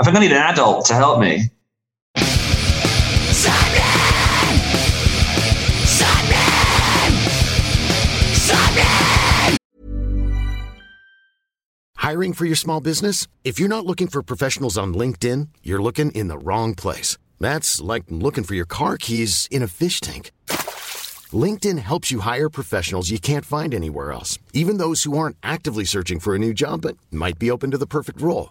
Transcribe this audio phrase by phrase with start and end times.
[0.00, 1.50] I think I need an adult to help me.
[11.96, 13.26] Hiring for your small business?
[13.44, 17.18] If you're not looking for professionals on LinkedIn, you're looking in the wrong place.
[17.40, 20.30] That's like looking for your car keys in a fish tank.
[21.32, 25.84] LinkedIn helps you hire professionals you can't find anywhere else, even those who aren't actively
[25.84, 28.50] searching for a new job but might be open to the perfect role.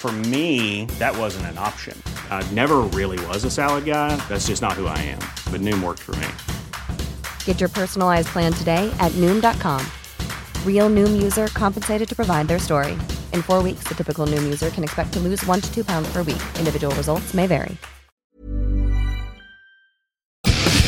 [0.00, 1.94] For me, that wasn't an option.
[2.30, 4.16] I never really was a salad guy.
[4.30, 5.18] That's just not who I am.
[5.52, 6.26] But Noom worked for me.
[7.44, 9.84] Get your personalized plan today at Noom.com.
[10.64, 12.92] Real Noom user compensated to provide their story.
[13.34, 16.10] In four weeks, the typical Noom user can expect to lose one to two pounds
[16.10, 16.40] per week.
[16.58, 17.76] Individual results may vary.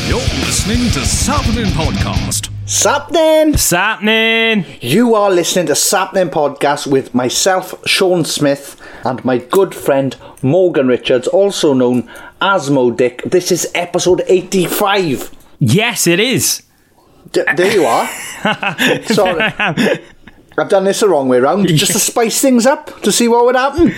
[0.07, 2.49] You're listening to Sappenin Podcast.
[2.65, 3.53] Sappenin!
[3.53, 4.65] Sappenin!
[4.81, 10.87] You are listening to Sappenin Podcast with myself, Sean Smith, and my good friend Morgan
[10.87, 12.09] Richards, also known
[12.41, 13.21] as Mo Dick.
[13.23, 15.31] This is episode 85.
[15.59, 16.63] Yes, it is.
[17.31, 18.07] D- there you are.
[19.05, 19.41] Sorry.
[20.57, 23.45] I've done this the wrong way around, just to spice things up, to see what
[23.45, 23.93] would happen.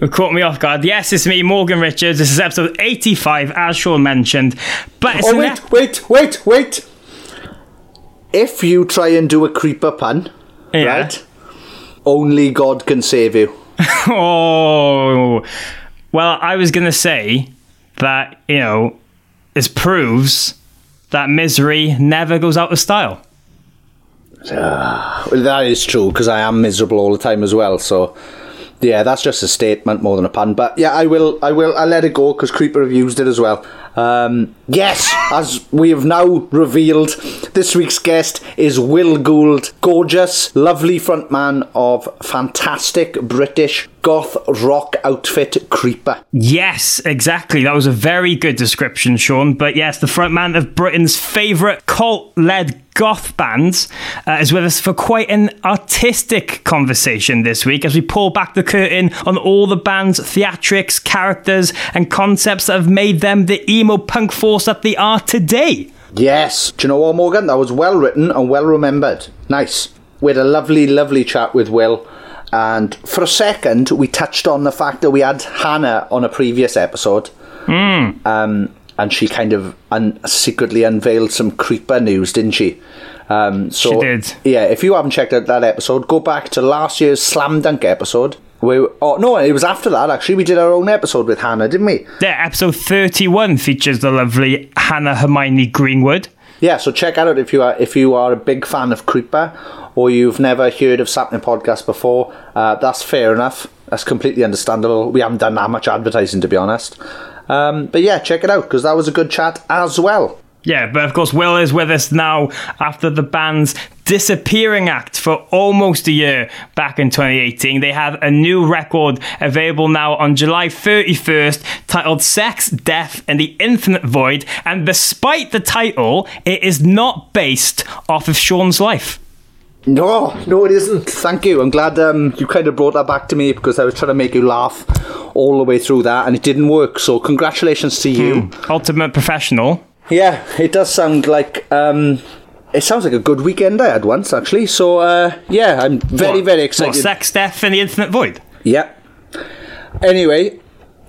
[0.00, 0.82] It caught me off guard.
[0.84, 2.18] Yes, it's me, Morgan Richards.
[2.18, 4.56] This is episode 85, as Sean mentioned.
[4.98, 6.86] But Oh, wait, ep- wait, wait, wait.
[8.32, 10.30] If you try and do a creeper pun,
[10.72, 10.84] Yeah.
[10.84, 11.24] right,
[12.06, 13.52] only God can save you.
[14.06, 15.44] Oh.
[16.12, 17.48] Well, I was going to say
[17.98, 18.96] that, you know,
[19.54, 20.54] this proves
[21.10, 23.20] that misery never goes out of style.
[24.50, 27.78] Ah, well, that is true because I am miserable all the time as well.
[27.78, 28.16] So,
[28.80, 30.54] yeah, that's just a statement more than a pun.
[30.54, 33.26] But yeah, I will, I will, I let it go because Creeper have used it
[33.26, 33.64] as well.
[34.00, 37.10] Um, yes, as we have now revealed,
[37.52, 45.68] this week's guest is Will Gould, gorgeous, lovely frontman of fantastic British goth rock outfit
[45.68, 46.24] Creeper.
[46.32, 47.64] Yes, exactly.
[47.64, 49.54] That was a very good description, Sean.
[49.54, 53.88] But yes, the frontman of Britain's favourite cult led goth bands
[54.26, 58.52] uh, is with us for quite an artistic conversation this week as we pull back
[58.52, 63.70] the curtain on all the band's theatrics, characters, and concepts that have made them the
[63.70, 65.90] emo punk force that they are today.
[66.14, 66.72] Yes.
[66.72, 67.46] Do you know what, Morgan?
[67.46, 69.28] That was well written and well remembered.
[69.48, 69.90] Nice.
[70.20, 72.06] We had a lovely, lovely chat with Will.
[72.52, 76.28] And for a second, we touched on the fact that we had Hannah on a
[76.28, 77.30] previous episode.
[77.68, 82.80] Um, and she kind of un- secretly unveiled some creeper news, didn't she?
[83.28, 84.34] Um, so, She did.
[84.44, 87.84] Yeah, if you haven't checked out that episode, go back to last year's Slam Dunk
[87.84, 88.36] episode.
[88.60, 90.34] We, oh, no, it was after that, actually.
[90.34, 92.06] We did our own episode with Hannah, didn't we?
[92.20, 96.28] Yeah, episode 31 features the lovely Hannah Hermione Greenwood.
[96.60, 99.56] Yeah, so check out if you are if you are a big fan of Creeper
[99.94, 102.34] or you've never heard of Sappenin Podcast before.
[102.54, 103.66] Uh, that's fair enough.
[103.86, 105.10] That's completely understandable.
[105.10, 107.00] We haven't done that much advertising to be honest.
[107.48, 110.38] Um, but yeah, check it out because that was a good chat as well.
[110.62, 113.74] Yeah, but of course, Will is with us now after the band's
[114.10, 117.80] disappearing act for almost a year back in 2018.
[117.80, 123.54] They have a new record available now on July 31st titled Sex, Death, and the
[123.60, 124.44] Infinite Void.
[124.64, 129.20] And despite the title, it is not based off of Sean's life.
[129.86, 131.08] No, no, it isn't.
[131.08, 131.62] Thank you.
[131.62, 134.08] I'm glad um, you kind of brought that back to me because I was trying
[134.08, 134.84] to make you laugh
[135.36, 136.98] all the way through that and it didn't work.
[136.98, 138.50] So congratulations to you.
[138.68, 139.86] Ultimate professional.
[140.10, 142.20] Yeah, it does sound like um,
[142.72, 144.66] it sounds like a good weekend I had once actually.
[144.66, 147.00] So uh, yeah, I'm very What- very What, excited.
[147.00, 148.40] Sex, Death, and the Infinite Void?
[148.64, 148.90] Yeah.
[150.02, 150.60] Anyway,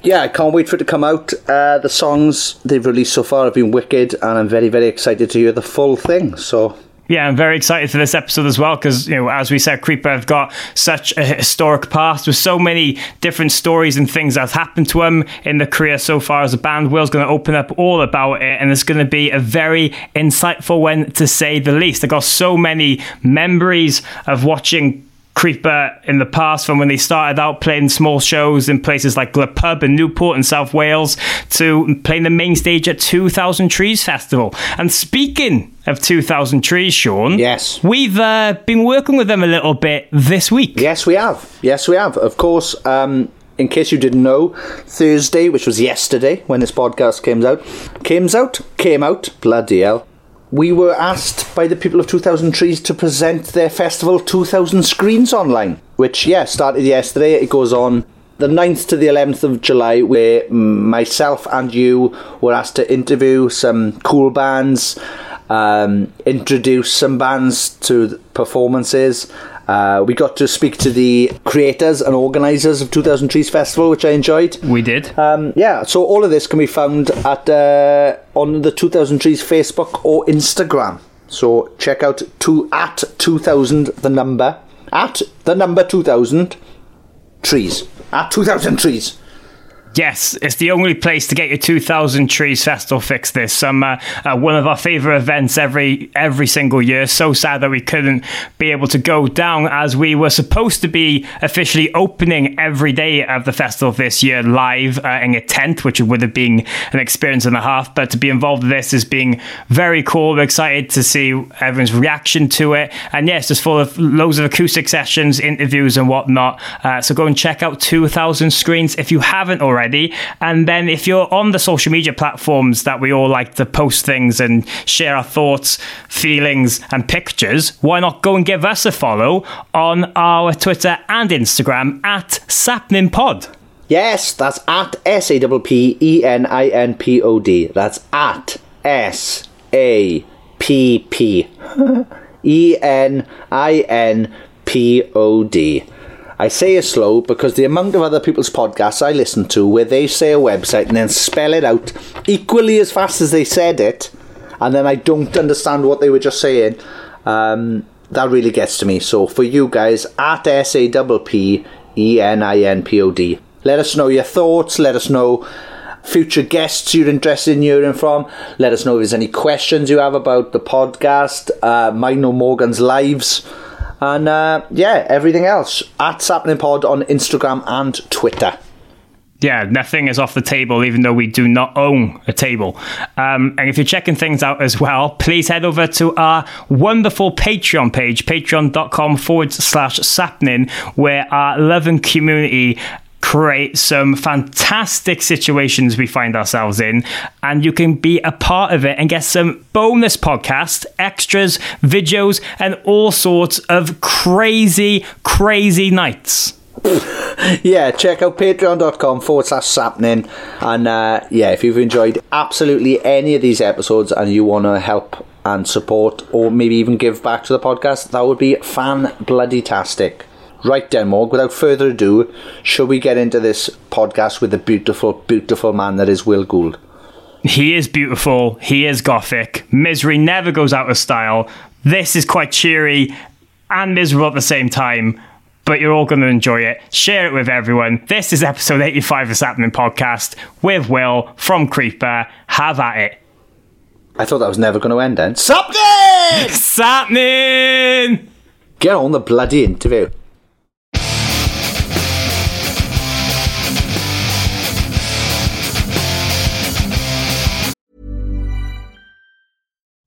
[0.03, 1.33] yeah, I can't wait for it to come out.
[1.47, 5.29] Uh, the songs they've released so far have been wicked, and I'm very, very excited
[5.31, 6.35] to hear the full thing.
[6.37, 6.75] So,
[7.11, 9.81] Yeah, I'm very excited for this episode as well because, you know, as we said,
[9.81, 14.39] Creeper have got such a historic past with so many different stories and things that
[14.39, 16.89] have happened to them in the career so far as a band.
[16.89, 19.89] Will's going to open up all about it, and it's going to be a very
[20.15, 22.01] insightful one to say the least.
[22.05, 25.05] I got so many memories of watching.
[25.33, 29.31] Creeper in the past from when they started out playing small shows in places like
[29.33, 31.17] Glub Pub in Newport in South Wales
[31.51, 34.53] to playing the main stage at 2000 Trees Festival.
[34.77, 37.81] And speaking of 2000 Trees, Sean, Yes.
[37.83, 40.79] we've uh, been working with them a little bit this week.
[40.79, 41.57] yes, we have.
[41.61, 42.17] Yes, we have.
[42.17, 44.49] Of course, um, in case you didn't know,
[44.85, 47.63] Thursday, which was yesterday when this podcast came out,
[48.03, 50.05] came out, came out, bloody hell.
[50.51, 55.31] We were asked by the people of 2000 Trees to present their festival 2000 screens
[55.31, 57.35] online, which, yeah, started yesterday.
[57.35, 58.03] It goes on
[58.37, 63.47] the 9th to the 11th of July, where myself and you were asked to interview
[63.47, 64.99] some cool bands,
[65.49, 69.31] um, introduce some bands to performances.
[69.71, 74.03] Uh, we got to speak to the creators and organisers of 2000 Trees Festival, which
[74.03, 74.57] I enjoyed.
[74.65, 75.17] We did.
[75.17, 79.41] Um, yeah, so all of this can be found at uh, on the 2000 Trees
[79.41, 80.99] Facebook or Instagram.
[81.27, 84.59] So check out to at 2000 the number
[84.91, 86.57] at the number 2000
[87.41, 89.17] trees at 2000 trees.
[89.93, 93.99] Yes, it's the only place to get your 2000 Trees Festival fix this summer.
[94.23, 97.05] Uh, one of our favourite events every every single year.
[97.07, 98.23] So sad that we couldn't
[98.57, 103.25] be able to go down as we were supposed to be officially opening every day
[103.25, 106.99] of the festival this year live uh, in a tent, which would have been an
[106.99, 107.93] experience and a half.
[107.93, 110.35] But to be involved in this is being very cool.
[110.35, 112.93] We're excited to see everyone's reaction to it.
[113.11, 116.61] And yes, just full of loads of acoustic sessions, interviews, and whatnot.
[116.81, 120.13] Uh, so go and check out 2000 screens if you haven't already already.
[120.39, 124.05] And then if you're on the social media platforms that we all like to post
[124.05, 128.91] things and share our thoughts, feelings, and pictures, why not go and give us a
[128.91, 129.43] follow
[129.73, 133.55] on our Twitter and Instagram at SappeninPod?
[133.87, 137.67] Yes, that's at S A P P E N I N P O D.
[137.67, 140.23] That's at S A
[140.59, 141.49] P P
[142.43, 144.33] E N I N
[144.63, 145.83] P O D.
[146.41, 149.85] I say it slow because the amount of other people's podcasts I listen to where
[149.85, 151.93] they say a website and then spell it out
[152.27, 154.11] equally as fast as they said it,
[154.59, 156.79] and then I don't understand what they were just saying,
[157.27, 158.97] um, that really gets to me.
[158.99, 161.65] So for you guys, at S A P P
[161.95, 165.47] E N I N P O D, let us know your thoughts, let us know
[166.01, 168.27] future guests you're interested in hearing from.
[168.57, 172.33] Let us know if there's any questions you have about the podcast, uh, mine or
[172.33, 173.47] Morgan's lives.
[174.01, 178.57] And uh, yeah, everything else at Sappenin Pod on Instagram and Twitter.
[179.41, 182.77] Yeah, nothing is off the table, even though we do not own a table.
[183.17, 187.35] Um, and if you're checking things out as well, please head over to our wonderful
[187.35, 192.77] Patreon page, patreon.com forward slash sappenin, where our loving community
[193.21, 197.03] create some fantastic situations we find ourselves in,
[197.43, 202.41] and you can be a part of it and get some bonus podcast, extras, videos,
[202.59, 206.57] and all sorts of crazy, crazy nights.
[207.63, 210.27] yeah, check out patreon.com forward slash sappenin.
[210.61, 214.79] And uh, yeah, if you've enjoyed absolutely any of these episodes and you want to
[214.79, 219.13] help and support or maybe even give back to the podcast, that would be fan
[219.19, 220.25] bloody tastic.
[220.63, 222.31] Right then, Morg, without further ado,
[222.61, 226.77] shall we get into this podcast with the beautiful, beautiful man that is Will Gould?
[227.43, 228.55] He is beautiful.
[228.55, 229.65] He is gothic.
[229.73, 231.49] Misery never goes out of style.
[231.83, 233.15] This is quite cheery
[233.71, 235.19] and miserable at the same time,
[235.65, 236.79] but you're all going to enjoy it.
[236.91, 238.03] Share it with everyone.
[238.07, 242.27] This is episode 85 of the Sappenin Podcast with Will from Creeper.
[242.47, 243.17] Have at it.
[244.17, 245.33] I thought that was never going to end then.
[245.33, 246.49] Sappenin!
[246.49, 248.27] Sappenin!
[248.77, 250.11] Get on the bloody interview.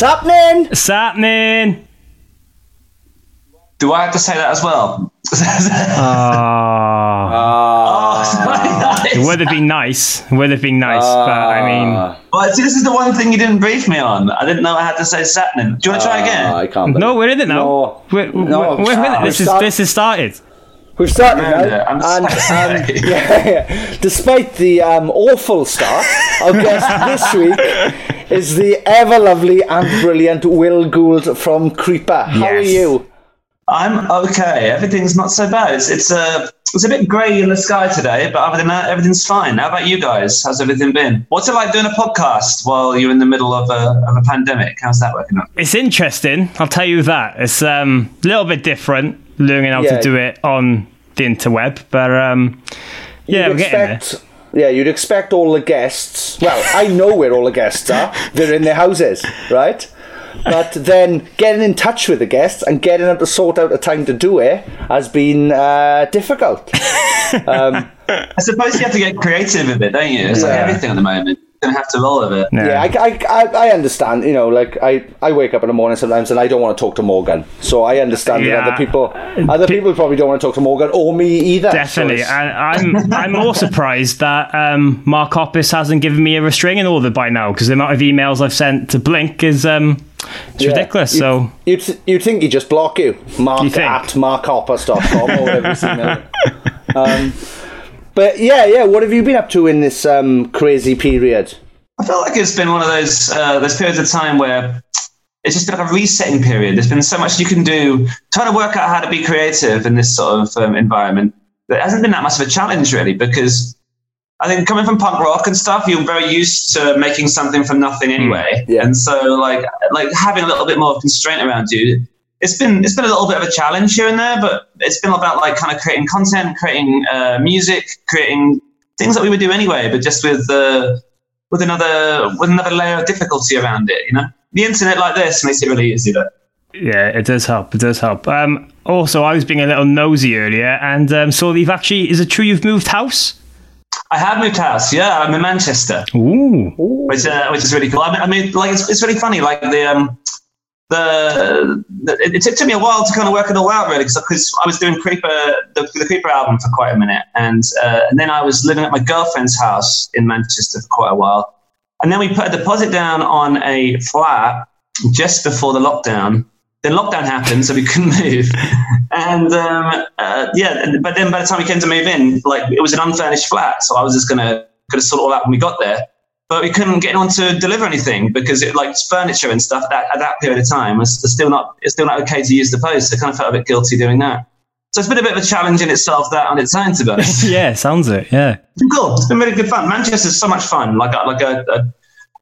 [0.00, 0.68] Sappenin!
[0.74, 1.84] Sappenin!
[3.78, 5.10] Do I have to say that as well?
[7.28, 8.22] Ah.
[8.22, 10.20] oh, It would have been nice.
[10.30, 11.94] It would have been nice, but I mean,
[12.32, 14.30] Well, see, this is the one thing you didn't brief me on.
[14.30, 15.78] I didn't know I had to say Sappenin.
[15.80, 16.52] Do you want to try again?
[16.54, 16.96] I can't.
[16.96, 17.56] no, we're in it now.
[17.56, 18.02] No.
[18.12, 19.20] We're, No, we're, we're in it.
[19.22, 20.40] we've This is started- this has started.
[20.98, 22.80] We've started Amanda, now, I'm and sorry.
[22.80, 23.96] um, yeah, yeah.
[24.00, 26.06] despite the um, awful start,
[26.42, 26.86] our guest
[27.34, 27.60] this week
[28.30, 32.24] is the ever lovely and brilliant Will Gould from Creeper.
[32.24, 33.10] How are you?
[33.68, 34.70] I'm okay.
[34.70, 35.74] Everything's not so bad.
[35.74, 38.90] It's it's a it's a bit grey in the sky today, but other than that,
[38.90, 39.58] everything's fine.
[39.58, 40.42] How about you guys?
[40.42, 41.26] How's everything been?
[41.30, 44.22] What's it like doing a podcast while you're in the middle of a of a
[44.22, 44.78] pandemic?
[44.80, 45.48] How's that working out?
[45.56, 46.48] It's interesting.
[46.58, 47.40] I'll tell you that.
[47.40, 49.96] It's um, a little bit different learning how Yeah.
[49.96, 52.62] to do it on the interweb, but um,
[53.26, 54.20] yeah, You'd we're getting there.
[54.56, 56.40] Expect, yeah, you'd expect all the guests.
[56.40, 58.12] Well, I know where all the guests are.
[58.34, 59.90] They're in their houses, right?
[60.44, 63.78] But then getting in touch with the guests and getting them to sort out a
[63.78, 66.70] time to do it has been uh, difficult.
[67.48, 70.28] Um, I suppose you have to get creative with it, don't you?
[70.28, 71.40] It's like everything at the moment.
[71.62, 72.48] You're gonna have to roll with it.
[72.52, 74.24] Yeah, I, I, I, I understand.
[74.24, 76.76] You know, like I, I wake up in the morning sometimes and I don't want
[76.76, 77.44] to talk to Morgan.
[77.60, 78.56] So I understand Yeah.
[78.56, 79.12] that other people,
[79.50, 81.70] other people probably don't want to talk to Morgan or me either.
[81.70, 86.42] Definitely, it's- and I'm I'm more surprised that um, Mark Hoppus hasn't given me a
[86.42, 89.96] restraining order by now because the amount of emails I've sent to Blink is um,
[90.54, 90.70] it's yeah.
[90.70, 91.14] ridiculous.
[91.14, 93.90] You'd- So you'd you'd think he'd just block you, Mark You think?
[93.90, 95.68] at markhoppus.com or whatever.
[95.70, 96.96] his email is.
[96.96, 97.32] um,
[98.16, 98.84] but yeah, yeah.
[98.84, 101.54] What have you been up to in this um, crazy period?
[102.00, 104.82] I feel like it's been one of those uh, those periods of time where
[105.44, 106.76] it's just been like a resetting period.
[106.76, 109.86] There's been so much you can do, trying to work out how to be creative
[109.86, 111.34] in this sort of um, environment.
[111.68, 113.76] There hasn't been that much of a challenge really, because
[114.40, 117.80] I think coming from punk rock and stuff, you're very used to making something from
[117.80, 118.82] nothing anyway, yeah.
[118.82, 122.06] and so like like having a little bit more constraint around you.
[122.40, 125.00] It's been it's been a little bit of a challenge here and there, but it's
[125.00, 128.60] been about like kind of creating content, creating uh, music, creating
[128.98, 130.96] things that we would do anyway, but just with uh,
[131.50, 134.06] with another with another layer of difficulty around it.
[134.06, 136.12] You know, the internet like this makes it really easy.
[136.12, 136.28] Though.
[136.74, 137.74] yeah, it does help.
[137.74, 138.28] It does help.
[138.28, 142.10] Um, also, I was being a little nosy earlier and um, saw that you've actually.
[142.10, 143.40] Is it true you've moved house?
[144.10, 144.92] I have moved house.
[144.92, 148.02] Yeah, I'm in Manchester, Ooh, which uh, which is really cool.
[148.02, 149.40] I mean, I mean like it's, it's really funny.
[149.40, 150.18] Like the um
[150.88, 153.88] the, the it, it took- me a while to kind of work it all out
[153.88, 154.16] really because
[154.62, 155.28] I was doing Creeper
[155.74, 158.84] the, the Creeper album for quite a minute, and uh, and then I was living
[158.84, 161.54] at my girlfriend's house in Manchester for quite a while,
[162.02, 164.68] and then we put a deposit down on a flat
[165.12, 166.44] just before the lockdown.
[166.82, 168.50] Then lockdown happened, so we couldn't move.
[169.12, 172.70] And um, uh, yeah, but then by the time we came to move in, like
[172.72, 175.44] it was an unfurnished flat, so I was just gonna gonna sort it all out
[175.44, 176.00] when we got there.
[176.48, 180.06] But we couldn't get anyone to deliver anything because it like furniture and stuff that
[180.14, 182.78] at that period of time was still not it's still not okay to use the
[182.78, 183.10] post.
[183.10, 184.46] So I kind of felt a bit guilty doing that.
[184.92, 187.04] So it's been a bit of a challenge in itself that on its own to
[187.04, 187.44] be honest.
[187.48, 188.30] yeah, sounds it.
[188.30, 189.14] Yeah, It's been cool.
[189.16, 189.88] It's been really good fun.
[189.88, 190.96] Manchester's so much fun.
[190.96, 191.92] Like, I- like a, a,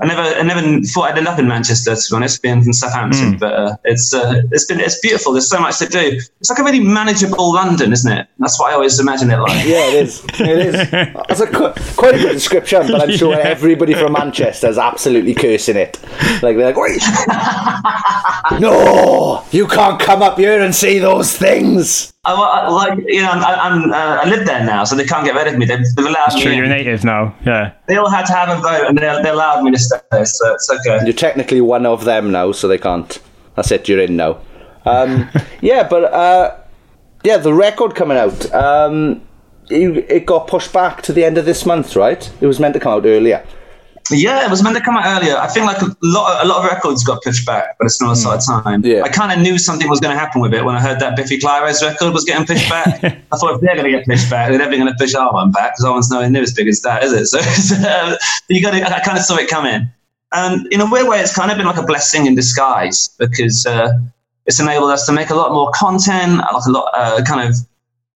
[0.01, 1.95] I never, I never thought I'd end up in Manchester.
[1.95, 5.33] To be honest, being from Southampton, but uh, it's, uh, it's been, it's beautiful.
[5.33, 6.21] There's so much to do.
[6.41, 8.27] It's like a really manageable London, isn't it?
[8.39, 9.65] That's what I always imagine it like.
[9.65, 10.25] Yeah, it is.
[10.41, 10.73] It is.
[10.91, 15.35] That's a qu- quite a good description, but I'm sure everybody from Manchester is absolutely
[15.35, 15.99] cursing it.
[16.43, 17.01] Like they're like, "Wait,
[18.61, 22.14] no, you can't come up here and see those things.
[22.27, 25.25] I, I- like, you know, I, I'm, uh, I live there now, so they can't
[25.25, 25.67] get rid of me.
[25.67, 26.43] They've, they've allowed it's me.
[26.43, 26.53] true.
[26.53, 26.57] in.
[26.59, 27.35] You're a native now.
[27.45, 27.73] Yeah.
[27.87, 29.99] They all had to have a vote, and they, they allowed me to stay.
[30.25, 31.01] So it's okay.
[31.05, 33.19] You're technically one of them now, so they can't.
[33.57, 33.89] That's it.
[33.89, 34.39] You're in now.
[34.87, 35.29] Um,
[35.61, 36.57] yeah, but uh,
[37.25, 38.53] yeah, the record coming out.
[38.55, 39.23] Um,
[39.71, 42.31] it, it got pushed back to the end of this month, right?
[42.41, 43.47] It was meant to come out earlier.
[44.11, 45.37] Yeah, it was meant to come out earlier.
[45.37, 48.03] I think like a lot, of, a lot of records got pushed back, but it's
[48.03, 48.85] not a sort of time.
[48.85, 49.03] Yeah.
[49.03, 51.17] I kind of knew something was going to happen with it when I heard that
[51.17, 53.03] Biffy Clyro's record was getting pushed back.
[53.33, 55.33] I thought if they're going to get pushed back, they're never going to push our
[55.33, 57.27] one back because our one's nowhere near as big as that, is it?
[57.27, 58.17] So, so
[58.49, 58.83] you got to.
[58.85, 59.89] I kind of saw it coming,
[60.33, 63.65] and in a weird way, it's kind of been like a blessing in disguise because
[63.65, 63.91] uh,
[64.45, 67.57] it's enabled us to make a lot more content, like a lot, uh, kind of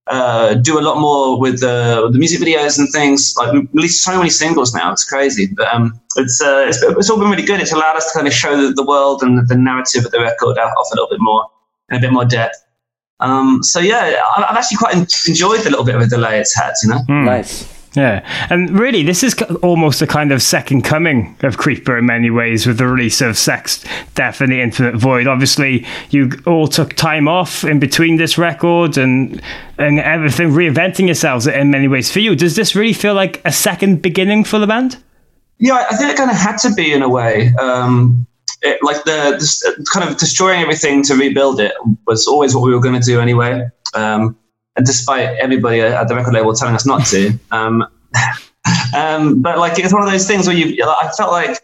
[0.08, 3.34] uh, do a lot more with the, the music videos and things.
[3.36, 5.48] Like we released so many singles now, it's crazy.
[5.56, 7.60] But um, it's, uh, it's it's all been really good.
[7.60, 10.20] It's allowed us to kind of show the, the world and the narrative of the
[10.20, 11.46] record off a little bit more
[11.88, 12.56] and a bit more depth.
[13.20, 14.94] Um, so yeah, I've actually quite
[15.28, 16.72] enjoyed the little bit of a delay it's had.
[16.82, 17.24] You know, mm.
[17.24, 17.77] nice.
[17.98, 22.30] Yeah, and really, this is almost a kind of second coming of Creeper in many
[22.30, 25.26] ways with the release of Sex, Death, and the Infinite Void.
[25.26, 29.42] Obviously, you all took time off in between this record and
[29.78, 32.08] and everything, reinventing yourselves in many ways.
[32.08, 35.02] For you, does this really feel like a second beginning for the band?
[35.58, 37.52] Yeah, I think it kind of had to be in a way.
[37.56, 38.28] Um,
[38.62, 41.72] it, like the, the, kind of destroying everything to rebuild it
[42.06, 43.68] was always what we were going to do anyway.
[43.94, 44.36] Um,
[44.78, 47.36] and despite everybody at the record label telling us not to.
[47.50, 47.84] Um,
[48.96, 51.60] um, but like it's one of those things where you, I felt like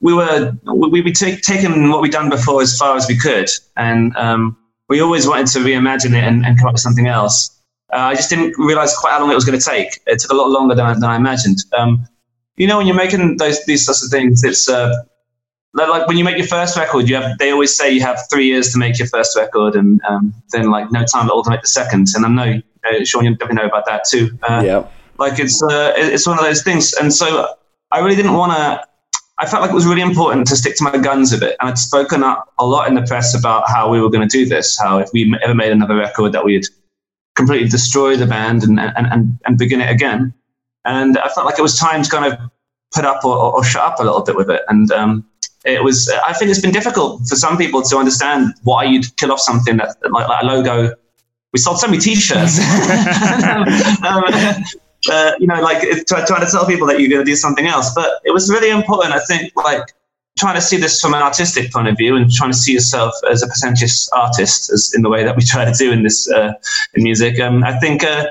[0.00, 4.14] we were we we take, what we'd done before as far as we could, and
[4.16, 4.56] um,
[4.88, 7.58] we always wanted to reimagine it and, and come up with something else.
[7.90, 9.98] Uh, I just didn't realize quite how long it was going to take.
[10.06, 11.58] It took a lot longer than, than I imagined.
[11.76, 12.06] Um,
[12.58, 14.92] you know, when you're making those these sorts of things, it's uh,
[15.74, 18.46] like when you make your first record, you have they always say you have three
[18.46, 21.50] years to make your first record, and um, then like no time at all to
[21.50, 22.08] make the second.
[22.14, 24.38] And I know uh, Sean, you definitely know about that too.
[24.42, 27.54] Uh, yeah, like it's uh, it's one of those things, and so
[27.90, 28.84] I really didn't want to.
[29.40, 31.68] I felt like it was really important to stick to my guns a bit, and
[31.68, 34.46] I'd spoken up a lot in the press about how we were going to do
[34.46, 34.78] this.
[34.78, 36.66] How if we ever made another record, that we'd
[37.36, 40.32] completely destroy the band and and and, and begin it again.
[40.84, 42.38] And I felt like it was time to kind of
[42.94, 44.62] put up or, or shut up a little bit with it.
[44.68, 45.26] And um,
[45.68, 49.32] it was I think it's been difficult for some people to understand why you'd kill
[49.32, 50.94] off something that like, like a logo.
[51.52, 52.58] We sold so many T-shirts.
[54.04, 54.24] um,
[55.10, 57.94] uh, you know, like trying to tell people that you're going to do something else.
[57.94, 59.94] But it was really important, I think, like
[60.38, 63.12] trying to see this from an artistic point of view and trying to see yourself
[63.30, 66.30] as a pretentious artist, as in the way that we try to do in this
[66.30, 66.52] uh,
[66.94, 67.40] in music.
[67.40, 68.26] Um, I think uh,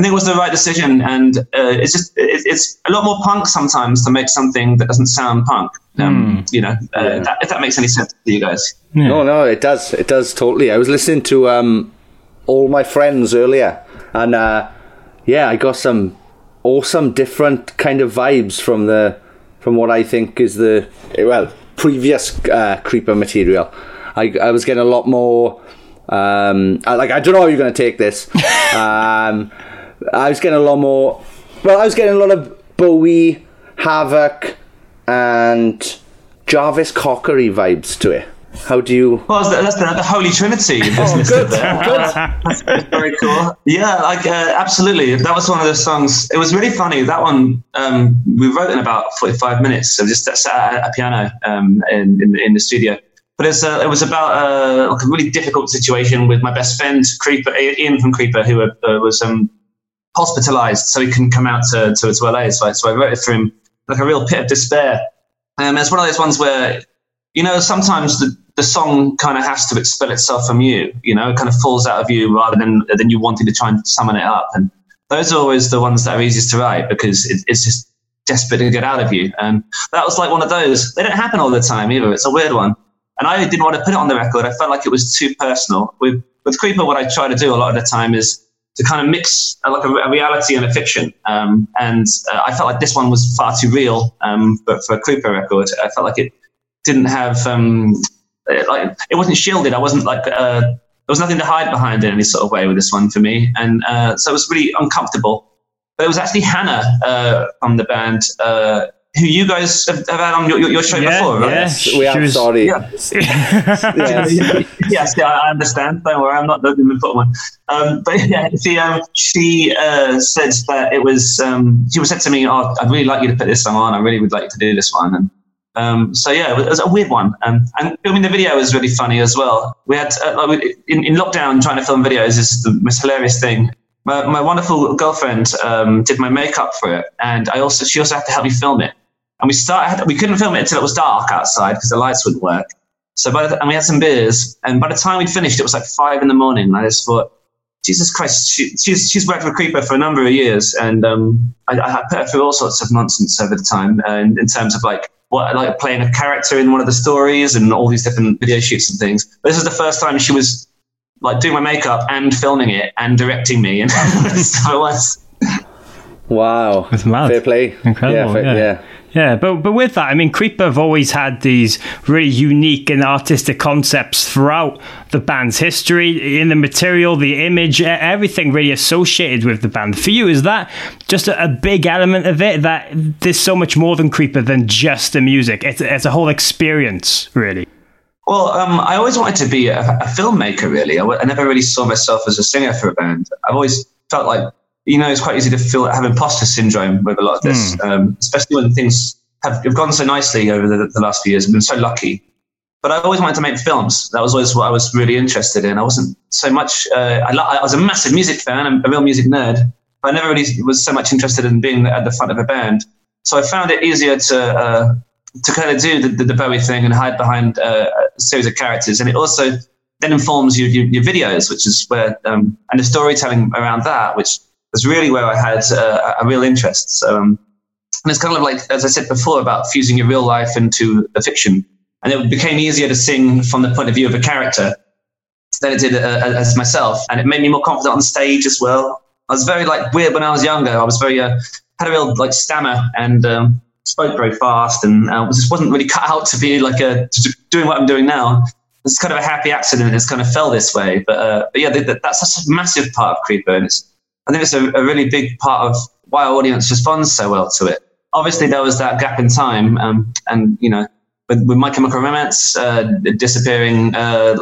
[0.00, 3.04] I think it was the right decision, and uh, it's just it, it's a lot
[3.04, 5.72] more punk sometimes to make something that doesn't sound punk.
[5.98, 6.52] Um, mm.
[6.54, 7.18] You know, uh, yeah.
[7.18, 8.76] that, if that makes any sense to you guys.
[8.94, 9.08] Yeah.
[9.08, 9.92] No, no, it does.
[9.92, 10.70] It does totally.
[10.70, 11.92] I was listening to um,
[12.46, 14.70] all my friends earlier, and uh,
[15.26, 16.16] yeah, I got some
[16.62, 19.20] awesome different kind of vibes from the
[19.58, 20.88] from what I think is the
[21.18, 23.70] well previous uh, creeper material.
[24.16, 25.60] I I was getting a lot more.
[26.08, 28.30] Um, I, like I don't know how you're going to take this.
[28.70, 29.50] Um,
[30.12, 31.22] I was getting a lot more.
[31.64, 34.56] Well, I was getting a lot of Bowie, Havok,
[35.06, 35.98] and
[36.46, 38.28] Jarvis Cockery vibes to it.
[38.66, 39.24] How do you?
[39.28, 40.80] Well, that's the, the Holy Trinity.
[40.98, 41.48] Oh, good.
[41.48, 41.50] good.
[42.44, 43.56] That's very cool.
[43.64, 45.14] Yeah, like uh, absolutely.
[45.14, 46.28] That was one of the songs.
[46.32, 47.02] It was really funny.
[47.02, 49.92] That one um, we wrote in about forty-five minutes.
[49.92, 52.98] So just sat at a piano um, in, in, in the studio.
[53.38, 56.78] But it's, uh, it was about uh, like a really difficult situation with my best
[56.78, 59.48] friend Creeper, Ian from Creeper, who uh, was um,
[60.20, 62.50] hospitalized so he couldn't come out to, to, to LA.
[62.50, 63.52] So I, so I wrote it for him
[63.88, 65.00] like a real pit of despair.
[65.58, 66.82] Um, it's one of those ones where,
[67.34, 71.14] you know, sometimes the, the song kind of has to expel itself from you, you
[71.14, 73.68] know, it kind of falls out of you rather than, than you wanting to try
[73.68, 74.48] and summon it up.
[74.54, 74.70] And
[75.08, 77.90] those are always the ones that are easiest to write because it, it's just
[78.26, 79.32] desperate to get out of you.
[79.38, 80.94] And that was like one of those.
[80.94, 82.12] They don't happen all the time either.
[82.12, 82.74] It's a weird one.
[83.18, 84.46] And I didn't want to put it on the record.
[84.46, 85.94] I felt like it was too personal.
[86.00, 88.84] With, with Creeper, what I try to do a lot of the time is to
[88.84, 91.12] kind of mix like a, a, reality and a fiction.
[91.26, 94.16] Um, and uh, I felt like this one was far too real.
[94.20, 96.32] Um, but for a Creeper record, I felt like it
[96.84, 97.94] didn't have um,
[98.46, 99.74] it, like it wasn't shielded.
[99.74, 100.78] I wasn't like uh, there
[101.08, 103.52] was nothing to hide behind in any sort of way with this one for me,
[103.56, 105.46] and uh, so it was really uncomfortable.
[105.96, 108.86] But it was actually Hannah uh, from the band uh,
[109.18, 111.50] who you guys have, have had on your, your show yeah, before, right?
[111.50, 112.66] Yes, we are sorry.
[112.70, 113.12] Yes.
[113.12, 114.66] yes.
[114.90, 116.04] yes, yeah, I understand.
[116.04, 117.32] Don't worry, I'm not the important one.
[117.68, 122.20] Um, but yeah, she, um, she uh, said that it was, um, she was said
[122.20, 123.94] to me, oh, I'd really like you to put this song on.
[123.94, 125.14] I really would like you to do this one.
[125.14, 125.30] And
[125.74, 127.34] um, so yeah, it was a weird one.
[127.42, 129.76] Um, and filming the video was really funny as well.
[129.86, 133.40] We had, uh, like, in, in lockdown, trying to film videos is the most hilarious
[133.40, 133.70] thing
[134.04, 138.14] my, my, wonderful girlfriend um, did my makeup for it, and I also she also
[138.14, 138.94] had to help me film it.
[139.40, 142.24] And we started, we couldn't film it until it was dark outside because the lights
[142.24, 142.66] wouldn't work.
[143.14, 145.62] So by the, and we had some beers, and by the time we'd finished, it
[145.62, 146.68] was like five in the morning.
[146.68, 147.32] And I just thought,
[147.84, 151.54] Jesus Christ, she, she's she's worked with Creeper for a number of years, and um,
[151.68, 154.46] I, I, put her through all sorts of nonsense over the time, uh, in, in,
[154.46, 157.88] terms of like what like playing a character in one of the stories and all
[157.88, 159.38] these different video shoots and things.
[159.42, 160.68] But this is the first time she was
[161.22, 165.26] like doing my makeup and filming it and directing me, and so it was.
[166.28, 167.28] Wow, it's mad.
[167.28, 167.76] Fair play.
[167.84, 168.12] Incredible.
[168.12, 168.54] Yeah, fair, yeah.
[168.54, 168.82] yeah.
[169.12, 173.02] Yeah, but but with that, I mean, Creeper have always had these really unique and
[173.02, 179.62] artistic concepts throughout the band's history, in the material, the image, everything really associated with
[179.62, 179.98] the band.
[179.98, 180.70] For you, is that
[181.08, 182.62] just a, a big element of it?
[182.62, 182.88] That
[183.20, 185.64] there's so much more than Creeper than just the music.
[185.64, 187.66] It's, it's a whole experience, really.
[188.28, 190.70] Well, um, I always wanted to be a, a filmmaker.
[190.70, 193.28] Really, I, w- I never really saw myself as a singer for a band.
[193.48, 194.52] I've always felt like
[194.86, 197.76] you know, it's quite easy to feel have imposter syndrome with a lot of this,
[197.76, 197.84] mm.
[197.84, 201.46] um, especially when things have, have, gone so nicely over the, the, last few years.
[201.46, 202.22] I've been so lucky.
[202.82, 204.08] But I always wanted to make films.
[204.10, 205.76] That was always what I was really interested in.
[205.76, 209.02] I wasn't so much, uh, I, I, was a massive music fan, I'm a real
[209.02, 209.70] music nerd,
[210.02, 212.44] but I never really was so much interested in being at the front of a
[212.44, 212.86] band.
[213.24, 214.94] So I found it easier to, uh,
[215.44, 218.46] to kind of do the, the, the, Bowie thing and hide behind uh, a series
[218.46, 218.98] of characters.
[218.98, 219.58] And it also
[220.00, 224.16] then informs your, your, your videos, which is where, um, and the storytelling around that,
[224.16, 224.38] which
[224.72, 226.90] was really where I had uh, a real interest.
[226.98, 227.38] So, um,
[228.04, 231.06] and it's kind of like, as I said before, about fusing your real life into
[231.14, 231.64] a fiction.
[232.02, 234.74] And it became easier to sing from the point of view of a character
[235.60, 236.98] than it did uh, as myself.
[237.10, 239.02] And it made me more confident on stage as well.
[239.28, 240.70] I was very like weird when I was younger.
[240.70, 241.38] I was very, uh,
[241.78, 245.86] had a real like stammer and um, spoke very fast and uh, just wasn't really
[245.88, 247.08] cut out to be like a,
[247.50, 248.44] doing what I'm doing now.
[248.86, 249.94] It's kind of a happy accident.
[249.94, 251.04] It's kind of fell this way.
[251.06, 251.68] But, uh, but yeah,
[252.02, 253.50] that's such a massive part of Creeper.
[253.50, 253.89] And it's,
[254.30, 257.50] I think it's a, a, really big part of why our audience responds so well
[257.58, 257.80] to it.
[258.12, 260.86] Obviously, there was that gap in time, um, and you know,
[261.28, 262.84] with, with My Chemical Romance uh,
[263.16, 264.36] disappearing uh,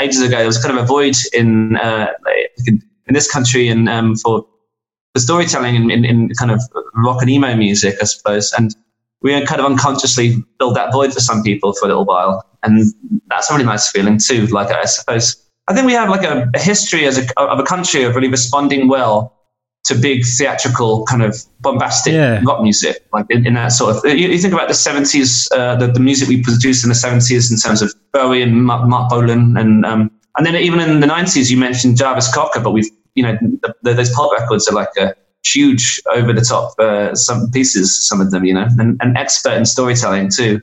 [0.00, 2.08] ages ago, there was kind of a void in uh,
[2.66, 4.46] in, this country and um, for
[5.12, 6.62] for storytelling in, in, in, kind of
[6.94, 8.52] rock and emo music, I suppose.
[8.56, 8.74] And
[9.20, 12.84] we kind of unconsciously filled that void for some people for a little while, and
[13.26, 14.46] that's a really nice feeling too.
[14.46, 17.62] Like I suppose I think we have like a, a history as a, of a
[17.62, 19.36] country of really responding well
[19.84, 22.40] to big theatrical kind of bombastic yeah.
[22.44, 24.04] rock music, like in, in, that sort of.
[24.04, 27.52] You, you think about the seventies, uh, the, the music we produced in the seventies
[27.52, 31.06] in terms of Bowie and Mark, Marc Bolan, and um, and then even in the
[31.06, 34.74] nineties, you mentioned Jarvis Cocker, but we've you know the, the, those pop records are
[34.74, 39.00] like a huge, over the top uh, some pieces, some of them, you know, and,
[39.00, 40.60] and expert in storytelling too.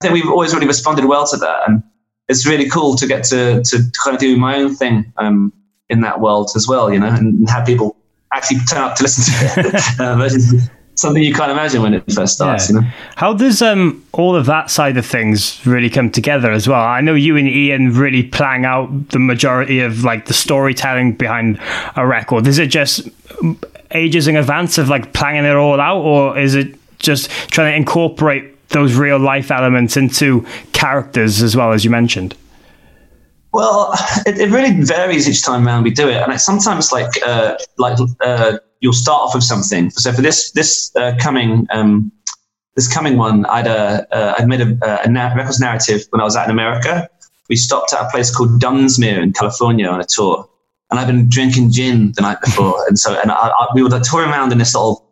[0.00, 1.82] I think we've always really responded well to that, and
[2.28, 5.52] it's really cool to get to to kind of do my own thing um,
[5.88, 7.96] in that world as well, you know, and have people
[8.32, 9.74] actually turn up to listen to it.
[10.00, 10.28] uh,
[10.96, 12.70] something you can't imagine when it first starts.
[12.70, 12.76] Yeah.
[12.76, 16.68] You know, how does um all of that side of things really come together as
[16.68, 16.80] well?
[16.80, 21.60] I know you and Ian really plan out the majority of like the storytelling behind
[21.96, 22.46] a record.
[22.46, 23.08] Is it just
[23.90, 27.76] ages in advance of like planning it all out, or is it just trying to
[27.76, 32.36] incorporate those real life elements into characters as well as you mentioned?
[33.52, 33.94] Well,
[34.26, 37.56] it, it really varies each time around we do it, and it's sometimes like uh,
[37.78, 39.90] like uh, you'll start off with something.
[39.90, 42.10] So for this this uh, coming um,
[42.74, 46.34] this coming one, I'd uh, uh, I'd made a, a records narrative when I was
[46.34, 47.08] out in America.
[47.48, 50.48] We stopped at a place called Dunsmuir in California on a tour,
[50.90, 54.00] and I've been drinking gin the night before, and so and I, I, we were
[54.00, 55.03] touring around in this little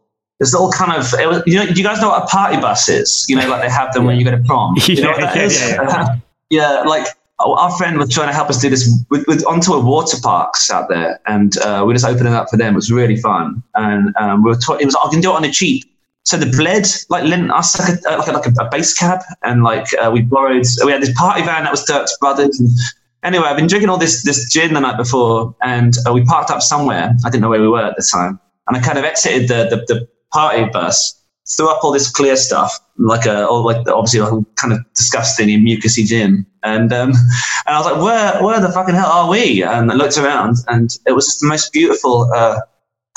[0.43, 2.89] this little kind of was, you know do you guys know what a party bus
[2.89, 3.25] is?
[3.29, 4.75] You know like they have them when you go to prom.
[4.89, 5.61] You know what that is?
[5.61, 6.17] yeah, yeah.
[6.51, 7.07] yeah, like
[7.39, 10.69] our friend was trying to help us do this with, with onto a water parks
[10.69, 12.75] out there and uh, we just opened it up for them.
[12.75, 13.63] It was really fun.
[13.75, 15.85] And um, we were ta- it was I can do it on the cheap.
[16.25, 19.21] So the bled like lent us like a, like a, like a, a base cab
[19.45, 22.69] and like uh, we borrowed we had this party van that was Dirk's brothers and
[23.23, 26.51] anyway I've been drinking all this this gin the night before and uh, we parked
[26.51, 27.15] up somewhere.
[27.25, 28.41] I didn't know where we were at the time.
[28.69, 31.23] And I kind of exited the, the, the party bus,
[31.57, 35.51] threw up all this clear stuff, like a, all like obviously like kind of disgusting
[35.51, 36.47] and mucusy gin.
[36.63, 37.11] And, um,
[37.67, 39.63] and I was like, where, where the fucking hell are we?
[39.63, 42.61] And I looked around and it was just the most beautiful, uh,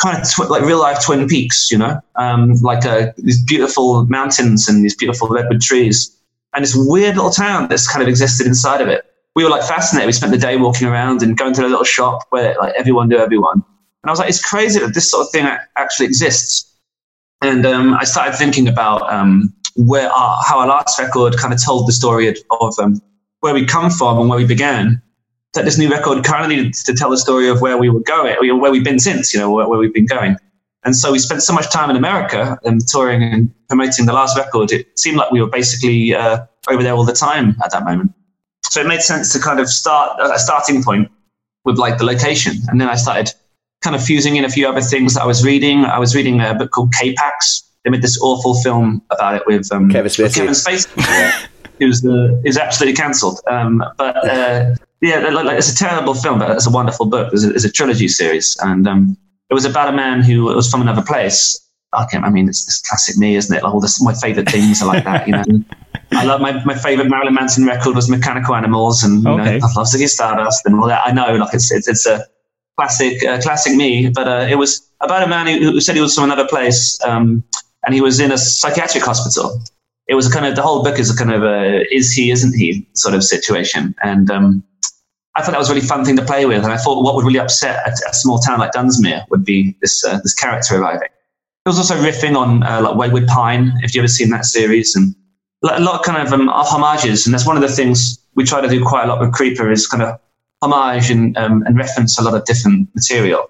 [0.02, 4.06] kind of tw- like real life Twin Peaks, you know, um, like uh, these beautiful
[4.06, 6.12] mountains and these beautiful redwood trees,
[6.54, 9.06] and this weird little town that's kind of existed inside of it.
[9.36, 10.08] We were like fascinated.
[10.08, 13.10] We spent the day walking around and going to a little shop where like everyone
[13.10, 13.64] knew everyone.
[14.04, 16.72] And I was like, it's crazy that this sort of thing actually exists.
[17.42, 21.64] And um, I started thinking about um, where our, how our last record kind of
[21.64, 23.02] told the story of, um,
[23.42, 25.02] where we come from and where we began.
[25.54, 28.02] That this new record kind of needed to tell the story of where we were
[28.02, 30.36] going, where we've been since, you know, where, where we've been going.
[30.84, 34.38] And so we spent so much time in America and touring and promoting the last
[34.38, 34.72] record.
[34.72, 38.14] It seemed like we were basically uh, over there all the time at that moment.
[38.66, 41.10] So it made sense to kind of start a starting point
[41.64, 42.58] with like the location.
[42.68, 43.34] And then I started
[43.82, 45.86] kind of fusing in a few other things that I was reading.
[45.86, 47.64] I was reading a book called K-Pax.
[47.84, 50.34] They made this awful film about it with, um, Kevin Spacey.
[50.36, 50.88] Kevin Spacey.
[50.98, 51.32] yeah.
[51.78, 53.42] It was uh, it was absolutely cancelled.
[53.50, 57.34] Um, but uh, yeah, like, it's a terrible film, but it's a wonderful book.
[57.34, 59.18] It's a, it's a trilogy series, and um,
[59.50, 61.60] it was about a man who was from another place.
[62.04, 63.62] okay, I mean, it's, it's classic me, isn't it?
[63.62, 65.44] Like all this, my favorite things are like that, you know.
[66.14, 69.58] I love my, my favorite Marilyn Manson record was Mechanical Animals, and you Okay.
[69.60, 71.02] know, I love Ziggy Stardust and all that.
[71.06, 72.26] I know, like it's it's, it's a
[72.78, 76.02] classic uh, classic me, but uh, it was about a man who, who said he
[76.02, 77.44] was from another place, um,
[77.86, 79.62] and he was in a psychiatric hospital.
[80.08, 82.54] It was kind of the whole book is a kind of a is he isn't
[82.54, 84.64] he sort of situation, and um,
[85.36, 87.16] I thought that was a really fun thing to play with, and I thought what
[87.16, 90.78] would really upset a, a small town like Dunsmuir would be this uh, this character
[90.80, 91.10] arriving.
[91.66, 94.96] It was also riffing on uh, like Wayward Pine, if you've ever seen that series,
[94.96, 95.16] and
[95.64, 97.26] a lot of kind of um, homages.
[97.26, 99.72] And that's one of the things we try to do quite a lot with Creeper
[99.72, 100.20] is kind of
[100.62, 103.50] homage and, um, and reference a lot of different material.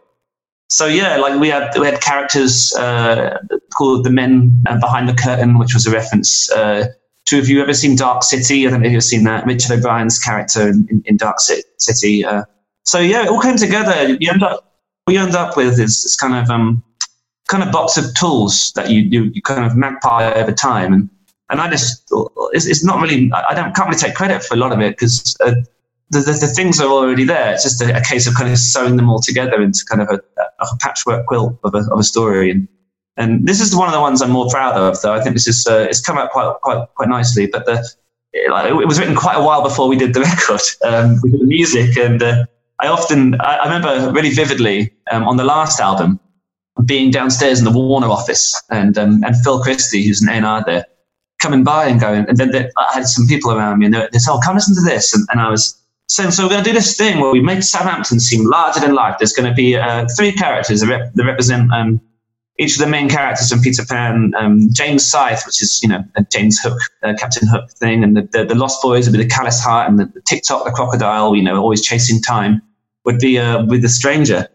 [0.69, 3.37] So yeah, like we had we had characters uh,
[3.73, 6.87] called the Men uh, Behind the Curtain, which was a reference uh,
[7.25, 7.35] to.
[7.35, 8.65] Have you ever seen Dark City?
[8.65, 9.45] I don't know if you've seen that.
[9.45, 12.25] Richard O'Brien's character in, in, Dark City.
[12.25, 12.45] Uh,
[12.83, 14.17] so yeah, it all came together.
[14.19, 14.73] You end up
[15.07, 16.83] you end up with is this kind of um,
[17.47, 20.93] kind of box of tools that you, you, you kind of magpie over time.
[20.93, 21.09] And,
[21.49, 22.11] and I just,
[22.53, 24.97] it's, it's not really, I don't, can't really take credit for a lot of it
[24.97, 25.53] because uh,
[26.09, 27.53] the, the, the things are already there.
[27.53, 30.09] It's just a, a case of kind of sewing them all together into kind of
[30.09, 30.21] a,
[30.59, 32.51] a patchwork quilt of a, of a story.
[32.51, 32.67] And,
[33.17, 35.13] and this is one of the ones I'm more proud of, though.
[35.13, 37.87] I think this is, uh, it's come out quite, quite, quite nicely, but the,
[38.33, 40.61] it, like, it was written quite a while before we did the record.
[40.83, 42.45] Um, we did the music and, uh,
[42.79, 46.19] I often, I, I remember really vividly um, on the last album,
[46.83, 50.85] being downstairs in the Warner office and um, and Phil Christie, who's an A&R there,
[51.39, 54.19] coming by and going, and then they, I had some people around me and they
[54.19, 56.69] said, "Oh, come listen to this," and, and I was saying, "So we're going to
[56.69, 59.15] do this thing where we make Southampton seem larger than life.
[59.19, 62.01] There's going to be uh, three characters that, rep- that represent um,
[62.57, 64.33] each of the main characters from Peter Pan.
[64.37, 68.15] Um, James Scythe, which is you know a James Hook, uh, Captain Hook thing, and
[68.15, 70.71] the, the, the Lost Boys would be the Callous Heart, and the, the TikTok, the
[70.71, 72.61] crocodile, you know, always chasing time,
[73.03, 74.47] would be uh, with the stranger."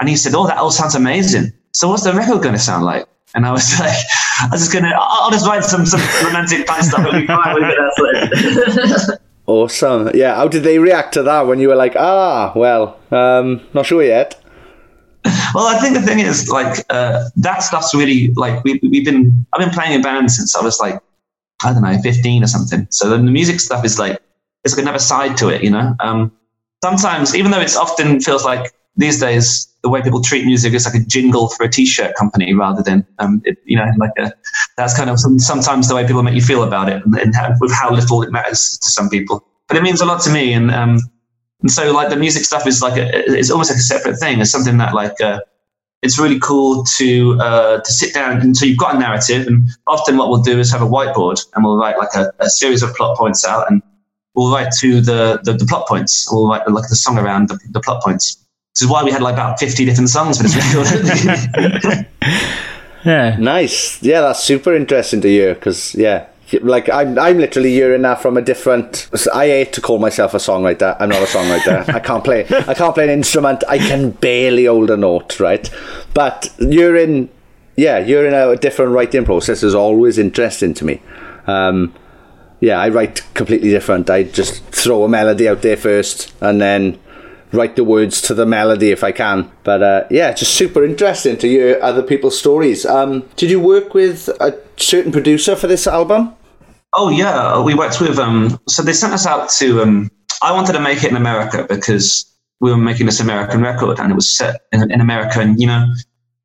[0.00, 1.52] And he said, "Oh, that all sounds amazing.
[1.74, 3.96] So what's the record going to sound like?" And I was like,
[4.40, 7.06] "I was just going to, I'll just write some some romantic pie stuff.
[7.06, 7.54] It'll be fine.
[7.54, 9.18] We'll get that
[9.52, 10.10] Awesome.
[10.14, 10.34] Yeah.
[10.36, 14.02] How did they react to that when you were like, ah, well, um, not sure
[14.02, 14.42] yet.
[15.54, 19.46] well, I think the thing is, like, uh, that stuff's really like we we've been.
[19.52, 21.00] I've been playing in bands since I was like,
[21.62, 22.86] I don't know, fifteen or something.
[22.90, 24.18] So the music stuff is like,
[24.64, 25.94] it's another side to it, you know.
[26.00, 26.32] Um,
[26.82, 30.84] sometimes, even though it's often feels like these days the way people treat music is
[30.84, 34.32] like a jingle for a t-shirt company rather than um, it, you know like a
[34.76, 37.34] that's kind of some, sometimes the way people make you feel about it and, and
[37.34, 39.44] how, with how little it matters to some people.
[39.68, 40.98] But it means a lot to me and um,
[41.60, 44.40] and so like the music stuff is like a, it's almost like a separate thing.
[44.40, 45.40] It's something that like uh,
[46.02, 49.68] it's really cool to uh, to sit down and so you've got a narrative and
[49.86, 52.82] often what we'll do is have a whiteboard and we'll write like a, a series
[52.82, 53.82] of plot points out and
[54.34, 56.28] we'll write to the, the, the plot points.
[56.30, 58.41] We'll write like the song around the, the plot points
[58.74, 62.06] this is why we had like about 50 different songs for this record.
[63.04, 63.36] yeah.
[63.38, 64.02] Nice.
[64.02, 66.26] Yeah, that's super interesting to hear because, yeah,
[66.62, 69.10] like I'm, I'm literally hearing that from a different.
[69.34, 70.96] I hate to call myself a songwriter.
[70.98, 71.86] I'm not a songwriter.
[71.94, 72.46] I can't play.
[72.66, 73.62] I can't play an instrument.
[73.68, 75.70] I can barely hold a note, right?
[76.14, 77.28] But you're in,
[77.76, 79.62] yeah, you're in a different writing process.
[79.62, 81.02] Is always interesting to me.
[81.46, 81.94] Um,
[82.60, 84.08] yeah, I write completely different.
[84.08, 86.98] I just throw a melody out there first, and then
[87.52, 89.50] write the words to the melody if I can.
[89.62, 92.84] But uh, yeah, it's just super interesting to hear other people's stories.
[92.84, 96.34] Um, did you work with a certain producer for this album?
[96.94, 98.18] Oh yeah, we worked with.
[98.18, 99.82] Um, so they sent us out to.
[99.82, 100.10] Um,
[100.42, 102.26] I wanted to make it in America because
[102.60, 105.66] we were making this American record and it was set in, in America, and you
[105.66, 105.86] know,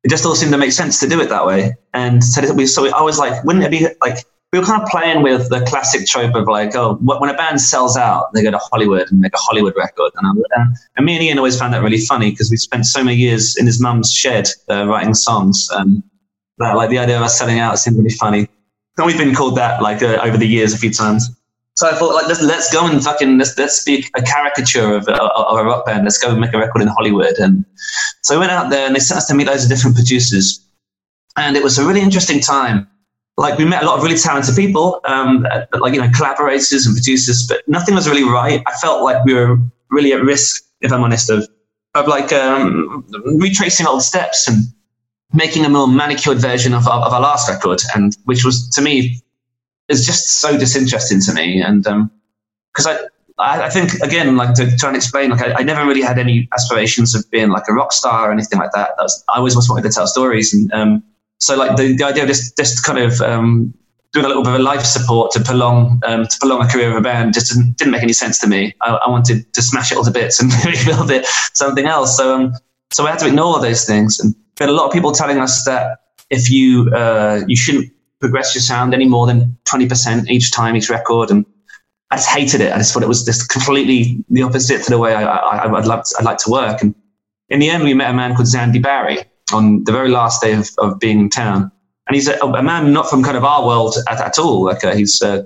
[0.04, 1.74] it just all seemed to make sense to do it that way.
[1.94, 4.88] And so we, so I was like, wouldn't it be like we were kind of
[4.88, 8.50] playing with the classic trope of like, oh, when a band sells out, they go
[8.50, 10.10] to Hollywood and make a Hollywood record.
[10.16, 12.86] And, I, and, and me and Ian always found that really funny because we spent
[12.86, 15.68] so many years in his mum's shed uh, writing songs.
[15.72, 16.02] And
[16.56, 18.48] that, like the idea of us selling out seemed really funny.
[18.96, 21.28] And we've been called that like uh, over the years a few times.
[21.74, 25.06] So I thought, like, let's let's go and fucking let's let's be a caricature of,
[25.08, 26.04] of, of a rock band.
[26.04, 27.34] Let's go and make a record in Hollywood.
[27.38, 27.64] And
[28.22, 30.66] so we went out there and they sent us to meet loads of different producers.
[31.36, 32.88] And it was a really interesting time
[33.38, 35.46] like we met a lot of really talented people, um,
[35.78, 38.60] like you know collaborators and producers, but nothing was really right.
[38.66, 39.56] I felt like we were
[39.90, 41.48] really at risk, if I'm honest, of
[41.94, 43.06] of like um,
[43.38, 44.64] retracing old steps and
[45.32, 48.82] making a more manicured version of, of, of our last record, and which was to
[48.82, 49.22] me
[49.88, 54.76] is just so disinteresting to me, and because um, I I think again, like to
[54.76, 57.72] try and explain, like I, I, never really had any aspirations of being like a
[57.72, 58.96] rock star or anything like that.
[58.96, 61.04] that was, I always wanted to tell stories, and um,
[61.38, 63.74] so like the, the idea of this this kind of um,
[64.12, 66.96] doing a little bit of life support to prolong um, to prolong a career of
[66.96, 68.74] a band just didn't, didn't make any sense to me.
[68.82, 72.16] I, I, wanted to smash it all to bits and rebuild it something else.
[72.16, 72.54] So um,
[72.90, 75.64] so I had to ignore those things, and had a lot of people telling us
[75.64, 75.98] that
[76.30, 80.74] if you uh, you shouldn't progress your sound any more than twenty percent each time
[80.74, 81.44] each record, and
[82.10, 82.72] I just hated it.
[82.72, 85.86] I just thought it was just completely the opposite to the way I, I, I'd
[85.86, 86.80] like to, I'd like to work.
[86.82, 86.94] And
[87.50, 89.18] in the end, we met a man called Xandy Barry
[89.52, 91.70] on the very last day of, of being in town,
[92.06, 94.64] and he's a, a man not from kind of our world at, at all.
[94.64, 95.44] Like uh, he's uh,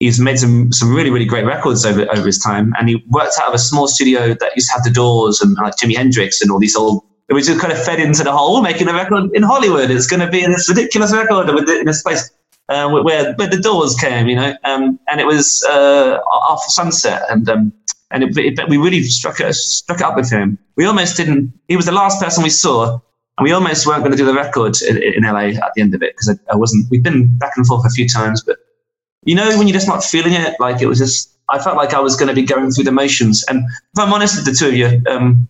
[0.00, 3.34] he's made some some really really great records over over his time, and he worked
[3.40, 6.40] out of a small studio that used to have the Doors and like Jimi Hendrix
[6.40, 7.04] and all these old.
[7.28, 9.90] It was just kind of fed into the whole making a record in Hollywood.
[9.90, 12.30] It's going to be this ridiculous record in this place
[12.68, 16.18] uh, where where the Doors came, you know, um, and it was uh,
[16.50, 17.72] after sunset, and um,
[18.10, 20.58] and it, it, we really struck it struck it up with him.
[20.76, 21.52] We almost didn't.
[21.68, 23.00] He was the last person we saw,
[23.38, 25.94] and we almost weren't going to do the record in, in LA at the end
[25.94, 26.90] of it because I, I wasn't.
[26.90, 28.58] We'd been back and forth a few times, but
[29.24, 31.34] you know when you're just not feeling it, like it was just.
[31.50, 34.12] I felt like I was going to be going through the motions, and if I'm
[34.12, 35.48] honest with the two of you, um,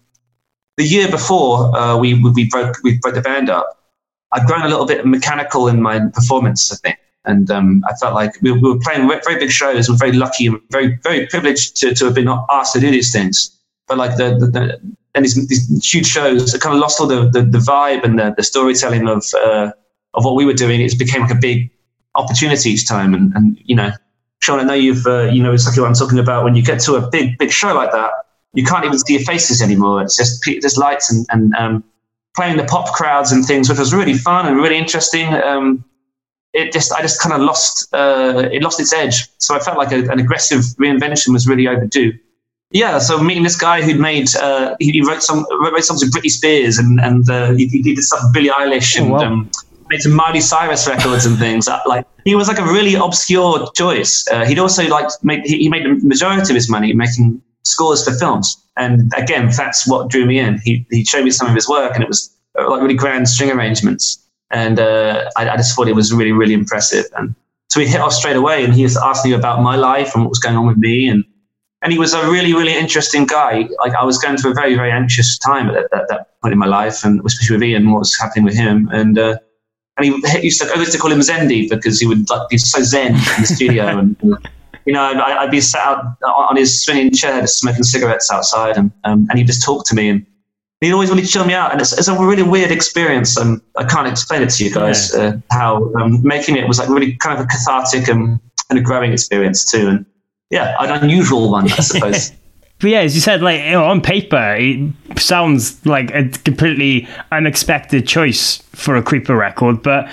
[0.77, 3.79] the year before uh, we we broke we broke the band up,
[4.33, 6.99] I'd grown a little bit mechanical in my performance, I think.
[7.25, 9.89] And um, I felt like we, we, were playing very big shows.
[9.89, 13.13] We're very lucky and very, very privileged to, to have been asked to do these
[13.13, 13.55] things.
[13.87, 17.29] But like the, the, the and these, these huge shows, kind of lost all the,
[17.31, 19.73] the, the vibe and the, the storytelling of uh,
[20.15, 20.81] of what we were doing.
[20.81, 21.71] It became like a big
[22.15, 23.15] opportunity each time.
[23.15, 23.91] And, and you know,
[24.41, 26.45] Sean, I know you've uh, you know exactly what I'm talking about.
[26.45, 28.11] When you get to a big big show like that,
[28.55, 30.03] you can't even see your faces anymore.
[30.03, 31.85] It's just just lights and and um,
[32.37, 35.35] playing the pop crowds and things, which was really fun and really interesting.
[35.35, 35.85] Um,
[36.53, 39.27] it just I just kind of lost uh, it lost its edge.
[39.39, 42.13] So I felt like a, an aggressive reinvention was really overdue.
[42.71, 46.31] Yeah, so meeting this guy who'd made uh, he, wrote some wrote songs with Britney
[46.31, 49.13] Spears and and uh, he, he, did stuff with Billie Eilish oh, and.
[49.13, 49.19] Wow.
[49.21, 49.51] um,
[49.91, 51.67] made some Miley Cyrus records and things.
[51.67, 54.29] Uh, like he was like a really obscure choice.
[54.31, 58.05] Uh, he'd also like made he, he made the majority of his money making scores
[58.05, 58.63] for films.
[58.77, 60.59] And again, that's what drew me in.
[60.59, 63.31] He he showed me some of his work, and it was uh, like really grand
[63.31, 67.05] string arrangements and uh, I, I, just thought it was really, really impressive.
[67.17, 67.35] And
[67.69, 70.25] so we hit off straight away, and he was asking me about my life and
[70.25, 71.25] what was going on with me, and
[71.83, 73.69] and he was a really, really interesting guy.
[73.79, 76.53] Like I was going through a very, very anxious time at that, that, that point
[76.53, 79.19] in my life, and especially with Ian, what was happening with him, and.
[79.19, 79.39] Uh,
[79.97, 82.57] and he used to, I used to call him Zendy because he would like be
[82.57, 84.17] so zen in the studio, and
[84.87, 88.77] you know, I'd, I'd, be sat out on his swinging chair, just smoking cigarettes outside,
[88.77, 90.25] and um, and he'd just talk to me, and
[90.81, 93.37] he always to chill me out, and it's, it's a really weird experience.
[93.37, 95.21] And I can't explain it to you guys yeah.
[95.21, 98.39] uh, how um, making it was like really kind of a cathartic and,
[98.71, 99.89] and a growing experience too.
[99.89, 100.07] And
[100.51, 102.33] yeah, an unusual one, I suppose.
[102.81, 107.09] But yeah, as you said, like you know, on paper, it sounds like a completely
[107.33, 109.83] unexpected choice for a creeper record.
[109.83, 110.09] But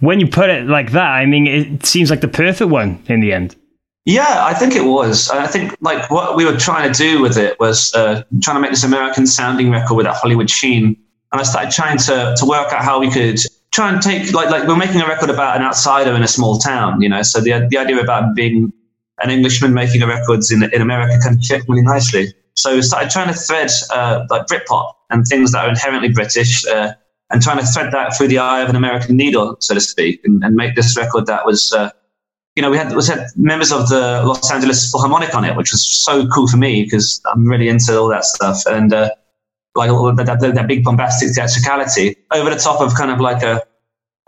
[0.00, 3.20] when you put it like that, I mean, it seems like the perfect one in
[3.20, 3.56] the end.
[4.04, 5.30] Yeah, I think it was.
[5.30, 8.60] I think like what we were trying to do with it was uh, trying to
[8.60, 10.96] make this American sounding record with that Hollywood sheen.
[11.32, 13.38] And I started trying to to work out how we could
[13.72, 16.58] try and take like like we're making a record about an outsider in a small
[16.58, 17.22] town, you know.
[17.22, 18.72] So the the idea about being
[19.22, 22.34] an Englishman making a records in in America kind of fit really nicely.
[22.54, 26.66] So we started trying to thread uh, like Britpop and things that are inherently British,
[26.66, 26.92] uh,
[27.30, 30.20] and trying to thread that through the eye of an American needle, so to speak,
[30.24, 31.90] and, and make this record that was uh,
[32.56, 35.72] you know, we had we had members of the Los Angeles Philharmonic on it, which
[35.72, 39.10] was so cool for me because I'm really into all that stuff and uh,
[39.74, 43.62] like that, that, that, big bombastic theatricality over the top of kind of like a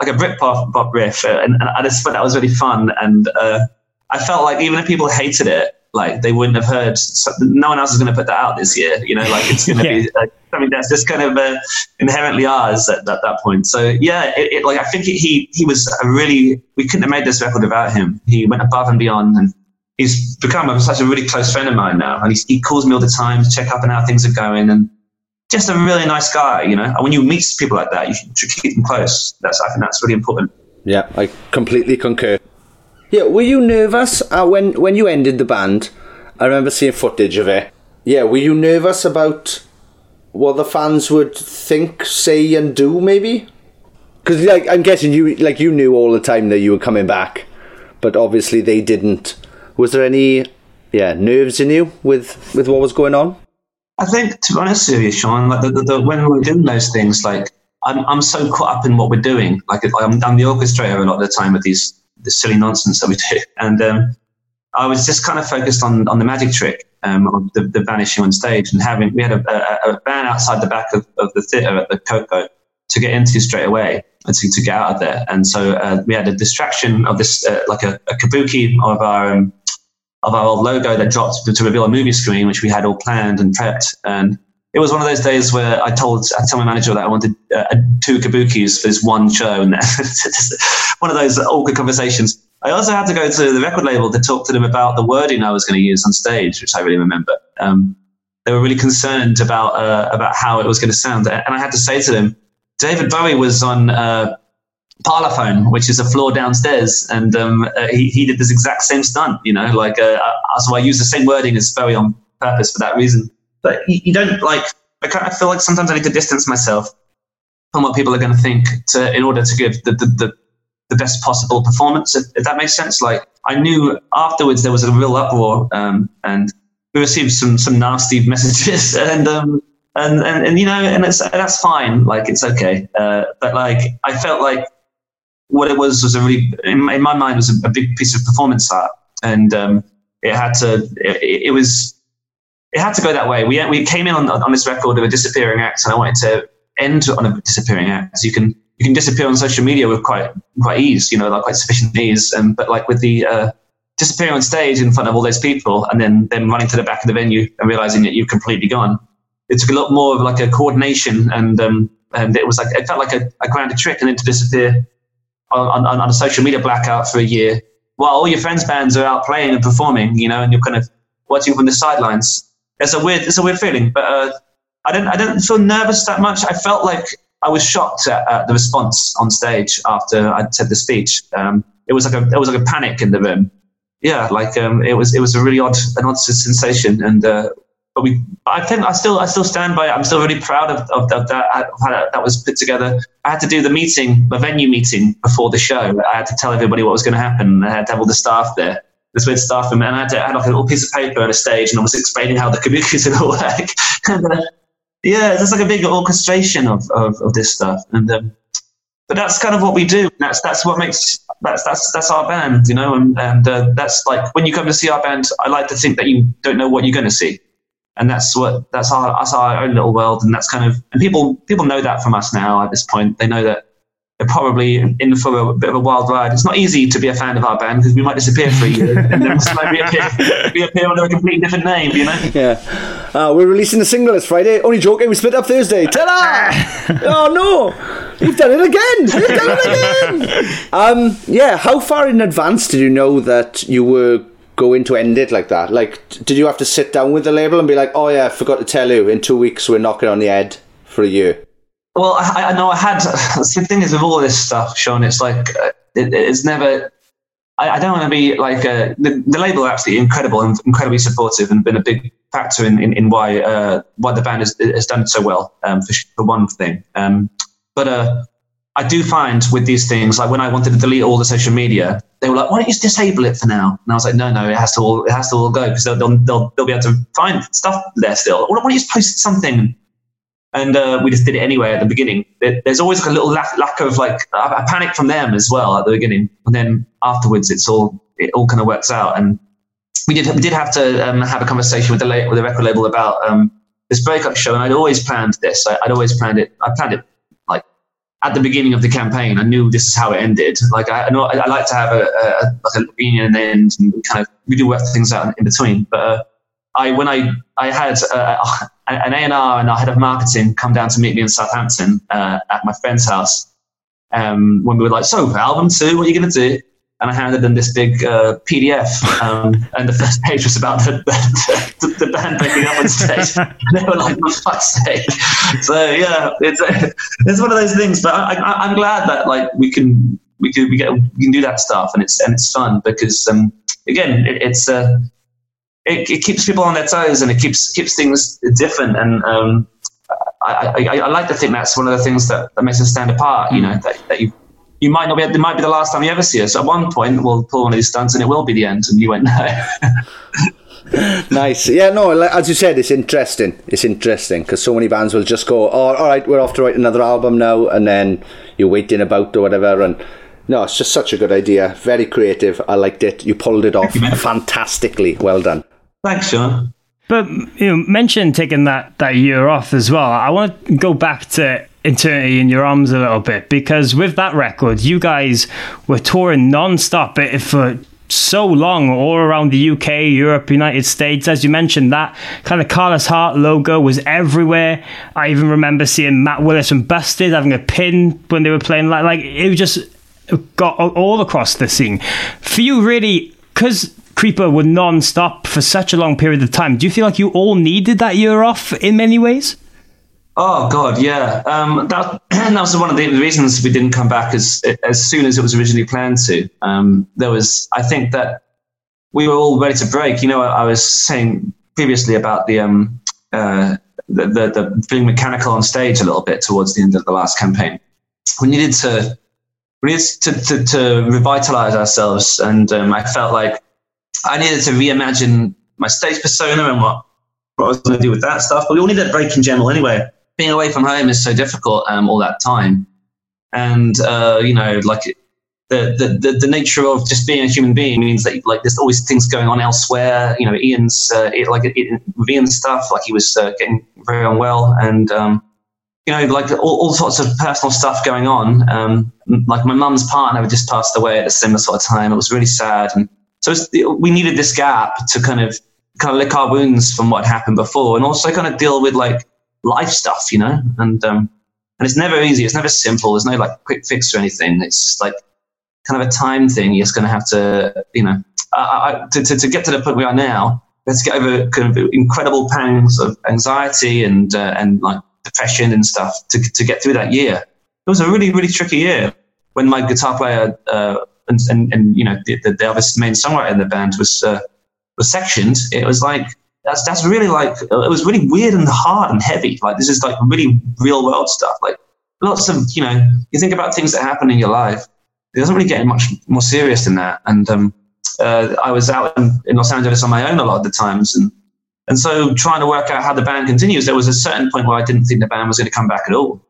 [0.00, 2.90] like a Britpop pop riff, and, and I just thought that was really fun.
[3.00, 3.66] And uh,
[4.12, 6.98] I felt like even if people hated it, like they wouldn't have heard.
[7.40, 9.04] No one else is going to put that out this year.
[9.04, 10.02] You know, like it's going to yeah.
[10.02, 11.58] be like, something that's just kind of uh,
[11.98, 13.66] inherently ours at, at, that point.
[13.66, 17.10] So yeah, it, it, like I think he he was a really we couldn't have
[17.10, 18.20] made this record without him.
[18.26, 19.52] He went above and beyond, and
[19.98, 22.22] he's become a, such a really close friend of mine now.
[22.22, 24.32] And he, he calls me all the time to check up on how things are
[24.32, 24.90] going, and
[25.50, 26.62] just a really nice guy.
[26.62, 29.34] You know, and when you meet people like that, you should keep them close.
[29.40, 30.52] That's I think that's really important.
[30.84, 32.38] Yeah, I completely concur.
[33.12, 35.90] Yeah, were you nervous uh, when when you ended the band?
[36.40, 37.70] I remember seeing footage of it.
[38.04, 39.62] Yeah, were you nervous about
[40.32, 43.02] what the fans would think, say, and do?
[43.02, 43.48] Maybe
[44.24, 47.06] because like I'm guessing you like you knew all the time that you were coming
[47.06, 47.44] back,
[48.00, 49.36] but obviously they didn't.
[49.76, 50.46] Was there any
[50.90, 53.36] yeah nerves in you with with what was going on?
[53.98, 56.40] I think, to be honest with you, Sean, like the, the, the, when we were
[56.40, 57.50] doing those things, like
[57.84, 59.60] I'm, I'm so caught up in what we're doing.
[59.68, 63.00] Like I'm, I'm the orchestrator a lot of the time with these the silly nonsense
[63.00, 63.40] that we do.
[63.58, 64.16] And um,
[64.74, 67.82] I was just kind of focused on, on the magic trick um, of the, the
[67.82, 71.06] vanishing on stage and having, we had a, a, a van outside the back of,
[71.18, 72.48] of the theatre at the Koko
[72.88, 75.24] to get into straight away and to, to get out of there.
[75.28, 79.00] And so uh, we had a distraction of this, uh, like a, a, kabuki of
[79.00, 79.52] our, um,
[80.22, 82.96] of our old logo that dropped to reveal a movie screen, which we had all
[82.96, 83.94] planned and prepped.
[84.04, 84.38] And
[84.74, 87.08] it was one of those days where I told I told my manager that I
[87.08, 87.64] wanted uh,
[88.00, 89.74] two kabukis for this one show, and
[91.00, 92.42] one of those awkward conversations.
[92.62, 95.04] I also had to go to the record label to talk to them about the
[95.04, 97.36] wording I was going to use on stage, which I really remember.
[97.58, 97.96] Um,
[98.46, 101.58] they were really concerned about uh, about how it was going to sound, and I
[101.58, 102.36] had to say to them,
[102.78, 104.36] David Bowie was on uh,
[105.04, 109.02] Parlophone, which is a floor downstairs, and um, uh, he he did this exact same
[109.02, 109.38] stunt.
[109.44, 110.18] You know, like uh,
[110.58, 113.30] so I used the same wording as Bowie on purpose for that reason.
[113.62, 114.64] But you, you don't like.
[115.02, 116.88] I, of feel like sometimes I need to distance myself
[117.72, 120.32] from what people are going to think to in order to give the the, the,
[120.90, 122.14] the best possible performance.
[122.14, 123.00] If, if, that makes sense.
[123.00, 126.52] Like I knew afterwards there was a real uproar, um, and
[126.94, 129.62] we received some some nasty messages, and um,
[129.96, 132.04] and, and and you know, and it's that's fine.
[132.04, 132.88] Like it's okay.
[132.98, 134.66] Uh, but like I felt like
[135.48, 138.18] what it was was a really in, in my mind was a, a, big piece
[138.18, 138.90] of performance art,
[139.22, 139.84] and um,
[140.22, 140.88] it had to.
[140.96, 141.94] It, it was
[142.72, 143.44] it had to go that way.
[143.44, 146.14] We we came in on on this record of a disappearing act, and I wanted
[146.16, 146.48] to
[146.78, 148.24] end on a disappearing act.
[148.24, 151.42] You can you can disappear on social media with quite quite ease, you know, like
[151.42, 152.32] quite sufficient ease.
[152.32, 153.52] Um, but like with the uh,
[153.98, 156.82] disappearing on stage in front of all those people, and then then running to the
[156.82, 158.98] back of the venue and realizing that you've completely gone,
[159.50, 162.74] it took a lot more of like a coordination, and um, and it was like
[162.74, 164.86] it felt like a, a grounded trick, and then to disappear
[165.50, 167.60] on, on, on a social media blackout for a year
[167.96, 170.76] while all your friends' bands are out playing and performing, you know, and you're kind
[170.76, 170.88] of
[171.28, 172.51] watching from the sidelines
[172.82, 173.90] it's a weird it's a weird feeling.
[173.90, 174.32] But uh,
[174.84, 176.44] I didn't I didn't feel nervous that much.
[176.44, 177.06] I felt like
[177.42, 181.22] I was shocked at, at the response on stage after I'd said the speech.
[181.34, 183.50] Um, it was like a it was like a panic in the room.
[184.00, 187.50] Yeah, like um, it was it was a really odd an odd sensation, and uh,
[187.94, 189.90] but we I think I still I still stand by it.
[189.90, 193.00] I'm still really proud of, of, of that how that was put together.
[193.24, 196.00] I had to do the meeting, the venue meeting before the show.
[196.12, 197.62] I had to tell everybody what was going to happen.
[197.62, 198.82] I had to have all the staff there
[199.14, 199.72] this weird stuff.
[199.72, 201.34] And, and I, had to, I had like a little piece of paper on a
[201.34, 203.68] stage and I was explaining how the kabukis would all work.
[204.08, 204.42] and, uh,
[205.02, 207.82] yeah, there's like a big orchestration of, of, of this stuff.
[207.92, 208.32] And, um,
[209.08, 210.08] but that's kind of what we do.
[210.18, 214.04] That's, that's what makes, that's, that's, that's our band, you know, and, and uh, that's
[214.06, 216.56] like, when you come to see our band, I like to think that you don't
[216.56, 217.40] know what you're going to see.
[217.96, 220.22] And that's what, that's our, that's our own little world.
[220.22, 223.18] And that's kind of, and people, people know that from us now at this point.
[223.18, 223.66] They know that
[224.28, 226.32] probably in for a bit of a wild ride.
[226.32, 228.66] It's not easy to be a fan of our band because we might disappear for
[228.66, 232.30] a year and then we might reappear, reappear under a completely different name, you know?
[232.32, 233.10] Yeah.
[233.14, 234.60] Uh, we're releasing the single this Friday.
[234.60, 235.86] Only joking, we split up Thursday.
[235.86, 236.98] Ta-da!
[237.04, 238.26] oh no!
[238.26, 239.00] You've done it again!
[239.00, 240.68] You've done it again!
[240.72, 244.24] um, yeah, how far in advance did you know that you were
[244.56, 245.72] going to end it like that?
[245.72, 248.26] Like, did you have to sit down with the label and be like, oh yeah,
[248.26, 251.08] I forgot to tell you, in two weeks we're knocking on the head for a
[251.08, 251.46] year?
[251.94, 252.98] Well, I, I know I had.
[253.36, 256.90] The thing is with all this stuff, Sean, it's like uh, it, it's never.
[257.58, 260.58] I, I don't want to be like uh, the, the label are absolutely incredible and
[260.64, 264.40] incredibly supportive and been a big factor in, in, in why uh, why the band
[264.40, 266.82] has, has done so well um, for, for one thing.
[266.94, 267.28] Um,
[267.74, 268.24] but uh,
[268.76, 271.52] I do find with these things, like when I wanted to delete all the social
[271.52, 274.06] media, they were like, "Why don't you just disable it for now?" And I was
[274.06, 276.54] like, "No, no, it has to all it has to all go because they'll, they'll
[276.56, 278.46] they'll be able to find stuff there still.
[278.46, 279.74] Why don't you just post something
[280.54, 282.24] and uh, we just did it anyway at the beginning.
[282.40, 285.78] There's always like a little lack, lack of like a panic from them as well
[285.78, 289.18] at the beginning, and then afterwards it's all it all kind of works out.
[289.18, 289.38] And
[290.06, 292.64] we did we did have to um, have a conversation with the with the record
[292.64, 293.50] label about um,
[293.88, 295.66] this breakup show, and I'd always planned this.
[295.66, 296.52] I, would always planned it.
[296.60, 297.04] I planned it
[297.48, 297.64] like
[298.22, 299.38] at the beginning of the campaign.
[299.38, 300.58] I knew this is how it ended.
[300.70, 303.36] Like I, I know I, I like to have a, a, like a beginning and
[303.36, 306.00] end, and kind of we do work things out in between, but.
[306.00, 306.22] Uh,
[306.74, 308.38] I when I I had uh,
[308.88, 312.40] an A&R and our head of marketing come down to meet me in Southampton uh,
[312.50, 313.52] at my friend's house
[314.12, 316.60] um, when we were like, so album two, what are you going to do?
[317.00, 318.86] And I handed them this big uh, PDF,
[319.20, 322.88] um, and the first page was about the, the, the, the band breaking up on
[322.88, 323.36] stage.
[323.36, 325.10] and they were like, for fuck's sake.
[325.62, 326.60] So yeah, it's
[327.26, 328.02] it's one of those things.
[328.02, 331.40] But I, am glad that like we can we can we get we can do
[331.40, 333.52] that stuff, and it's and it's fun because um,
[333.88, 335.00] again, it, it's uh,
[335.84, 338.96] it, it, keeps people on their toes and it keeps keeps things different.
[338.96, 339.66] And um,
[340.42, 342.90] I, I, I, like to think that's one of the things that, that makes us
[342.90, 343.52] stand apart.
[343.52, 344.32] You know, that, that you
[344.80, 346.56] you might not be it might be the last time you ever see us.
[346.56, 348.84] At one point, we'll pull one of these stunts and it will be the end.
[348.90, 349.66] And you went no.
[351.30, 351.68] nice.
[351.68, 353.58] Yeah, no, as you said, it's interesting.
[353.68, 356.62] It's interesting because so many bands will just go, oh, all right, we're off to
[356.62, 358.24] write another album now, and then
[358.58, 359.82] you're waiting about or whatever.
[359.82, 360.04] And
[360.48, 361.74] no, it's just such a good idea.
[361.78, 362.60] Very creative.
[362.68, 363.24] I liked it.
[363.24, 365.16] You pulled it off fantastically.
[365.20, 365.64] Well done.
[366.02, 366.72] Thanks, Sean.
[367.08, 370.10] But you know, mention taking that, that year off as well.
[370.10, 374.16] I want to go back to Eternity in Your Arms a little bit because with
[374.16, 375.46] that record, you guys
[375.86, 377.78] were touring non-stop for
[378.08, 381.28] so long all around the UK, Europe, United States.
[381.28, 384.84] As you mentioned, that kind of Callous Heart logo was everywhere.
[385.16, 388.88] I even remember seeing Matt Willis and Busted having a pin when they were playing.
[388.88, 389.78] Like, like it just
[390.56, 392.00] got all across the scene.
[392.40, 396.86] For you, really, because Creeper were non-stop for such a long period of time, do
[396.86, 399.56] you feel like you all needed that year off in many ways?
[400.36, 401.42] Oh God, yeah.
[401.44, 405.26] Um, that that was one of the reasons we didn't come back as as soon
[405.26, 406.48] as it was originally planned to.
[406.62, 408.42] Um, there was, I think that
[409.12, 410.22] we were all ready to break.
[410.22, 413.00] You know, I, I was saying previously about the um
[413.32, 413.76] uh,
[414.08, 417.12] the, the the being mechanical on stage a little bit towards the end of the
[417.12, 417.78] last campaign.
[418.40, 419.18] We needed to
[419.82, 423.62] we needed to to, to revitalize ourselves, and um, I felt like
[424.24, 427.04] I needed to reimagine my stage persona and what
[427.56, 428.64] what I was going to do with that stuff.
[428.68, 431.32] But we all needed a break in general anyway being away from home is so
[431.32, 432.86] difficult um, all that time.
[433.52, 435.02] And, uh, you know, like
[435.68, 438.78] the, the, the, the, nature of just being a human being means that like there's
[438.78, 440.36] always things going on elsewhere.
[440.38, 444.24] You know, Ian's uh, it, like it, Ian's stuff, like he was uh, getting very
[444.24, 445.42] unwell, and um,
[446.06, 448.68] you know, like all, all, sorts of personal stuff going on.
[448.68, 449.12] Um,
[449.46, 452.12] like my mum's partner had just passed away at a similar sort of time.
[452.12, 453.08] It was really sad, and
[453.42, 453.54] so
[453.96, 455.58] we needed this gap to kind of
[455.98, 458.94] kind of lick our wounds from what happened before, and also kind of deal with
[458.94, 459.26] like
[459.64, 461.28] life stuff, you know, and um,
[461.78, 462.44] and it's never easy.
[462.44, 463.12] It's never simple.
[463.12, 464.62] There's no like quick fix or anything.
[464.62, 465.14] It's just like
[465.86, 466.72] kind of a time thing.
[466.72, 468.22] You're just going to have to, you know,
[468.52, 470.62] I, to, to, to get to the point we are now.
[470.86, 475.84] Let's get over kind of incredible pangs of anxiety and uh, and like depression and
[475.84, 477.44] stuff to to get through that year.
[477.86, 479.14] It was a really really tricky year
[479.54, 483.12] when my guitar player uh, and, and, and you know the, the, the other main
[483.12, 484.40] songwriter in the band was uh,
[484.96, 485.56] was sectioned.
[485.72, 486.26] It was like
[486.64, 489.58] that's that's really like it was really weird and hard and heavy.
[489.62, 491.56] Like this is like really real world stuff.
[491.62, 491.76] Like
[492.22, 494.84] lots of you know, you think about things that happen in your life.
[495.34, 497.22] It doesn't really get much more serious than that.
[497.26, 497.74] And um,
[498.20, 500.70] uh, I was out in, in, Los Angeles on my own a lot of the
[500.70, 501.32] times, and
[501.88, 503.86] and so trying to work out how the band continues.
[503.86, 505.88] There was a certain point where I didn't think the band was going to come
[505.88, 506.46] back at all.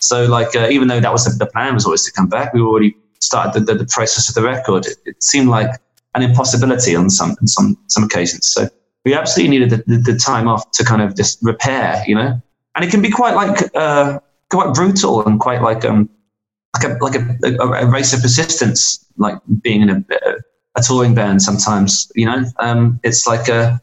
[0.00, 2.52] So like uh, even though that was the, the, plan was always to come back,
[2.52, 4.86] we were already started the, the, the process of the record.
[4.86, 5.70] It, it seemed like
[6.14, 8.46] an impossibility on some on some some occasions.
[8.48, 8.68] So
[9.04, 12.40] we absolutely needed the, the, time off to kind of just repair, you know.
[12.74, 14.20] And it can be quite like uh,
[14.50, 16.08] quite brutal and quite like um
[16.74, 20.04] like a like a, a, a race of persistence, like being in a,
[20.76, 21.42] a touring band.
[21.42, 23.80] Sometimes, you know, um, it's like a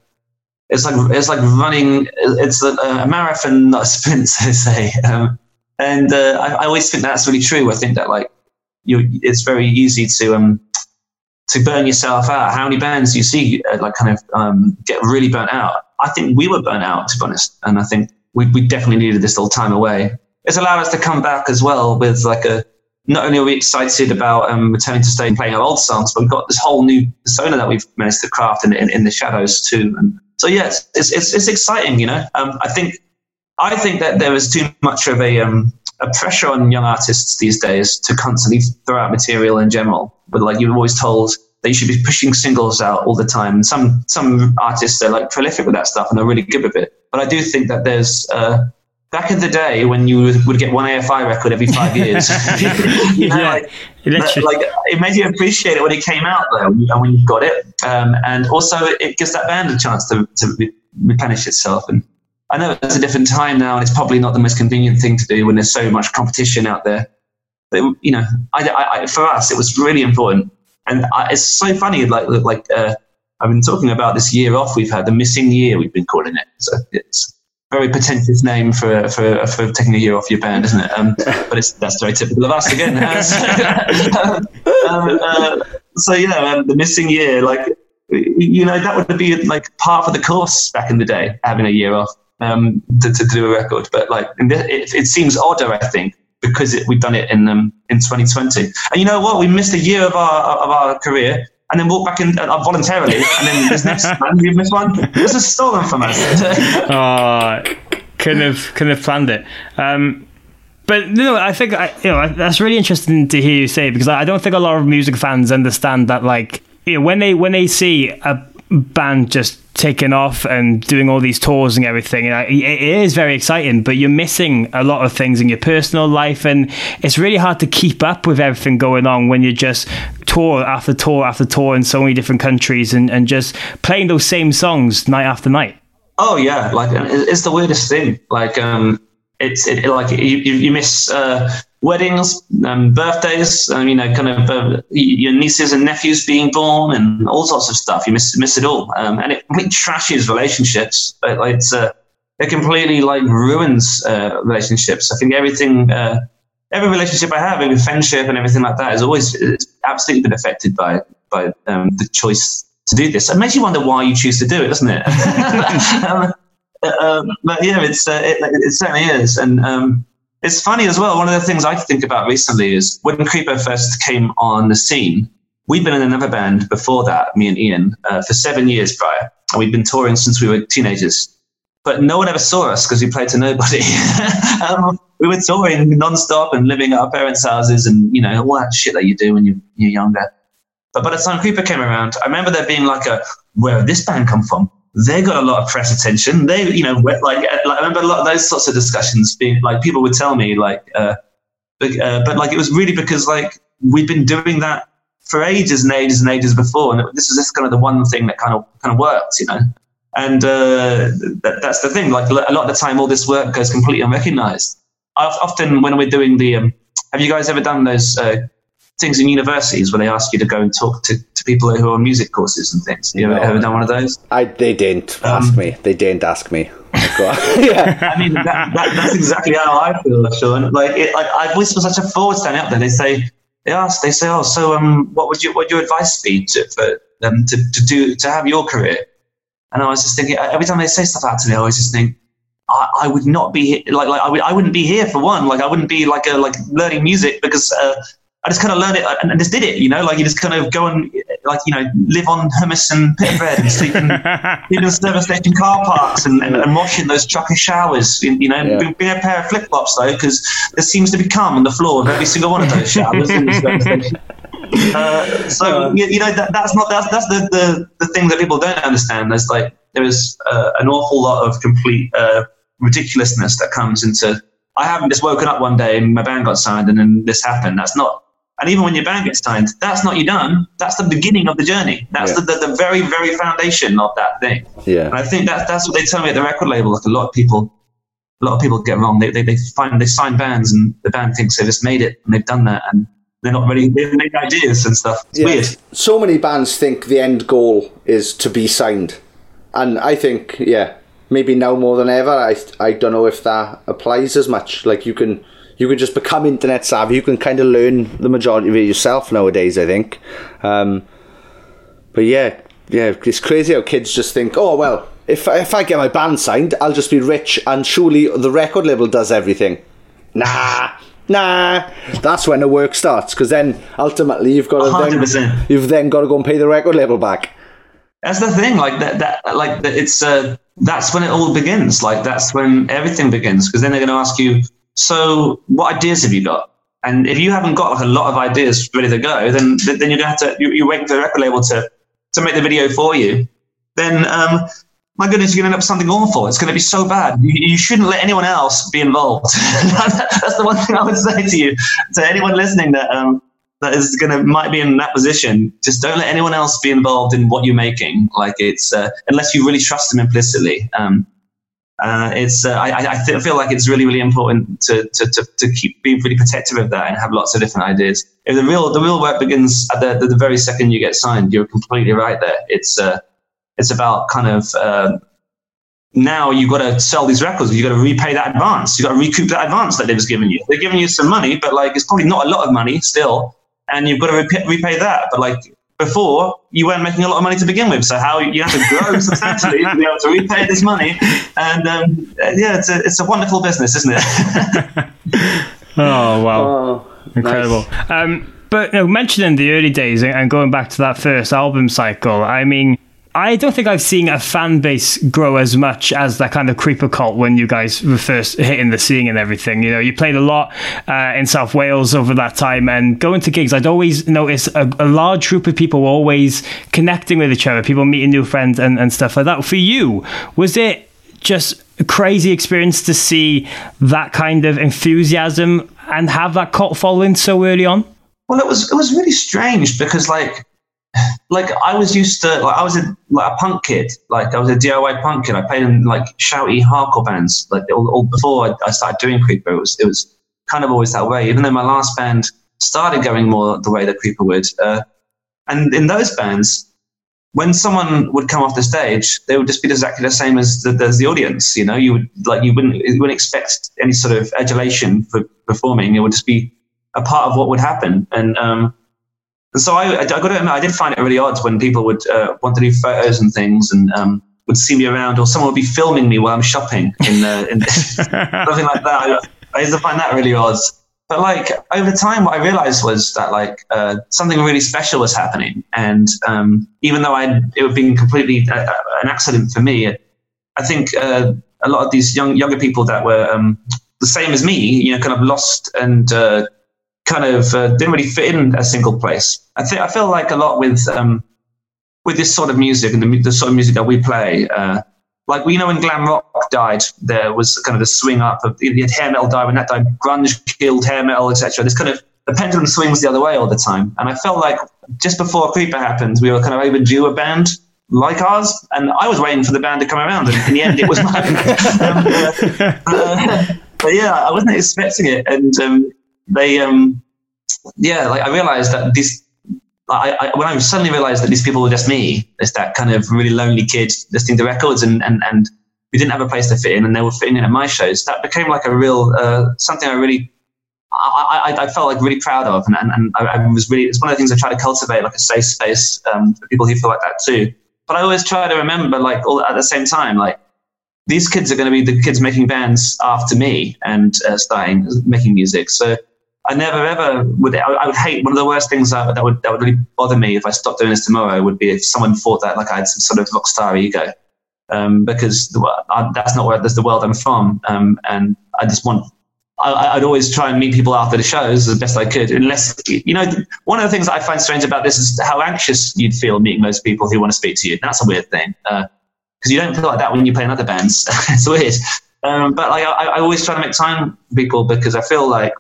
[0.70, 2.08] it's like it's like running.
[2.18, 4.92] It's a, a marathon, not a sprint, so to say.
[5.04, 5.38] Um,
[5.80, 7.72] and uh, I, I always think that's really true.
[7.72, 8.32] I think that like
[8.98, 10.60] it's very easy to um
[11.50, 12.54] to burn yourself out.
[12.54, 15.74] How many bands do you see uh, like kind of um, get really burnt out?
[16.00, 18.98] I think we were burnt out, to be honest, and I think we, we definitely
[18.98, 20.16] needed this little time away.
[20.46, 22.64] It's allowed us to come back as well with like a.
[23.08, 26.14] Not only are we excited about um, returning to stay and playing our old songs,
[26.14, 29.04] but we've got this whole new persona that we've managed to craft in, in, in
[29.04, 29.96] the shadows too.
[29.98, 32.00] And so yeah, it's, it's, it's exciting.
[32.00, 33.00] You know, um, I think
[33.60, 37.38] I think that there is too much of a um, a pressure on young artists
[37.38, 40.16] these days to constantly throw out material in general.
[40.30, 41.32] But like you're always told
[41.62, 43.56] that you should be pushing singles out all the time.
[43.56, 46.76] And some some artists are like prolific with that stuff and are really good with
[46.76, 46.94] it.
[47.12, 48.66] But I do think that there's uh,
[49.12, 52.30] back in the day when you would get one AFI record every five years.
[53.18, 53.72] you know, yeah, like,
[54.04, 57.44] like, it made you appreciate it when it came out though, and when you got
[57.44, 57.66] it.
[57.86, 60.72] Um, and also it gives that band a chance to, to
[61.04, 62.04] replenish itself and
[62.52, 65.18] I know it's a different time now, and it's probably not the most convenient thing
[65.18, 67.08] to do when there's so much competition out there.
[67.70, 68.24] But you know,
[68.54, 70.52] I, I, for us, it was really important,
[70.88, 72.06] and I, it's so funny.
[72.08, 72.96] Like, like uh,
[73.40, 76.36] I've been talking about this year off we've had, the missing year we've been calling
[76.36, 76.48] it.
[76.58, 77.38] So it's
[77.72, 80.98] a very pretentious name for for for taking a year off your band, isn't it?
[80.98, 82.98] Um, but it's that's very typical of us again.
[84.90, 85.64] um, uh,
[85.98, 87.78] so yeah, um, the missing year, like
[88.10, 91.68] you know, that would be like part of the course back in the day, having
[91.68, 93.90] a year off um, to, to, do a record.
[93.92, 97.74] But like, it, it seems odder, I think, because it, we've done it in um,
[97.90, 98.62] in 2020.
[98.62, 99.40] And you know what?
[99.40, 101.48] We missed a year of our of our career.
[101.72, 105.12] And then walk back in uh, voluntarily, and then this next one, missed one.
[105.12, 106.16] This is stolen from us.
[106.90, 107.62] oh,
[108.18, 109.46] couldn't have couldn't have planned it.
[109.78, 110.28] Um,
[110.90, 113.92] but you know, I think I, you know that's really interesting to hear you say
[113.92, 116.24] because I don't think a lot of music fans understand that.
[116.24, 121.10] Like, you know, when they when they see a band just taking off and doing
[121.10, 122.28] all these tours and everything.
[122.28, 126.08] and It is very exciting, but you're missing a lot of things in your personal
[126.08, 126.70] life, and
[127.02, 129.88] it's really hard to keep up with everything going on when you're just
[130.26, 134.26] tour after tour after tour in so many different countries and, and just playing those
[134.26, 135.78] same songs night after night.
[136.18, 138.20] Oh yeah, like it's the weirdest thing.
[138.30, 139.00] Like um,
[139.40, 141.50] it's it, like you, you miss uh,
[141.82, 146.96] weddings, um, birthdays, um, you know, kind of uh, your nieces and nephews being born,
[146.96, 148.06] and all sorts of stuff.
[148.08, 151.16] You miss miss it all, um, and it completely trashes relationships.
[151.22, 151.92] Like it's uh,
[152.40, 155.12] it completely like ruins uh, relationships.
[155.12, 156.22] I think everything, uh,
[156.72, 160.34] every relationship I have, every friendship and everything like that, is always it's absolutely been
[160.34, 161.02] affected by
[161.32, 163.30] by um, the choice to do this.
[163.30, 165.04] It makes you wonder why you choose to do it, doesn't it?
[166.10, 166.34] um,
[166.82, 170.06] uh, but yeah, it's uh, it, it, certainly is, and um,
[170.42, 171.18] it's funny as well.
[171.18, 174.76] One of the things I think about recently is when Creeper first came on the
[174.76, 175.30] scene.
[175.68, 179.32] We'd been in another band before that, me and Ian, uh, for seven years prior,
[179.52, 181.36] and we'd been touring since we were teenagers.
[181.84, 183.82] But no one ever saw us because we played to nobody.
[184.68, 188.60] um, we were touring non-stop and living at our parents' houses, and you know all
[188.60, 190.34] that shit that you do when you, you're younger.
[190.94, 193.24] But by the time Creeper came around, I remember there being like a,
[193.54, 194.72] where did this band come from?
[194.96, 196.48] They got a lot of press attention.
[196.48, 199.62] They, you know, like, like I remember a lot of those sorts of discussions being
[199.62, 201.16] like people would tell me like, uh,
[201.80, 204.90] but, uh, but like it was really because like we'd been doing that
[205.22, 208.04] for ages and ages and ages before, and this is just kind of the one
[208.06, 209.60] thing that kind of kind of works, you know.
[210.16, 211.12] And uh,
[211.44, 212.10] that, that's the thing.
[212.10, 214.80] Like a lot of the time, all this work goes completely unrecognized.
[215.16, 216.74] I've, often when we're doing the, um,
[217.14, 218.48] have you guys ever done those uh,
[219.00, 221.90] things in universities where they ask you to go and talk to, to people who
[221.90, 223.14] are on music courses and things.
[223.14, 223.36] Have you no.
[223.36, 224.20] ever, ever, done one of those?
[224.32, 225.76] I they didn't um, ask me.
[225.84, 226.70] They didn't ask me.
[226.94, 228.14] yeah.
[228.16, 230.72] I mean, that, that, that's exactly how I feel, Sean.
[230.72, 232.80] Like, it, like I've always been such a forward standing up there.
[232.80, 233.30] They say,
[233.66, 236.68] they ask, they say, oh, so um, what would you, what your advice be to,
[236.76, 238.98] for them to, to do to have your career?
[239.72, 241.78] And I was just thinking, every time they say stuff out to me, I always
[241.78, 242.18] just think,
[242.70, 245.48] I, I would not be like like I, would, I wouldn't be here for one.
[245.48, 247.96] Like I wouldn't be like a, like learning music because uh,
[248.46, 250.40] I just kind of learned it and just did it, you know, like you just
[250.40, 251.12] kind of go and
[251.44, 254.04] like, you know, live on hummus and pita bread and sleep in,
[254.72, 258.48] in the service station car parks and, and, and wash in those trucker showers, you
[258.48, 258.92] know, yeah.
[258.94, 261.72] bring a pair of flip flops though, because there seems to be cum on the
[261.72, 264.12] floor of every single one of those showers in the service.
[264.96, 268.38] Uh, so you, you know that, that's not that's that's the, the the thing that
[268.38, 269.32] people don't understand.
[269.32, 272.44] There's like there is uh, an awful lot of complete uh,
[272.80, 274.42] ridiculousness that comes into.
[274.76, 277.44] I haven't just woken up one day and my band got signed and then this
[277.44, 277.80] happened.
[277.80, 278.24] That's not
[278.62, 280.68] and even when your band gets signed, that's not you done.
[280.78, 282.08] That's the beginning of the journey.
[282.12, 282.42] That's yeah.
[282.42, 284.66] the, the, the, very, very foundation of that thing.
[284.86, 285.06] Yeah.
[285.06, 286.92] And I think that, that's what they tell me at the record label.
[286.92, 287.74] Like a lot of people,
[288.42, 289.20] a lot of people get wrong.
[289.20, 292.22] They, they, they find, they sign bands and the band thinks they've just made it
[292.26, 292.84] and they've done that.
[292.92, 293.08] And
[293.44, 295.26] they're not really, they've made ideas and stuff.
[295.30, 295.46] It's yeah.
[295.46, 295.66] weird.
[295.94, 299.20] So many bands think the end goal is to be signed.
[299.74, 300.98] And I think, yeah,
[301.30, 304.86] maybe now more than ever, I, I don't know if that applies as much.
[304.86, 305.46] Like you can,
[305.80, 307.16] you can just become internet savvy.
[307.16, 309.78] You can kind of learn the majority of it yourself nowadays.
[309.78, 310.20] I think.
[310.62, 311.08] Um,
[312.14, 312.60] but yeah,
[312.90, 316.40] yeah, it's crazy how kids just think, oh well, if if I get my band
[316.40, 319.82] signed, I'll just be rich, and surely the record label does everything.
[320.36, 320.92] Nah.
[321.30, 321.88] Nah,
[322.22, 326.22] that's when the work starts because then ultimately you've got to then, you've then got
[326.22, 327.52] to go and pay the record label back.
[328.24, 332.02] That's the thing, like that, that like it's uh, that's when it all begins.
[332.02, 334.64] Like that's when everything begins because then they're going to ask you,
[335.00, 336.72] so, what ideas have you got?
[337.04, 340.10] And if you haven't got like a lot of ideas ready to go, then then
[340.10, 341.90] you're gonna have to you, you wait for the record label to
[342.34, 343.48] to make the video for you.
[343.96, 344.68] Then, um,
[345.16, 346.48] my goodness, you're gonna end up something awful.
[346.48, 347.40] It's gonna be so bad.
[347.42, 349.46] You, you shouldn't let anyone else be involved.
[349.54, 351.78] That's the one thing I would say to you,
[352.16, 353.42] to anyone listening that um,
[353.80, 355.72] that is gonna might be in that position.
[355.82, 358.28] Just don't let anyone else be involved in what you're making.
[358.38, 360.90] Like it's uh, unless you really trust them implicitly.
[361.00, 361.26] Um,
[362.02, 365.72] uh, it's uh, I, I feel like it's really really important to, to, to, to,
[365.74, 368.26] keep being really protective of that and have lots of different ideas.
[368.46, 371.16] If the real the real work begins at the, the, the very second you get
[371.16, 372.58] signed, you're completely right there.
[372.68, 373.20] It's uh,
[373.78, 375.18] it's about kind of uh,
[376.14, 377.76] now you've got to sell these records.
[377.76, 378.98] You've got to repay that advance.
[378.98, 380.64] You've got to recoup that advance that they've given you.
[380.68, 383.58] They're giving you some money, but like it's probably not a lot of money still,
[383.92, 385.28] and you've got to repay, repay that.
[385.32, 385.58] But like
[386.00, 388.06] before you weren't making a lot of money to begin with.
[388.06, 391.20] So how you have to grow substantially to be able to repay this money.
[391.58, 394.24] And um, yeah, it's a, it's a wonderful business, isn't it?
[395.98, 396.66] oh, wow.
[396.66, 397.82] Oh, Incredible.
[397.92, 398.10] Nice.
[398.10, 401.90] Um, but you know, mentioning the early days and going back to that first album
[401.90, 402.98] cycle, I mean,
[403.36, 406.78] I don't think I've seen a fan base grow as much as that kind of
[406.78, 409.84] creeper cult when you guys were first hitting the scene and everything.
[409.84, 410.74] You know, you played a lot
[411.08, 414.90] uh, in South Wales over that time, and going to gigs, I'd always notice a,
[415.00, 419.00] a, large group of people always connecting with each other, people meeting new friends and,
[419.00, 419.64] and stuff like that.
[419.64, 420.26] For you,
[420.56, 421.08] was it
[421.40, 423.68] just a crazy experience to see
[424.02, 428.04] that kind of enthusiasm and have that cult following so early on?
[428.48, 430.66] Well, it was it was really strange because like
[431.50, 434.60] like I was used to like I was a like a punk kid like I
[434.60, 438.24] was a DIY punk kid I played in like shouty hardcore bands like all, all
[438.24, 440.38] before I, I, started doing Creeper it was it was
[440.70, 441.50] kind of always that way.
[441.50, 442.46] Even though my last band
[442.78, 445.02] started going more the way that Creeper would, uh,
[445.68, 446.86] and in those bands,
[447.54, 450.84] when someone would come off the stage, they would just be exactly the same as
[450.84, 451.76] the, as the audience.
[451.76, 455.44] You know, you would like you wouldn't you wouldn't expect any sort of adulation for
[455.68, 456.16] performing.
[456.16, 456.74] It would just be
[457.16, 458.28] a part of what would happen.
[458.32, 458.94] And um,
[459.74, 462.04] and so I, I got to admit, I did find it really odd when people
[462.06, 465.46] would uh, want to do photos and things and um, would see me around, or
[465.46, 469.06] someone would be filming me while I'm shopping in, uh, in something like that.
[469.06, 469.40] I,
[469.76, 470.78] I used to find that really odd.
[471.28, 475.36] But like over time, what I realized was that like uh, something really special was
[475.36, 479.80] happening, and um, even though I it would been completely uh, uh, an accident for
[479.80, 480.08] me,
[480.78, 481.54] I think uh,
[481.84, 483.78] a lot of these young younger people that were um,
[484.20, 486.66] the same as me, you know, kind of lost and uh,
[487.30, 489.60] kind of uh, didn't really fit in a single place.
[489.78, 491.44] I think I feel like a lot with um,
[492.26, 494.68] with this sort of music and the, the sort of music that we play
[495.50, 498.78] like we know when glam rock died, there was kind of a swing up of
[498.80, 501.84] you had hair metal die when that died, grunge killed hair metal, etc.
[501.84, 504.60] This kind of the pendulum swings the other way all the time, and I felt
[504.60, 504.80] like
[505.18, 507.70] just before Creeper happened, we were kind of overdue a band
[508.10, 510.84] like ours, and I was waiting for the band to come around, and in the
[510.84, 511.34] end, it was mine.
[512.00, 516.12] um, uh, uh, but yeah, I wasn't expecting it, and um,
[516.50, 517.22] they, um,
[517.96, 519.44] yeah, like I realized that this
[520.10, 523.12] I, I, when I suddenly realized that these people were just me, it's that kind
[523.12, 525.70] of really lonely kid listening to records and, and, and
[526.12, 527.86] who didn't have a place to fit in and they were fitting in at my
[527.86, 530.52] shows, that became like a real, uh, something I really,
[531.12, 532.84] I, I, I, felt like really proud of.
[532.88, 535.24] And, and, and I, was really, it's one of the things I try to cultivate,
[535.24, 537.74] like a safe space um, for people who feel like that too.
[538.08, 540.60] But I always try to remember, like, all at the same time, like,
[541.28, 545.08] these kids are going to be the kids making bands after me and uh, starting
[545.28, 545.92] making music.
[545.92, 546.18] So
[546.70, 547.76] I never ever would.
[547.76, 549.98] I, I, would hate one of the worst things that, that would that would really
[550.16, 552.92] bother me if I stopped doing this tomorrow would be if someone thought that like
[552.92, 554.32] I had some sort of rock star ego,
[554.90, 555.80] um, because the,
[556.12, 559.26] I, that's not where that's the world I'm from, um, and I just want.
[559.82, 563.02] I, would always try and meet people after the shows as best I could, unless
[563.08, 563.46] you know.
[563.86, 566.82] One of the things I find strange about this is how anxious you'd feel meeting
[566.82, 567.98] most people who want to speak to you.
[568.02, 570.70] That's a weird thing because uh, you don't feel like that when you play in
[570.70, 571.26] other bands.
[571.50, 571.94] it's weird.
[572.44, 575.50] Um, but like I, I always try to make time for people because I feel
[575.50, 575.74] like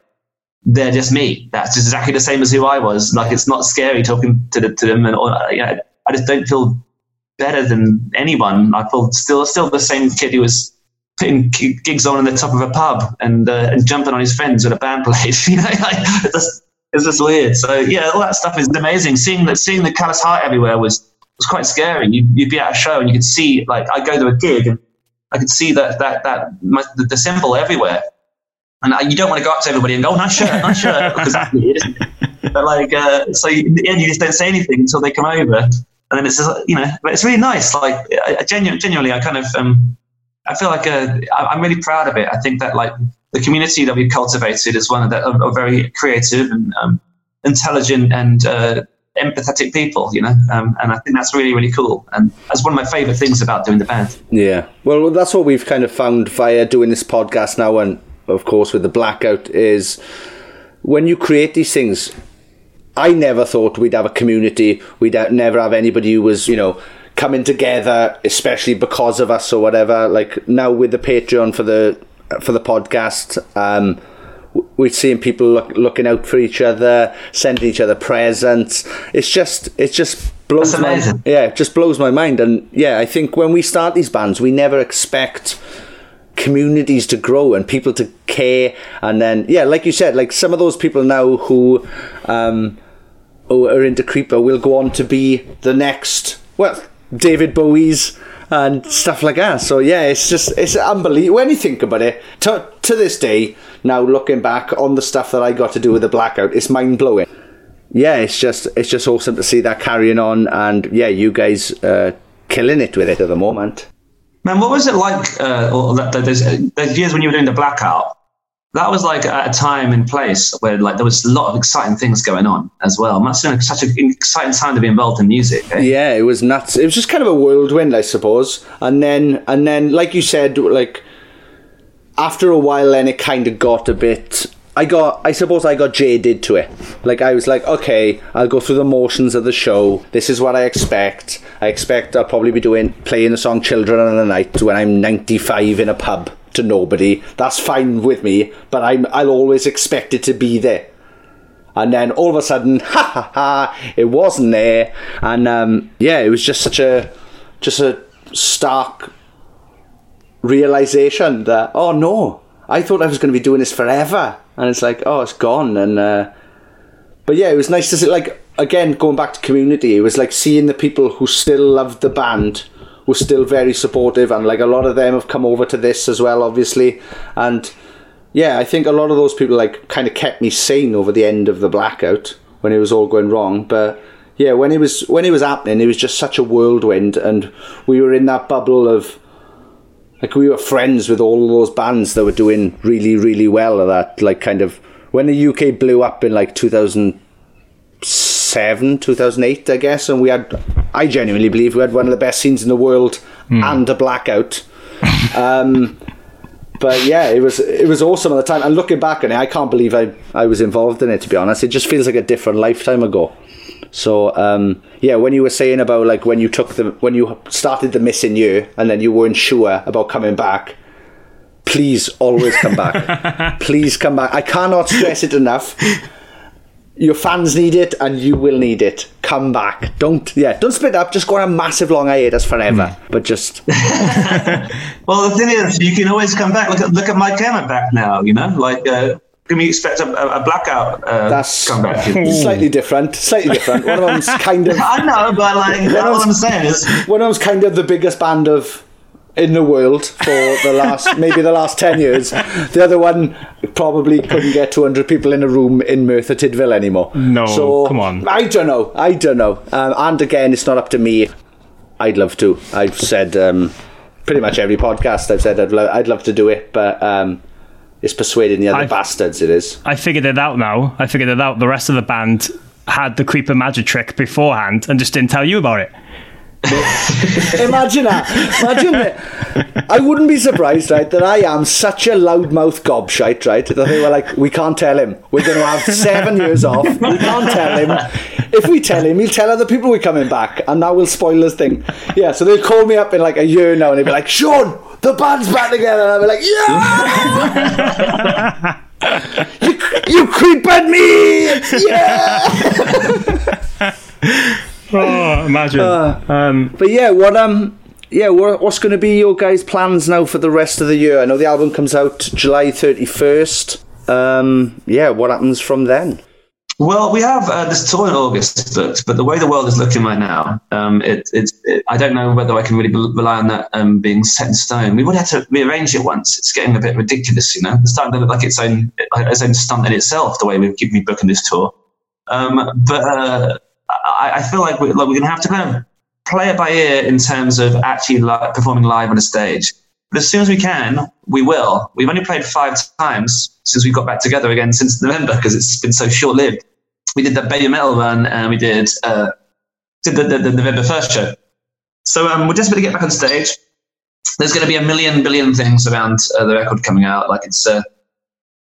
[0.64, 1.50] they're just me.
[1.52, 3.14] That's just exactly the same as who I was.
[3.16, 6.28] Like it's not scary talking to, the, to them, and or, you know, I just
[6.28, 6.78] don't feel
[7.38, 8.74] better than anyone.
[8.76, 10.76] I feel still still the same kid who was
[11.18, 14.36] putting gigs on in the top of a pub and uh, and jumping on his
[14.36, 15.36] friends when a band played.
[15.48, 17.56] you know, like, it's, just, it's just weird.
[17.56, 19.16] So yeah, all that stuff is amazing.
[19.16, 22.08] Seeing that seeing the callous heart everywhere was was quite scary.
[22.10, 24.36] You, you'd be at a show and you could see like I go to a
[24.36, 24.78] gig and
[25.32, 28.04] I could see that that that my, the symbol everywhere
[28.82, 30.62] and uh, you don't want to go up to everybody and go, oh, nice shirt,
[30.62, 31.82] nice shirt, because that's weird.
[32.54, 35.26] But like, uh, so in the end, you just don't say anything until they come
[35.26, 35.58] over.
[36.12, 37.76] And then it's just, you know, but it's really nice.
[37.76, 39.98] Like, I, genu- genuinely, I kind of, um,
[40.48, 42.28] I feel like uh, I'm really proud of it.
[42.32, 42.94] I think that like
[43.34, 47.00] the community that we've cultivated is one of the of, of very creative and um,
[47.44, 48.84] intelligent and uh,
[49.18, 52.08] empathetic people, you know, um, and I think that's really, really cool.
[52.14, 54.20] And that's one of my favourite things about doing the band.
[54.32, 58.46] Yeah, well, that's what we've kind of found via doing this podcast now, and of
[58.46, 60.00] course, with the blackout is
[60.82, 62.14] when you create these things.
[62.98, 64.82] I never thought we'd have a community.
[65.00, 66.82] We'd never have anybody who was, you know,
[67.16, 70.10] coming together, especially because of us or whatever.
[70.10, 71.98] Like now with the Patreon for the
[72.42, 74.02] for the podcast, um,
[74.78, 78.88] we're seeing people look, looking out for each other, sending each other presents.
[79.14, 82.40] It's just, it just blows my, yeah, it just blows my mind.
[82.40, 85.60] And yeah, I think when we start these bands, we never expect
[86.40, 88.74] communities to grow and people to care.
[89.02, 91.86] And then yeah like you said like some of those people now who
[92.26, 92.78] um
[93.50, 96.82] who are into creeper will go on to be the next well
[97.16, 98.18] david bowie's
[98.52, 99.62] and stuff like that.
[99.62, 101.36] So yeah it's just it's unbelievable.
[101.36, 105.32] When you think about it to, to this day now looking back on the stuff
[105.32, 107.28] that i got to do with the blackout it's mind-blowing.
[107.92, 111.72] Yeah it's just it's just awesome to see that carrying on and yeah you guys
[111.84, 112.12] uh
[112.48, 113.88] killing it with it at the moment
[114.44, 115.40] Man, what was it like?
[115.40, 116.42] Uh, those,
[116.74, 118.16] those years when you were doing the blackout.
[118.74, 121.98] That was like a time and place where like there was a lot of exciting
[121.98, 123.20] things going on as well.
[123.20, 125.66] Must have been such an exciting time to be involved in music.
[125.72, 125.80] Eh?
[125.80, 126.78] Yeah, it was nuts.
[126.78, 128.64] It was just kind of a whirlwind, I suppose.
[128.80, 131.04] And then, and then, like you said, like
[132.20, 134.46] after a while, then it kind of got a bit
[134.80, 136.72] I got, I suppose I got jaded to it.
[137.04, 140.06] Like, I was like, okay, I'll go through the motions of the show.
[140.14, 141.44] This is what I expect.
[141.60, 145.02] I expect I'll probably be doing, playing the song Children of the Night when I'm
[145.02, 147.22] 95 in a pub to nobody.
[147.36, 150.88] That's fine with me, but I'm, I'll always expect it to be there.
[151.76, 154.96] And then all of a sudden, ha ha ha, it wasn't there.
[155.22, 157.14] And um, yeah, it was just such a,
[157.60, 158.02] just a
[158.32, 159.12] stark
[160.42, 164.70] realization that, oh no, I thought I was going to be doing this forever, and
[164.70, 165.76] it's like, oh, it's gone.
[165.76, 166.32] And uh,
[167.26, 168.06] but yeah, it was nice to see.
[168.08, 172.02] Like again, going back to community, it was like seeing the people who still loved
[172.02, 172.66] the band
[173.08, 176.08] were still very supportive, and like a lot of them have come over to this
[176.08, 177.02] as well, obviously,
[177.36, 177.74] and
[178.34, 181.12] yeah, I think a lot of those people like kind of kept me sane over
[181.12, 184.00] the end of the blackout when it was all going wrong, but.
[184.38, 187.52] Yeah, when it was when it was happening, it was just such a whirlwind, and
[187.88, 189.20] we were in that bubble of
[190.22, 193.82] like we were friends with all of those bands that were doing really really well
[193.82, 194.80] at that like kind of
[195.12, 200.62] when the UK blew up in like 2007 2008 I guess and we had
[200.94, 203.96] I genuinely believe we had one of the best scenes in the world and a
[203.96, 204.64] blackout.
[205.36, 205.98] Um
[206.80, 208.62] but yeah it was it was awesome at the time.
[208.62, 211.30] And looking back on it I can't believe I I was involved in it to
[211.30, 211.64] be honest.
[211.64, 213.32] It just feels like a different lifetime ago
[213.92, 217.40] so um, yeah, when you were saying about like when you took the when you
[217.50, 220.76] started the missing year and then you weren't sure about coming back,
[221.66, 223.60] please always come back.
[223.60, 224.34] please come back.
[224.34, 225.76] I cannot stress it enough.
[226.96, 229.10] Your fans need it, and you will need it.
[229.22, 229.98] Come back.
[230.00, 230.60] Don't yeah.
[230.60, 231.14] Don't split up.
[231.14, 232.96] Just go on a massive long hiatus forever.
[233.10, 236.70] But just Well, the thing is, you can always come back.
[236.70, 238.22] Look at look at Mike Emmett back now.
[238.22, 239.20] You know, like uh,
[239.50, 242.04] can we expect a, a, a blackout uh, that's comeback?
[242.42, 243.16] slightly different.
[243.16, 243.84] Slightly different.
[243.86, 246.88] One of them's kind of I know, but like One of all I'm saying is,
[247.08, 248.86] one of them's kind of the biggest band of
[249.36, 250.26] in the world for
[250.64, 253.34] the last maybe the last 10 years the other one
[253.74, 258.00] probably couldn't get 200 people in a room in Merthyr Tydfil anymore No, so come
[258.02, 258.28] on.
[258.28, 261.30] I don't know I don't know um, and again it's not up to me
[262.02, 263.72] I'd love to I've said um,
[264.26, 267.42] pretty much every podcast I've said I'd, lo- I'd love to do it but um,
[268.02, 270.96] it's persuading the other I've- bastards it is I figured it out now.
[271.00, 271.60] I figured it out.
[271.60, 272.50] The rest of the band
[272.88, 275.92] had the creeper magic trick beforehand and just didn't tell you about it.
[277.60, 278.30] Imagine that.
[278.62, 279.86] Imagine it.
[279.90, 284.02] I wouldn't be surprised, right, that I am such a loudmouth gobshite, right, that they
[284.02, 285.16] were like, we can't tell him.
[285.32, 286.86] We're going to have seven years off.
[286.86, 288.12] We can't tell him.
[288.52, 291.42] If we tell him, he'll tell other people we're coming back, and that will spoil
[291.42, 291.84] his thing.
[292.16, 294.28] Yeah, so they'll call me up in like a year now, and they'll be like,
[294.28, 296.02] Sean, the band's back together.
[296.04, 296.70] And I'll be like, yeah!
[299.62, 299.80] you,
[300.20, 301.46] you creep at me!
[301.88, 303.96] Yeah!
[304.92, 305.82] Oh, imagine.
[305.82, 307.78] um, But yeah, what um,
[308.10, 310.96] yeah, what, what's going to be your guys' plans now for the rest of the
[310.96, 311.22] year?
[311.22, 313.86] I know the album comes out July thirty first.
[314.10, 316.20] Um, yeah, what happens from then?
[316.80, 319.78] Well, we have uh, this tour in August booked, but the way the world is
[319.78, 321.52] looking right now, um, it, it,
[321.90, 324.96] I don't know whether I can really rely on that um, being set in stone.
[324.96, 326.38] We would have to rearrange it once.
[326.40, 327.78] It's getting a bit ridiculous, you know.
[327.82, 330.40] It's starting to look like its own its own stunt in itself.
[330.40, 331.74] The way we keep me booking this tour,
[332.28, 332.56] um,
[332.88, 333.58] but uh,
[333.90, 335.86] I, I feel like, we, like we're going to have to kind of
[336.28, 339.74] play it by ear in terms of actually li- performing live on a stage.
[340.12, 341.92] But as soon as we can, we will.
[341.96, 345.80] We've only played five times since we got back together again since November because it's
[345.80, 346.66] been so short lived.
[347.16, 349.30] We did the Babymetal run and we did, uh,
[350.04, 351.34] did the, the, the November first show.
[352.06, 353.56] So um, we're just desperate to get back on stage.
[354.40, 357.30] There's going to be a million billion things around uh, the record coming out.
[357.30, 357.82] Like it's uh,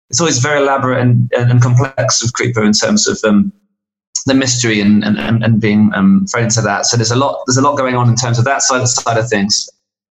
[0.09, 3.51] it's always very elaborate and, and, and complex with Creeper in terms of um,
[4.25, 6.85] the mystery and, and, and, and being um, thrown into that.
[6.85, 9.17] So there's a lot there's a lot going on in terms of that side side
[9.17, 9.69] of things.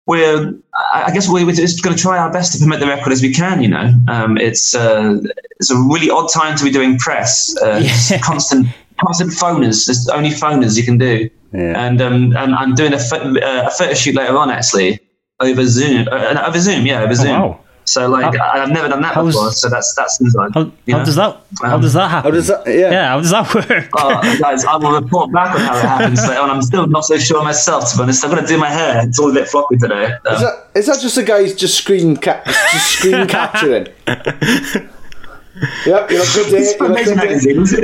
[0.09, 0.55] We're
[0.95, 3.33] I guess we're just going to try our best to promote the record as we
[3.33, 3.63] can.
[3.63, 5.19] You know, um, it's uh,
[5.61, 7.55] it's a really odd time to be doing press.
[7.63, 8.67] Uh, just constant
[9.05, 9.87] constant phoners.
[9.87, 11.29] There's only phoners you can do.
[11.53, 11.87] Yeah.
[11.87, 14.99] And um, and I'm doing a, pho- uh, a photo shoot later on actually
[15.41, 16.09] over Zoom.
[16.11, 17.41] Uh, over Zoom, yeah, over Zoom.
[17.41, 17.61] wow.
[17.89, 19.51] So like How- I- I've never done that how's- before.
[19.53, 20.51] So that's that's inside.
[20.55, 21.41] how, you how does that?
[21.63, 22.31] How Um, does that happen?
[22.31, 22.63] How does that?
[22.67, 22.91] Yeah.
[22.91, 23.89] Yeah, how does that work?
[23.97, 26.51] Oh, guys, I will report back on how it happens later on.
[26.51, 28.25] I'm still not so sure myself, to be honest.
[28.25, 29.01] I'm going to do my hair.
[29.07, 30.07] It's all a bit floppy today.
[30.27, 33.87] Um, Is that, is that just the guys just screen cap, just screen capturing?
[35.87, 36.59] yep, you look good day.
[36.59, 37.27] it's You from look Amazing good day.
[37.27, 37.75] magazines.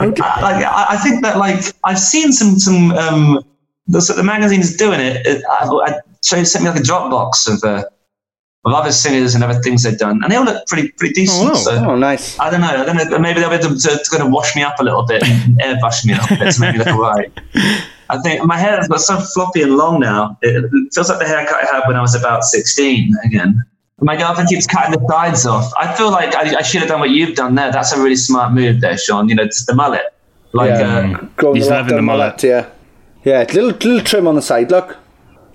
[0.00, 3.42] I, like, I, I think that like I've seen some some um
[3.88, 5.26] the, so the magazines doing it.
[5.26, 7.84] it I, I so sent me like a Dropbox of uh,
[8.64, 11.48] of other singers and other things they've done, and they all look pretty pretty decent.
[11.48, 11.54] wow.
[11.54, 12.38] So Oh, nice.
[12.38, 12.68] I don't know.
[12.68, 13.18] I don't know.
[13.18, 15.22] Maybe they'll be able to, to, to kind of wash me up a little bit,
[15.24, 17.32] and airbrush me a little bit to make me look alright.
[18.10, 20.36] I think my hair has got so floppy and long now.
[20.42, 23.64] It, it feels like the haircut I had when I was about 16 again.
[24.00, 25.72] My girlfriend keeps cutting the sides off.
[25.78, 27.70] I feel like I, I should have done what you've done there.
[27.72, 29.28] That's a really smart move there, Sean.
[29.28, 30.12] You know, just the mullet.
[30.52, 31.18] Like, Yeah.
[31.22, 32.42] uh, Growing He's the loving the lockdown mullet.
[32.42, 32.68] Yeah,
[33.24, 33.38] yeah.
[33.44, 34.70] Little little trim on the side.
[34.70, 34.98] Look,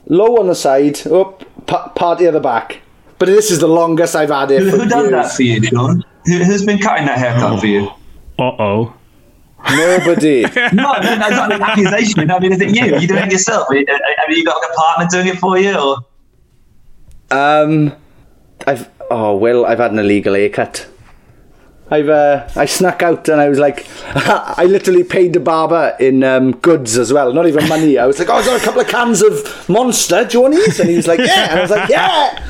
[0.08, 1.06] low on the side.
[1.08, 2.80] Up, pa- party at the back.
[3.20, 6.04] But this is the longest I've had it who, who does that for you, Sean?
[6.26, 7.88] Who, who's been cutting that haircut for you?
[8.38, 8.94] Uh oh.
[9.72, 10.44] Nobody.
[10.74, 12.30] No, no, no, not an accusation.
[12.30, 12.94] I mean, is it you?
[12.96, 13.68] Are you doing it yourself?
[13.70, 15.76] Have you got like a partner doing it for you?
[15.76, 15.98] Or
[17.32, 17.94] Um,
[18.68, 20.88] I've oh, Will, I've had an illegal haircut.
[21.90, 26.24] I've uh, I snuck out and I was like, I literally paid the barber in
[26.24, 27.98] um, goods as well, not even money.
[27.98, 30.26] I was like, oh, I got a couple of cans of Monster.
[30.26, 30.80] Do you want these?
[30.80, 31.50] And he was like, yeah.
[31.50, 32.44] And I was like, yeah.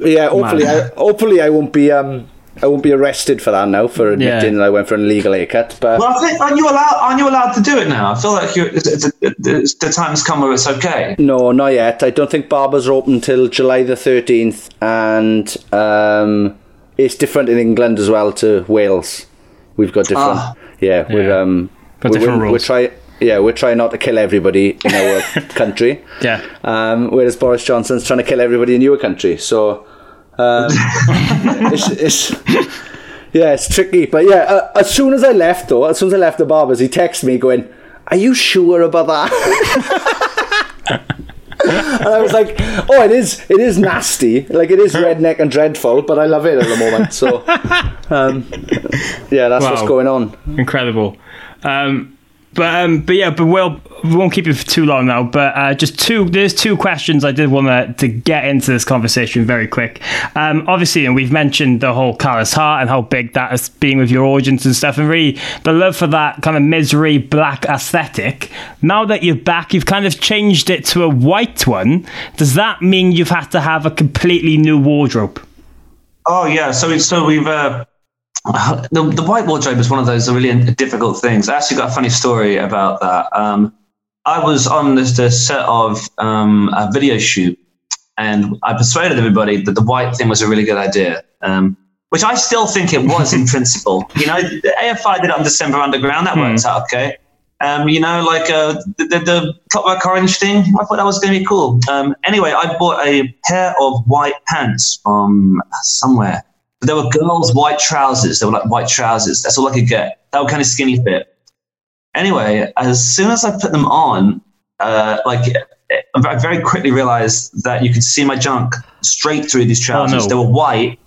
[0.00, 0.28] yeah.
[0.28, 2.28] Hopefully, I, hopefully I won't be um,
[2.62, 4.58] I won't be arrested for that now for admitting Yeah.
[4.58, 5.78] that I went for an illegal haircut.
[5.80, 6.96] But Well, I think aren't you allowed?
[7.00, 8.12] Aren't you allowed to do it now?
[8.12, 11.14] I feel like you're, it's, it's, it's, the time's come where it's okay.
[11.18, 12.02] No, not yet.
[12.02, 16.58] I don't think barbers are open till July the 13th, and um,
[16.98, 19.26] it's different in England as well to Wales.
[19.76, 20.38] We've got different.
[20.38, 20.54] Ah.
[20.80, 21.70] yeah, we're um,
[22.02, 22.64] we're, different we're, rules.
[22.64, 25.20] try, yeah, we're trying not to kill everybody in our
[25.50, 26.04] country.
[26.20, 26.44] Yeah.
[26.64, 29.38] Um, whereas Boris Johnson's trying to kill everybody in your country.
[29.38, 29.86] So
[30.36, 30.66] um,
[31.72, 32.30] it's, it's
[33.32, 34.06] yeah, it's tricky.
[34.06, 36.46] But yeah, uh, as soon as I left though, as soon as I left the
[36.46, 37.68] barbers, he texted me going,
[38.08, 39.30] "Are you sure about that?"
[41.64, 42.56] and I was like,
[42.88, 43.44] "Oh, it is.
[43.48, 44.46] It is nasty.
[44.46, 47.38] Like it is redneck and dreadful, but I love it at the moment." So,
[48.10, 48.46] um,
[49.30, 50.36] yeah, that's what's going on.
[50.58, 51.16] Incredible.
[51.62, 52.17] Um,
[52.54, 55.22] but um, but yeah, but we'll we won't keep you for too long now.
[55.22, 58.84] But uh, just two, there's two questions I did want to to get into this
[58.84, 60.00] conversation very quick.
[60.36, 63.98] Um, obviously, and we've mentioned the whole Callous Heart and how big that has been
[63.98, 67.64] with your audience and stuff, and really the love for that kind of misery black
[67.66, 68.50] aesthetic.
[68.82, 72.06] Now that you're back, you've kind of changed it to a white one.
[72.36, 75.44] Does that mean you've had to have a completely new wardrobe?
[76.26, 77.84] Oh yeah, so so we've uh,
[78.92, 81.48] the the white wardrobe is one of those really difficult things.
[81.48, 83.28] I actually got a funny story about that.
[83.38, 83.74] Um,
[84.24, 87.58] I was on this, this set of um, a video shoot,
[88.16, 91.24] and I persuaded everybody that the white thing was a really good idea.
[91.42, 91.76] Um,
[92.10, 94.10] which I still think it was in principle.
[94.16, 96.24] You know, the AFI did it on Decemberunderground.
[96.24, 97.16] That works out okay.
[97.60, 100.58] Um, you know, like uh, the, the, the Clockwork Orange thing.
[100.80, 101.80] I thought that was going to be cool.
[101.90, 106.44] Um, anyway, I bought a pair of white pants from somewhere.
[106.80, 108.38] They were girls' white trousers.
[108.38, 109.42] They were like white trousers.
[109.42, 110.20] That's all I could get.
[110.32, 111.34] That were kind of skinny fit.
[112.14, 114.40] Anyway, as soon as I put them on,
[114.80, 115.54] uh, like
[116.14, 120.24] I very quickly realized that you could see my junk straight through these trousers.
[120.24, 120.28] no.
[120.28, 120.98] They were white.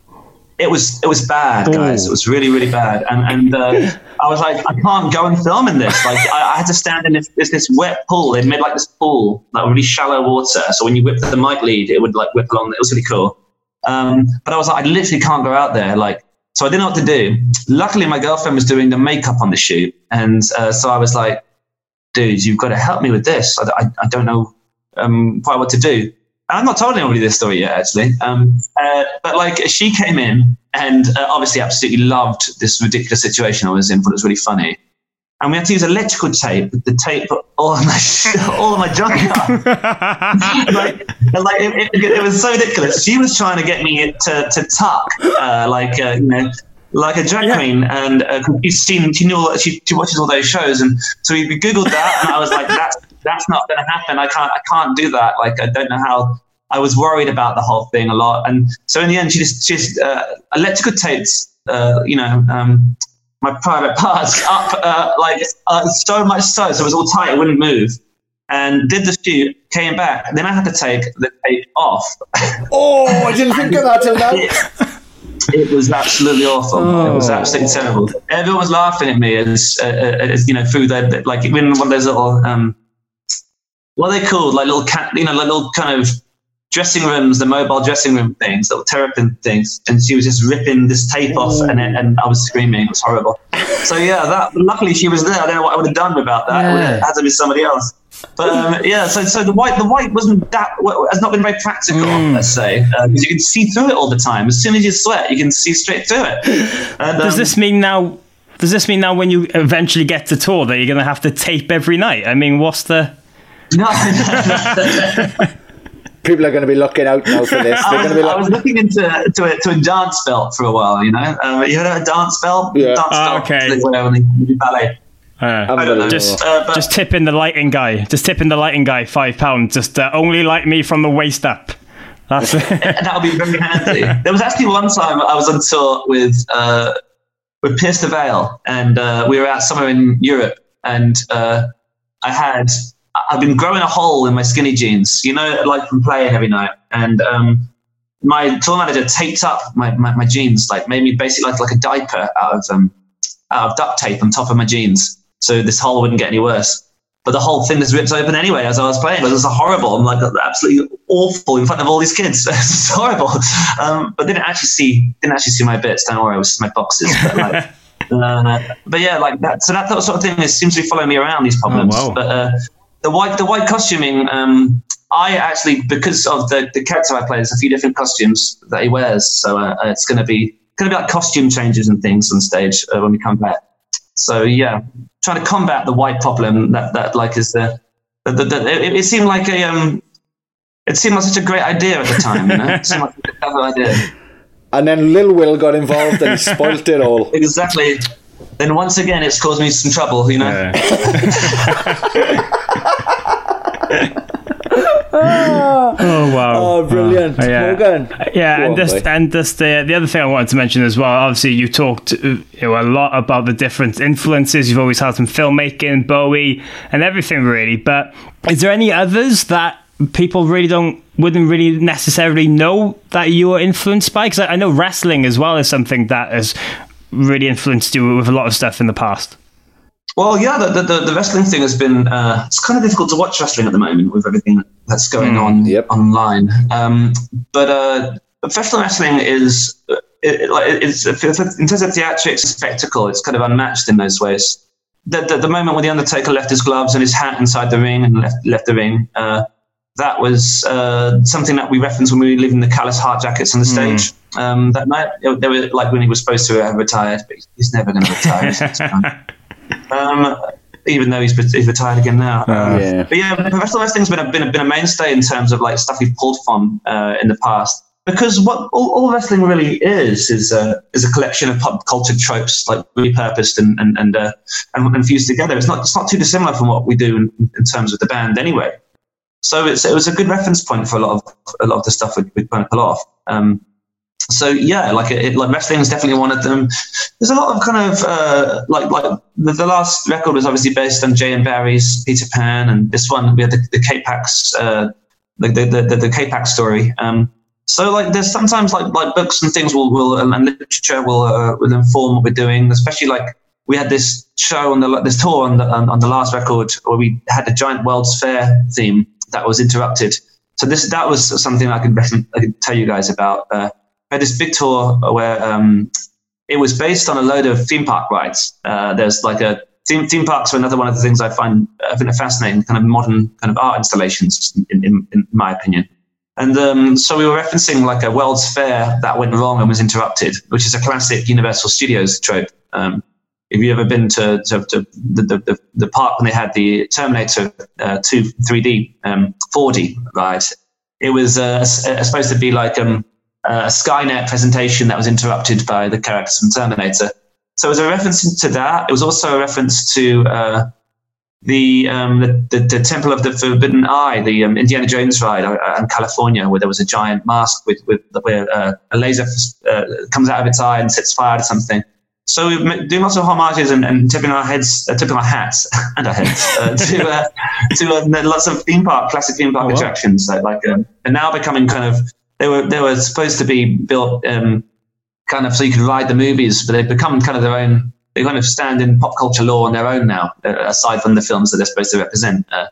[0.57, 2.05] It was it was bad, guys.
[2.05, 3.03] It was really really bad.
[3.09, 6.05] And and uh, I was like, I can't go and film in this.
[6.05, 8.33] Like I, I had to stand in this, this this wet pool.
[8.33, 10.61] They made like this pool, like really shallow water.
[10.71, 12.73] So when you whip the mic lead, it would like whip along.
[12.73, 13.37] It was really cool.
[13.83, 15.95] Um, but I was like, I literally can't go out there.
[15.95, 16.23] Like,
[16.53, 17.37] so I didn't know what to do.
[17.67, 21.15] Luckily, my girlfriend was doing the makeup on the shoot, and uh, so I was
[21.15, 21.43] like,
[22.13, 23.57] dude, you've got to help me with this.
[23.57, 24.53] I, I, I don't know
[24.97, 26.11] um, quite what to do.
[26.49, 28.11] And I've not told anybody this story yet, actually.
[28.19, 33.69] Um, uh, but like, she came in and uh, obviously absolutely loved this ridiculous situation
[33.69, 34.01] I was in.
[34.01, 34.77] Thought it was really funny.
[35.41, 37.27] And we had to use electrical tape to tape
[37.57, 37.99] all of my
[38.57, 39.15] all of my junk
[39.65, 40.99] like,
[41.33, 43.03] like it, it, it was so ridiculous.
[43.03, 45.07] She was trying to get me to to tuck,
[45.39, 46.51] uh, like uh, you know,
[46.93, 50.27] like a drag queen, and uh, she's seen she knew all, she, she watches all
[50.27, 53.67] those shows, and so we, we googled that, and I was like, that's that's not
[53.67, 54.19] going to happen.
[54.19, 55.33] I can't I can't do that.
[55.39, 56.39] Like I don't know how.
[56.73, 59.39] I was worried about the whole thing a lot, and so in the end, she
[59.39, 60.23] just she just uh,
[60.55, 62.45] electrical tapes, uh, you know.
[62.49, 62.95] Um,
[63.41, 67.33] my private parts up uh, like uh, so much so, so it was all tight,
[67.33, 67.91] it wouldn't move.
[68.49, 70.35] And did the shoot, came back.
[70.35, 72.05] Then I had to take the tape off.
[72.73, 74.31] Oh, I didn't think of that till now.
[75.53, 76.79] It was absolutely awful.
[77.07, 78.09] It was absolutely terrible.
[78.29, 81.53] Everyone was laughing at me as, uh, uh, as you know, through the like in
[81.53, 82.75] one of those little um,
[83.95, 84.53] what are they called?
[84.53, 86.09] Like little cat, you know, like little kind of
[86.71, 90.87] dressing rooms, the mobile dressing room things, little terrapin things, and she was just ripping
[90.87, 92.83] this tape off, and it, and I was screaming.
[92.83, 93.39] It was horrible.
[93.83, 95.33] So yeah, that luckily she was there.
[95.33, 96.65] I don't know what I would have done without that.
[96.65, 97.93] It would have had to be somebody else.
[98.35, 100.71] But um, yeah, so so the white the white wasn't that
[101.11, 104.17] has not been very practical, let's say, because you can see through it all the
[104.17, 104.47] time.
[104.47, 106.45] As soon as you sweat, you can see straight through it.
[106.99, 108.17] And, Does um, this mean now?
[108.59, 111.21] Does this mean now when you eventually get to tour that you're going to have
[111.21, 112.27] to tape every night?
[112.27, 113.19] I mean, what's the?
[113.73, 113.85] No,
[116.23, 117.63] People are going to be looking out now for this.
[117.63, 119.01] They're I going was, to be I was looking into
[119.35, 121.03] to a, to a dance belt for a while.
[121.03, 122.75] You know, um, you heard of a dance belt?
[122.75, 122.93] Yeah.
[122.93, 123.43] Dance Oh, belt.
[123.45, 123.69] okay.
[123.69, 124.99] They wear when they do ballet.
[125.41, 125.81] Uh, I don't know.
[125.81, 126.09] Unbelievable.
[126.09, 128.03] just, Uh, but- just tipping the lighting guy.
[128.05, 129.73] Just tipping the lighting guy five pounds.
[129.73, 131.71] Just uh, only light me from the waist up.
[132.29, 132.61] That's it.
[132.69, 134.01] that would be very handy.
[134.23, 136.93] there was actually one time I was on tour with uh,
[137.63, 141.67] with Pierce the Veil, and uh, we were out somewhere in Europe, and uh,
[142.23, 142.69] I had
[143.31, 146.49] I've been growing a hole in my skinny jeans, you know, like from playing every
[146.49, 147.69] night, and um,
[148.21, 151.71] my tour manager taped up my, my, my jeans, like made me basically like like
[151.71, 152.91] a diaper out of um
[153.51, 156.39] out of duct tape on top of my jeans, so this hole wouldn't get any
[156.39, 156.85] worse.
[157.23, 159.23] But the whole thing just ripped open anyway as I was playing.
[159.23, 159.95] It was horrible.
[159.95, 162.45] I'm like absolutely awful in front of all these kids.
[162.49, 163.29] it's horrible.
[163.81, 166.03] Um, but didn't actually see didn't actually see my bits.
[166.03, 167.15] Don't worry, it was just my boxes.
[168.09, 169.63] But, like, uh, but yeah, like that.
[169.63, 171.45] So that, that sort of thing is, seems to be following me around.
[171.45, 171.95] These problems.
[171.95, 172.13] Oh, wow.
[172.15, 172.51] But uh,
[173.01, 174.27] the white the white costuming.
[174.29, 178.63] Um, I actually because of the, the character I play, there's a few different costumes
[178.69, 179.29] that he wears.
[179.29, 182.41] So uh, it's going to be going to be like costume changes and things on
[182.41, 183.57] stage uh, when we come back.
[184.13, 184.81] So yeah,
[185.23, 187.79] trying to combat the white problem that that like is the,
[188.25, 190.01] the, the, the it, it seemed like a um
[190.87, 192.49] it seemed like such a great idea at the time.
[192.49, 193.95] You know, it seemed like a clever idea.
[194.73, 197.29] And then Lil Will got involved and he spoilt it all.
[197.33, 197.99] Exactly.
[198.57, 200.31] Then once again, it's caused me some trouble.
[200.31, 200.71] You know.
[205.13, 206.53] Oh wow!
[206.55, 207.37] Oh, brilliant.
[207.39, 207.65] Oh, yeah.
[207.65, 208.07] Morgan.
[208.33, 209.09] Yeah, Go and on, just boy.
[209.09, 211.09] and just the the other thing I wanted to mention as well.
[211.09, 214.69] Obviously, you talked uh, you know, a lot about the different influences.
[214.69, 217.75] You've always had some filmmaking, Bowie, and everything really.
[217.75, 218.13] But
[218.49, 219.79] is there any others that
[220.13, 224.27] people really don't wouldn't really necessarily know that you were influenced by?
[224.27, 226.53] Because I, I know wrestling as well is something that has
[227.11, 229.35] really influenced you with a lot of stuff in the past.
[230.17, 233.15] Well, yeah, the, the, the wrestling thing has been, uh, it's kind of difficult to
[233.15, 236.49] watch wrestling at the moment with everything that's going on online.
[236.69, 237.13] Um,
[237.53, 243.07] but uh, professional wrestling is, uh, it, it, like, it's, in terms of theatrics spectacle,
[243.07, 244.67] it's kind of unmatched in those ways.
[245.05, 247.79] The, the, the moment when The Undertaker left his gloves and his hat inside the
[247.79, 249.45] ring and left, left the ring, uh,
[249.95, 253.55] that was uh, something that we referenced when we were leaving the callous heart jackets
[253.55, 253.99] on the Mm.
[253.99, 255.09] stage um, that night.
[255.21, 258.11] They were like when he was supposed to have retired, but he's never going to
[258.11, 259.25] retire.
[259.71, 259.79] is he?
[259.79, 260.25] It's fine.
[260.25, 260.37] um,
[260.87, 262.43] even though he's, he's retired again now.
[262.43, 263.03] Uh, Yeah.
[263.03, 265.77] But yeah, professional wrestling's been a, been, a, been a mainstay in terms of like
[265.77, 267.83] stuff we've pulled from uh, in the past.
[268.05, 272.17] Because what all, all wrestling really is is a is a collection of pop culture
[272.17, 274.31] tropes, like repurposed and and and, uh,
[274.73, 275.55] and and fused together.
[275.55, 278.07] It's not it's not too dissimilar from what we do in, in terms of the
[278.07, 278.75] band, anyway.
[279.43, 281.83] So it's it was a good reference point for a lot of a lot of
[281.83, 282.99] the stuff we we kind of pull off.
[283.27, 283.63] Um,
[284.29, 286.67] so yeah, like it, like wrestling is definitely one of them.
[287.19, 289.03] There's a lot of kind of uh, like like
[289.37, 291.33] the, the last record was obviously based on J.
[291.33, 291.43] M.
[291.43, 294.89] Barrie's Peter Pan, and this one we had the, the K-Pax, uh,
[295.37, 296.93] the, the the the K-Pax story.
[296.97, 297.31] Um,
[297.65, 301.55] so like there's sometimes like like books and things will will and, literature will uh,
[301.57, 303.35] will inform what we're doing, especially like
[303.67, 306.71] we had this show on the this tour on the on, on the last record
[306.83, 310.15] where we had a giant World's Fair theme that was interrupted.
[310.57, 311.97] So this that was something I could
[312.35, 313.47] I could tell you guys about.
[313.51, 313.69] Uh,
[314.11, 315.89] had this big tour where um,
[316.47, 318.59] it was based on a load of theme park rides.
[318.65, 321.67] Uh, there's like a theme theme parks are another one of the things I find
[321.89, 325.87] I find fascinating, kind of modern kind of art installations, in, in, in my opinion.
[326.37, 329.79] And um, so we were referencing like a World's Fair that went wrong and was
[329.79, 332.47] interrupted, which is a classic Universal Studios trope.
[332.73, 333.03] Um,
[333.49, 336.87] if you've ever been to, to, to the, the, the, park when they had the
[336.87, 340.43] Terminator uh, 2 3D um, 4D ride,
[341.01, 343.03] it was uh, uh, supposed to be like um,
[343.43, 347.09] a Skynet presentation that was interrupted by the characters from Terminator.
[347.55, 348.89] So it was a reference to that.
[348.89, 350.69] It was also a reference to uh,
[351.43, 355.43] the, um, the, the the Temple of the Forbidden Eye, the um, Indiana Jones ride
[355.43, 359.25] uh, in California, where there was a giant mask with, with where uh, a laser
[359.69, 361.83] uh, comes out of its eye and sets fire to something.
[362.25, 365.67] So we're doing lots of homages and, and tipping our heads, uh, tipping our hats
[365.97, 367.27] and our heads uh, to uh,
[367.75, 371.31] to uh, lots of theme park, classic theme park attractions, like, like um, and now
[371.31, 371.99] becoming kind of
[372.41, 374.63] they were they were supposed to be built um,
[375.29, 377.93] kind of so you could ride the movies, but they've become kind of their own.
[378.15, 381.13] They kind of stand in pop culture lore on their own now, uh, aside from
[381.15, 382.45] the films that they're supposed to represent.
[382.51, 382.65] Uh,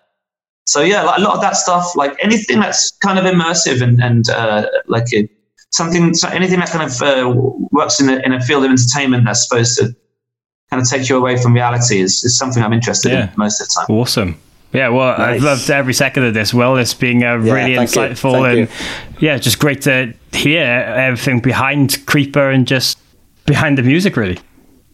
[0.66, 4.02] so yeah, like a lot of that stuff, like anything that's kind of immersive and
[4.04, 5.30] and uh, like it,
[5.70, 7.32] something, so anything that kind of uh,
[7.72, 9.96] works in a, in a field of entertainment that's supposed to
[10.72, 13.24] kind of take you away from reality is, is something I'm interested Yeah.
[13.24, 13.96] in most of the time.
[13.96, 14.36] Awesome.
[14.72, 16.54] Yeah, well, I've loved every second of this.
[16.54, 20.64] Well, it's been uh, Yeah, really thank insightful Thank and yeah, just great to hear
[20.64, 23.00] everything behind Creeper and just
[23.46, 24.38] behind the music, really.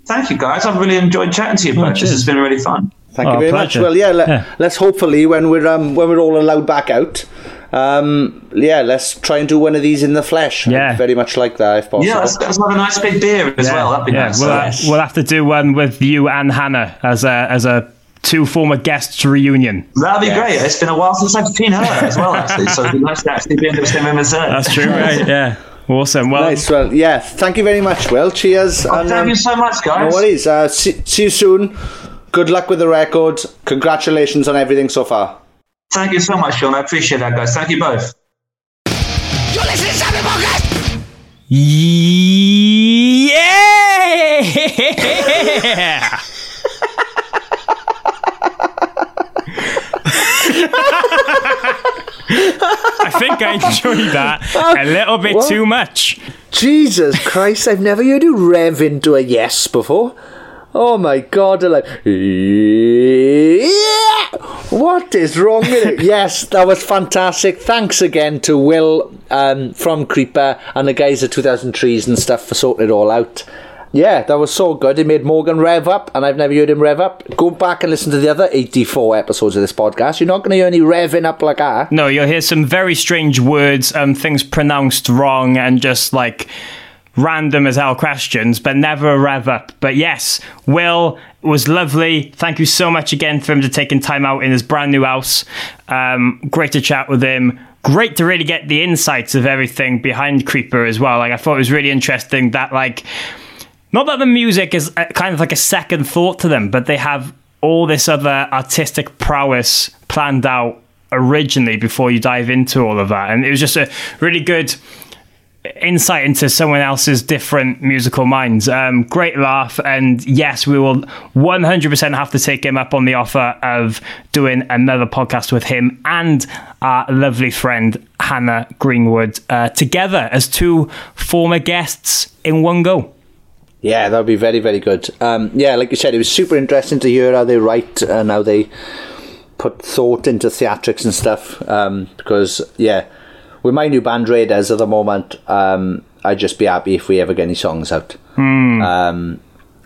[0.06, 0.66] Thank you, guys.
[0.66, 2.00] I've really enjoyed chatting to you both.
[2.00, 2.92] this has been really fun.
[3.12, 3.76] Thank you very much.
[3.76, 7.26] Well, yeah, let, let's hopefully when we're um, when we're all allowed back out,
[7.72, 10.68] um, yeah, let's try and do one of these in the flesh.
[10.68, 12.06] Yeah, I'd very much like that if possible.
[12.06, 13.92] Yeah, let's, let's have a nice big beer as well.
[13.92, 14.40] That'd be yeah, nice.
[14.40, 17.92] we'll, uh, we'll have to do one with you and Hannah as a as a
[18.26, 19.88] two former guests reunion.
[19.96, 20.60] That'd be great.
[20.62, 22.68] It's been a while since I've seen her as well, actually.
[22.68, 24.50] So it'd be nice to actually be in the same room as her.
[24.50, 25.26] That's true, right?
[25.36, 25.56] Yeah.
[25.88, 26.32] Awesome.
[26.32, 26.70] Well, nice.
[26.70, 27.20] Well, yeah.
[27.20, 28.12] Thank you very much.
[28.12, 28.86] Well, cheers.
[28.86, 30.12] and, thank you so much, guys.
[30.12, 30.48] No worries.
[30.48, 31.78] Uh, see, see you soon.
[32.32, 33.40] Good luck with the record.
[33.66, 35.40] Congratulations on everything so far.
[35.94, 36.74] Thank you so much, Sean.
[36.74, 37.54] I appreciate that, guys.
[37.54, 38.14] Thank you both.
[39.54, 41.02] You're listening to Sammy Podcast.
[41.48, 43.42] Yeah.
[52.28, 55.48] I think I enjoyed that a little bit What?
[55.50, 56.20] too much.
[56.52, 60.16] Jesus Christ, I've never heard you rev into a yes before.
[60.74, 63.68] Oh my god, like, yeah!
[64.70, 66.02] What is wrong with it?
[66.04, 67.60] yes, that was fantastic.
[67.62, 72.46] Thanks again to Will um, from Creeper and the guys at 2000 Trees and stuff
[72.46, 73.46] for sorting it all out.
[73.96, 75.00] Yeah, that was so good.
[75.00, 77.24] It made Morgan rev up, and I've never heard him rev up.
[77.38, 80.20] Go back and listen to the other 84 episodes of this podcast.
[80.20, 81.94] You're not going to hear any revving up like that.
[81.94, 86.50] No, you'll hear some very strange words and things pronounced wrong and just like
[87.16, 89.72] random as hell questions, but never a rev up.
[89.80, 92.34] But yes, Will was lovely.
[92.36, 95.06] Thank you so much again for him to taking time out in his brand new
[95.06, 95.46] house.
[95.88, 97.58] Um, great to chat with him.
[97.84, 101.20] Great to really get the insights of everything behind Creeper as well.
[101.20, 103.06] Like I thought it was really interesting that like
[103.96, 106.86] not that the music is uh, kind of like a second thought to them, but
[106.86, 110.82] they have all this other artistic prowess planned out
[111.14, 113.32] originally before you dive into all of that.
[113.32, 113.90] And it was just a
[114.20, 114.76] really good
[115.82, 118.68] insight into someone else's different musical minds.
[118.68, 119.80] Um, great laugh.
[119.86, 120.98] And yes, we will
[121.34, 124.02] 100% have to take him up on the offer of
[124.34, 126.46] doing another podcast with him and
[126.82, 133.15] our lovely friend Hannah Greenwood uh, together as two former guests in one go.
[133.86, 135.08] Yeah, that would be very, very good.
[135.22, 138.32] Um, yeah, like you said, it was super interesting to hear how they write and
[138.32, 138.68] how they
[139.60, 141.62] put thought into theatrics and stuff.
[141.70, 143.06] Um, because, yeah,
[143.62, 147.22] with my new band Raiders at the moment, um, I'd just be happy if we
[147.22, 148.16] ever get any songs out.
[148.82, 149.40] Um,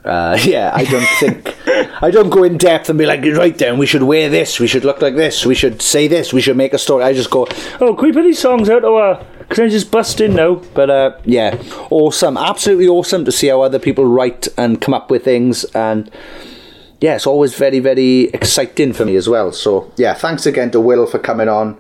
[0.10, 1.56] uh, yeah, I don't think
[2.02, 4.68] I don't go in depth and be like, right then, we should wear this, we
[4.68, 7.04] should look like this, we should say this, we should make a story.
[7.04, 7.48] I just go,
[7.80, 10.56] oh, can we put these songs out or can I just bust in now?
[10.74, 15.10] But uh, yeah, awesome, absolutely awesome to see how other people write and come up
[15.12, 16.10] with things and.
[17.02, 19.54] Yeah, it's always very, very exciting for me as well.
[19.54, 21.78] So, yeah, thanks again to Will for coming on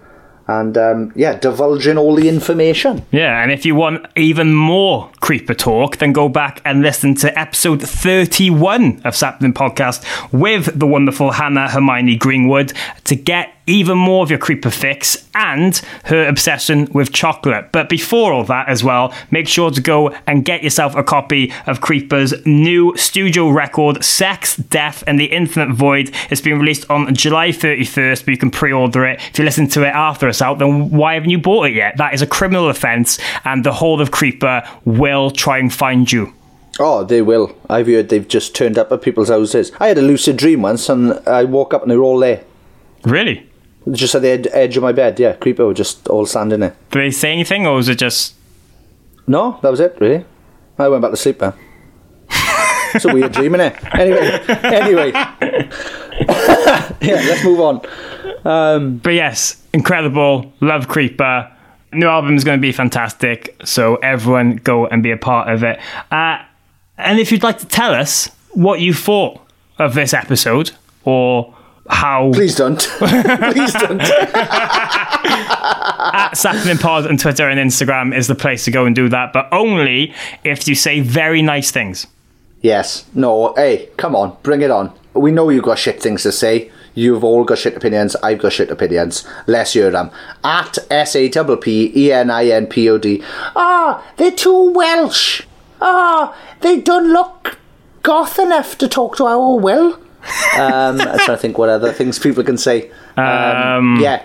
[0.50, 3.06] and, um, yeah, divulging all the information.
[3.12, 7.40] Yeah, and if you want even more Creeper talk, then go back and listen to
[7.40, 10.04] episode 31 of Sappenin Podcast
[10.34, 12.74] with the wonderful Hannah Hermione Greenwood
[13.04, 17.72] to get even more of your Creeper fix and her obsession with chocolate.
[17.72, 21.54] But before all that as well, make sure to go and get yourself a copy
[21.68, 26.12] of Creeper's new studio record, Sex, Death, and the Infinite Void.
[26.30, 29.20] It's been released on July 31st, but you can pre order it.
[29.32, 31.98] If you listen to it after it's out, then why haven't you bought it yet?
[31.98, 36.34] That is a criminal offence, and the whole of Creeper will try and find you.
[36.80, 37.56] Oh, they will.
[37.70, 39.72] I've heard they've just turned up at people's houses.
[39.80, 42.44] I had a lucid dream once, and I woke up and they were all there.
[43.04, 43.49] Really?
[43.92, 45.34] Just at the ed- edge of my bed, yeah.
[45.34, 46.76] Creeper just all standing there.
[46.92, 48.36] Did they say anything, or was it just.
[49.28, 50.26] No, that was it, really.
[50.78, 51.54] I went back to sleep, man.
[52.94, 53.78] it's a weird dream, innit?
[53.96, 55.12] Anyway, anyway.
[57.02, 57.82] yeah, let's move on.
[58.46, 60.52] Um, But yes, incredible.
[60.62, 61.52] Love Creeper.
[61.94, 63.56] New album is going to be fantastic.
[63.66, 65.80] So everyone go and be a part of it.
[66.12, 66.44] Uh,
[66.98, 69.40] and if you'd like to tell us what you thought
[69.78, 70.72] of this episode
[71.04, 71.56] or
[71.90, 72.32] how.
[72.34, 72.80] Please don't.
[73.00, 74.02] Please don't.
[76.02, 79.34] at Sappenin Pod on Twitter and Instagram is the place to go and do that,
[79.34, 80.14] but only
[80.44, 82.08] if you say very nice things.
[82.62, 83.06] Yes.
[83.14, 83.54] No.
[83.56, 84.38] Hey, come on.
[84.44, 84.94] Bring it on.
[85.14, 86.72] We know you've got shit things to say.
[86.94, 88.16] You've all got shit opinions.
[88.18, 89.26] I've got shit opinions.
[89.48, 90.12] Let's hear them.
[90.44, 93.24] At S A P P E N I N P O D.
[93.56, 95.44] Ah, they're too Welsh.
[95.82, 97.58] Ah, they don't look
[98.04, 100.00] goth enough to talk to our Will.
[100.56, 102.92] Um, I'm trying to think what other things people can say.
[103.18, 104.24] Um, yeah.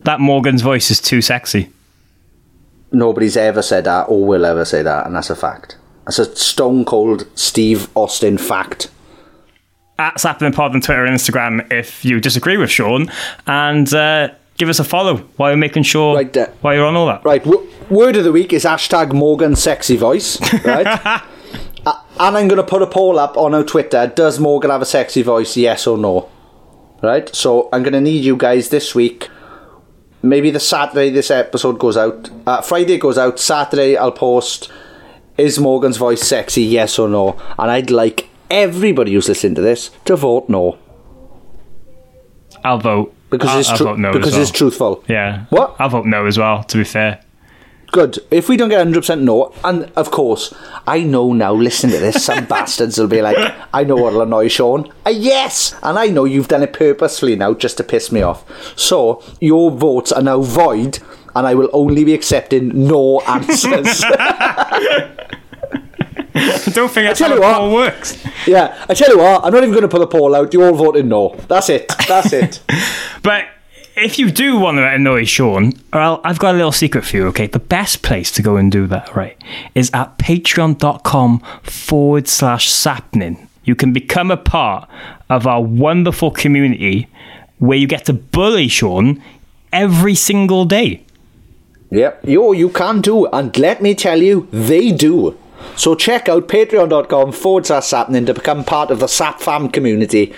[0.00, 1.70] That Morgan's voice is too sexy.
[2.92, 5.76] Nobody's ever said that or will ever say that, and that's a fact.
[6.04, 8.90] That's a stone cold Steve Austin fact.
[9.98, 13.10] At Sappenin Pod on Twitter and Instagram if you disagree with Sean,
[13.46, 14.28] and uh,
[14.58, 16.52] give us a follow while you're making sure Right there.
[16.60, 17.24] while you're on all that.
[17.24, 20.38] Right, w- word of the week is hashtag Morgan sexy voice.
[20.64, 21.22] Right,
[21.86, 24.06] uh, and I'm going to put a poll up on our Twitter.
[24.06, 25.56] Does Morgan have a sexy voice?
[25.56, 26.30] Yes or no?
[27.02, 27.34] Right.
[27.34, 29.28] So I'm going to need you guys this week.
[30.22, 32.30] Maybe the Saturday this episode goes out.
[32.46, 33.38] Uh, Friday goes out.
[33.38, 34.70] Saturday I'll post.
[35.36, 36.62] Is Morgan's voice sexy?
[36.62, 37.38] Yes or no?
[37.58, 40.78] And I'd like everybody who's listening to this to vote no
[42.64, 43.86] I'll vote because I'll, it's I'll true.
[43.86, 44.42] vote no because well.
[44.42, 45.04] it's truthful.
[45.06, 45.44] Yeah.
[45.50, 45.76] What?
[45.78, 46.64] I'll vote no as well.
[46.64, 47.20] To be fair.
[47.94, 48.18] Good.
[48.28, 50.52] If we don't get 100% no, and of course,
[50.84, 53.36] I know now, listen to this, some bastards will be like,
[53.72, 54.92] I know what'll annoy Sean.
[55.06, 55.76] A yes!
[55.80, 58.44] And I know you've done it purposely now just to piss me off.
[58.76, 60.98] So, your votes are now void,
[61.36, 64.02] and I will only be accepting no answers.
[64.02, 65.30] I
[66.72, 67.54] don't think that's tell how what.
[67.54, 68.18] all works.
[68.44, 70.52] yeah, I tell you what, I'm not even going to put a poll out.
[70.52, 71.36] You all voted no.
[71.46, 71.92] That's it.
[72.08, 72.60] That's it.
[73.22, 73.46] But
[73.96, 77.26] if you do want to annoy Sean, well, I've got a little secret for you,
[77.28, 77.46] okay?
[77.46, 79.36] The best place to go and do that, right,
[79.74, 83.46] is at patreon.com forward slash sappenin.
[83.64, 84.88] You can become a part
[85.30, 87.08] of our wonderful community
[87.58, 89.22] where you get to bully Sean
[89.72, 91.04] every single day.
[91.90, 95.38] Yep, yo, you can do, and let me tell you, they do.
[95.76, 100.34] So check out patreon.com forward slash sappenin to become part of the Sap Fam community.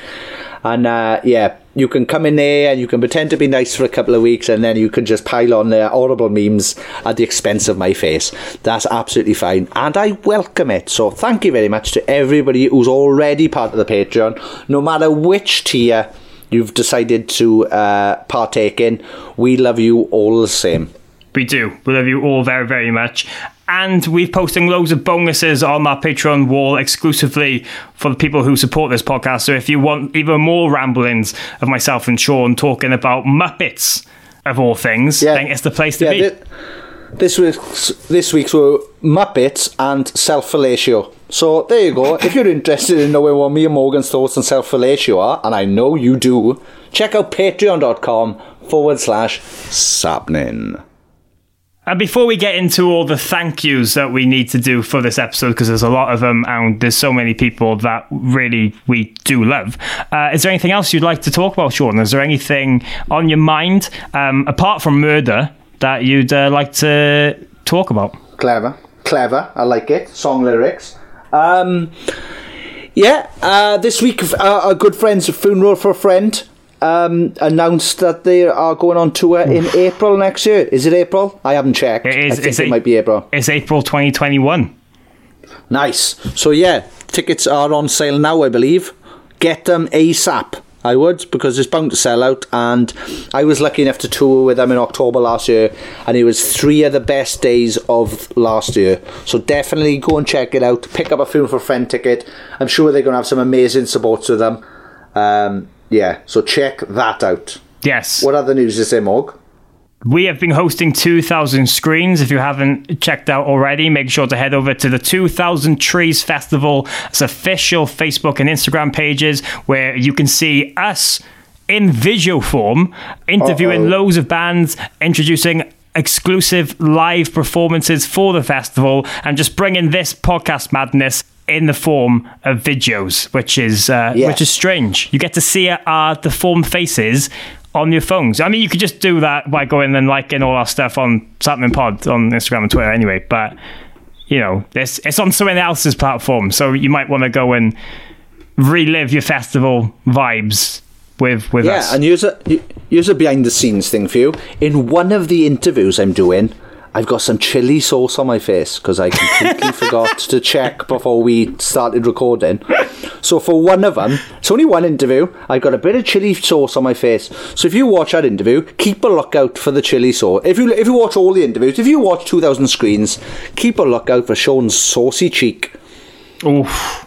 [0.64, 3.76] And uh, yeah, you can come in there and you can pretend to be nice
[3.76, 6.74] for a couple of weeks and then you can just pile on their horrible memes
[7.04, 8.32] at the expense of my face.
[8.62, 9.68] That's absolutely fine.
[9.76, 10.88] And I welcome it.
[10.88, 15.10] So thank you very much to everybody who's already part of the Patreon, no matter
[15.10, 16.12] which tier
[16.50, 19.04] you've decided to uh, partake in.
[19.36, 20.92] We love you all the same.
[21.36, 21.76] We do.
[21.84, 23.28] We love you all very, very much.
[23.68, 27.64] And we're posting loads of bonuses on our Patreon wall exclusively
[27.94, 29.42] for the people who support this podcast.
[29.42, 34.06] So if you want even more ramblings of myself and Sean talking about Muppets
[34.46, 35.34] of all things, Yeah.
[35.34, 36.20] then it's the place to Yeah, be.
[36.30, 36.36] thi-
[37.14, 41.12] this week's this week's were Muppets and self fellatio.
[41.28, 42.14] So there you go.
[42.16, 45.54] If you're interested in knowing what me and Morgan's thoughts on self fellatio are, and
[45.54, 46.60] I know you do,
[46.92, 48.36] check out patreon.com
[48.68, 50.80] forward slash sappenin.
[51.88, 55.00] And before we get into all the thank yous that we need to do for
[55.00, 58.74] this episode, because there's a lot of them and there's so many people that really
[58.88, 59.78] we do love,
[60.10, 62.00] uh, is there anything else you'd like to talk about, Sean?
[62.00, 67.38] Is there anything on your mind, um, apart from murder, that you'd uh, like to
[67.64, 68.16] talk about?
[68.38, 69.52] Clever, clever.
[69.54, 70.08] I like it.
[70.08, 70.98] Song lyrics.
[71.32, 71.92] Um,
[72.94, 73.30] yeah.
[73.40, 76.48] Uh, this week, uh, our good friends, of Funeral for a Friend,
[76.82, 80.60] um, announced that they are going on tour in April next year.
[80.60, 81.40] Is it April?
[81.44, 82.06] I haven't checked.
[82.06, 82.38] It is.
[82.38, 83.28] I think it a- might be April.
[83.32, 84.74] It's April 2021.
[85.70, 86.00] Nice.
[86.38, 88.92] So yeah, tickets are on sale now, I believe.
[89.40, 90.62] Get them ASAP.
[90.84, 92.46] I would because it's bound to sell out.
[92.52, 92.92] And
[93.34, 95.74] I was lucky enough to tour with them in October last year,
[96.06, 99.02] and it was three of the best days of last year.
[99.24, 100.86] So definitely go and check it out.
[100.94, 102.28] Pick up a Funeral for Friend ticket.
[102.60, 104.64] I'm sure they're going to have some amazing supports with them.
[105.16, 107.58] Um, yeah, so check that out.
[107.82, 108.22] Yes.
[108.22, 109.38] What other news is there, Morg?
[110.04, 112.20] We have been hosting 2000 screens.
[112.20, 116.22] If you haven't checked out already, make sure to head over to the 2000 Trees
[116.22, 116.88] Festival's
[117.20, 121.20] official Facebook and Instagram pages where you can see us
[121.68, 122.94] in visual form
[123.26, 124.02] interviewing Uh-oh.
[124.02, 130.72] loads of bands, introducing exclusive live performances for the festival, and just bringing this podcast
[130.72, 134.28] madness in the form of videos, which is uh, Yeah.
[134.28, 135.08] which is strange.
[135.12, 137.30] You get to see our deformed faces
[137.74, 138.40] on your phones.
[138.40, 141.20] I mean, you could just do that by going and liking all our stuff on
[141.40, 143.54] Sappenin Pod on Instagram and Twitter anyway, but
[144.28, 147.76] you know, it's, it's on someone else's platform, so you might want to go and
[148.56, 150.80] relive your festival vibes
[151.20, 151.94] with with Yeah, us.
[151.94, 152.38] and use a
[152.90, 154.34] use a behind the scenes thing for you.
[154.60, 156.52] In one of the interviews I'm doing,
[156.96, 161.22] I've got some chili sauce on my face because I completely forgot to check before
[161.22, 162.62] we started recording.
[163.20, 165.26] So for one of them, it's only one interview.
[165.46, 167.26] I've got a bit of chili sauce on my face.
[167.54, 170.40] So if you watch that interview, keep a lookout for the chili sauce.
[170.46, 173.18] If you if you watch all the interviews, if you watch 2,000 screens,
[173.56, 175.74] keep a lookout for Sean's saucy cheek.
[176.46, 177.06] Oof.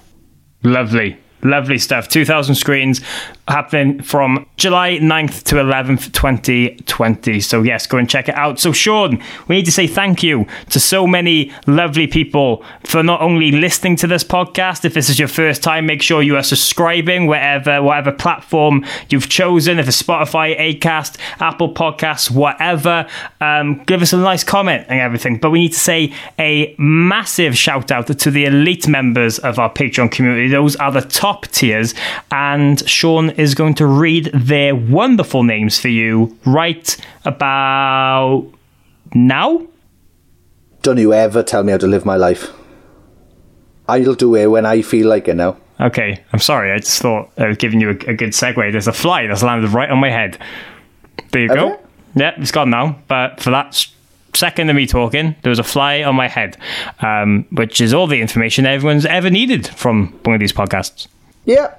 [0.62, 1.18] Lovely.
[1.42, 2.10] Lovely stuff.
[2.10, 3.02] 2,000 screens
[3.48, 7.40] happening from July 9th to 11th, 2020.
[7.40, 8.60] So, yes, go and check it out.
[8.60, 13.22] So, Sean, we need to say thank you to so many lovely people for not
[13.22, 14.84] only listening to this podcast.
[14.84, 19.30] If this is your first time, make sure you are subscribing wherever, whatever platform you've
[19.30, 19.80] chosen.
[19.80, 23.08] If it's Spotify, Acast, Apple Podcasts, whatever,
[23.40, 25.38] um, give us a nice comment and everything.
[25.38, 29.72] But we need to say a massive shout out to the elite members of our
[29.72, 30.50] Patreon community.
[30.50, 31.94] Those are the top tiers,
[32.32, 38.48] and Sean is going to read their wonderful names for you right about
[39.14, 39.66] now.
[40.82, 42.48] Don't you ever tell me how to live my life.
[43.88, 45.58] I'll do it when I feel like it now.
[45.80, 46.72] Okay, I'm sorry.
[46.72, 48.72] I just thought I was giving you a, a good segue.
[48.72, 50.38] There's a fly that's landed right on my head.
[51.32, 51.74] There you Have go.
[51.74, 51.86] it?
[52.16, 53.00] Yeah, it's gone now.
[53.08, 53.88] But for that
[54.34, 56.58] second of me talking, there was a fly on my head,
[57.02, 61.08] um, which is all the information everyone's ever needed from one of these podcasts.
[61.46, 61.76] Yeah.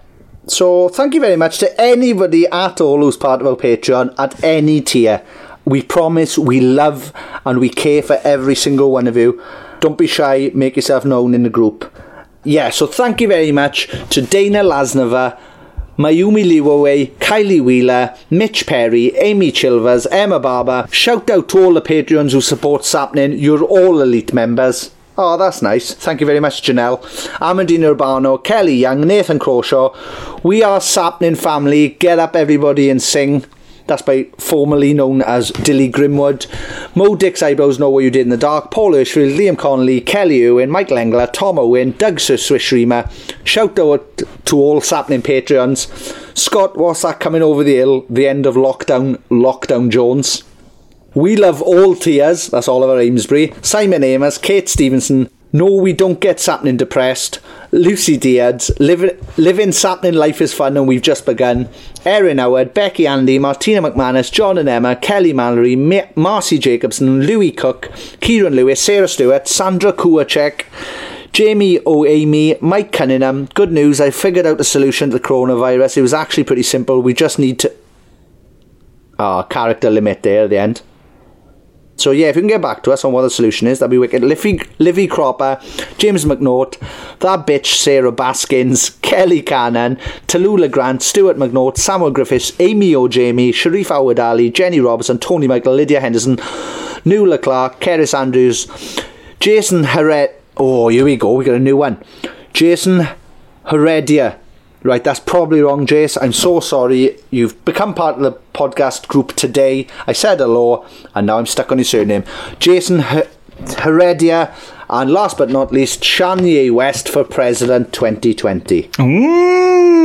[0.47, 4.43] So thank you very much to anybody at all who's part of our Patreon at
[4.43, 5.23] any tier.
[5.65, 7.13] We promise we love
[7.45, 9.41] and we care for every single one of you.
[9.81, 11.93] Don't be shy, make yourself known in the group.
[12.43, 15.39] Yeah, so thank you very much to Dana Lasnova,
[15.99, 20.89] Mayumi Liwaway, Kylie Wheeler, Mitch Perry, Amy Chilvers, Emma Barber.
[20.91, 23.39] Shout out to all the Patreons who support Sappenin.
[23.39, 24.91] You're all elite members.
[25.23, 25.93] Oh, that's nice.
[25.93, 26.99] Thank you very much, Janelle.
[27.41, 29.95] Amandine Urbano, Kelly Young, Nathan Crawshaw.
[30.43, 31.91] We are Sappenin family.
[31.91, 33.45] Get up, everybody, and sing.
[33.87, 36.47] That's by formerly known as Dilly Grimwood.
[36.97, 40.47] Mo Dick's Eyebrows Know What You Did in the Dark, Paul Hirschfield, Liam Connolly, Kelly
[40.47, 42.39] Owen, Michael Engler, Tom Owen, Doug Sir.
[42.39, 45.87] Shout out to all Sappenin Patreons.
[46.35, 48.07] Scott, what's that coming over the hill?
[48.09, 50.45] The end of lockdown, Lockdown Jones.
[51.15, 52.49] We love all tiers.
[52.49, 53.53] That's Oliver Amesbury.
[53.63, 55.29] Simon Amos, Kate Stevenson.
[55.53, 57.41] No, we don't get sappenin depressed.
[57.73, 58.71] Lucy Diaz.
[58.79, 61.69] Living, living sappenin life is fun and we've just begun.
[62.05, 67.51] Erin Howard, Becky Andy, Martina McManus, John and Emma, Kelly Mallory, Ma- Marcy Jacobson, Louis
[67.51, 70.67] Cook, Kieran Lewis, Sarah Stewart, Sandra Kuwacek,
[71.33, 72.05] Jamie O.
[72.05, 73.47] Amy, Mike Cunningham.
[73.55, 75.97] Good news, I figured out the solution to the coronavirus.
[75.97, 77.03] It was actually pretty simple.
[77.03, 77.75] We just need to.
[79.19, 80.83] Ah, character limit there at the end.
[82.01, 83.91] So yeah, if you can get back to us on what the solution is, that'd
[83.91, 84.23] be wicked.
[84.23, 85.61] Livy, Livy Cropper,
[85.99, 86.79] James McNaught,
[87.19, 89.97] that bitch Sarah Baskins, Kelly Cannon,
[90.27, 93.07] Tallulah Grant, Stuart McNaught, Samuel Griffiths, Amy O.
[93.07, 96.39] Jamie, Sharif Howard Ali, Jenny Robertson, Tony Michael, Lydia Henderson,
[97.05, 98.67] Nuala Clark, Keris Andrews,
[99.39, 100.31] Jason Heret.
[100.57, 101.35] Oh, here we go.
[101.35, 102.03] We got a new one.
[102.55, 103.09] Jason
[103.67, 104.40] Heredia.
[104.83, 106.17] Right, that's probably wrong, Jace.
[106.21, 107.19] I'm so sorry.
[107.31, 109.87] You've become part of the podcast group today.
[110.07, 112.25] I said hello, and now I'm stuck on your surname.
[112.59, 113.29] Jason Her-
[113.81, 114.55] Heredia,
[114.89, 118.85] and last but not least, Shanye West for President 2020.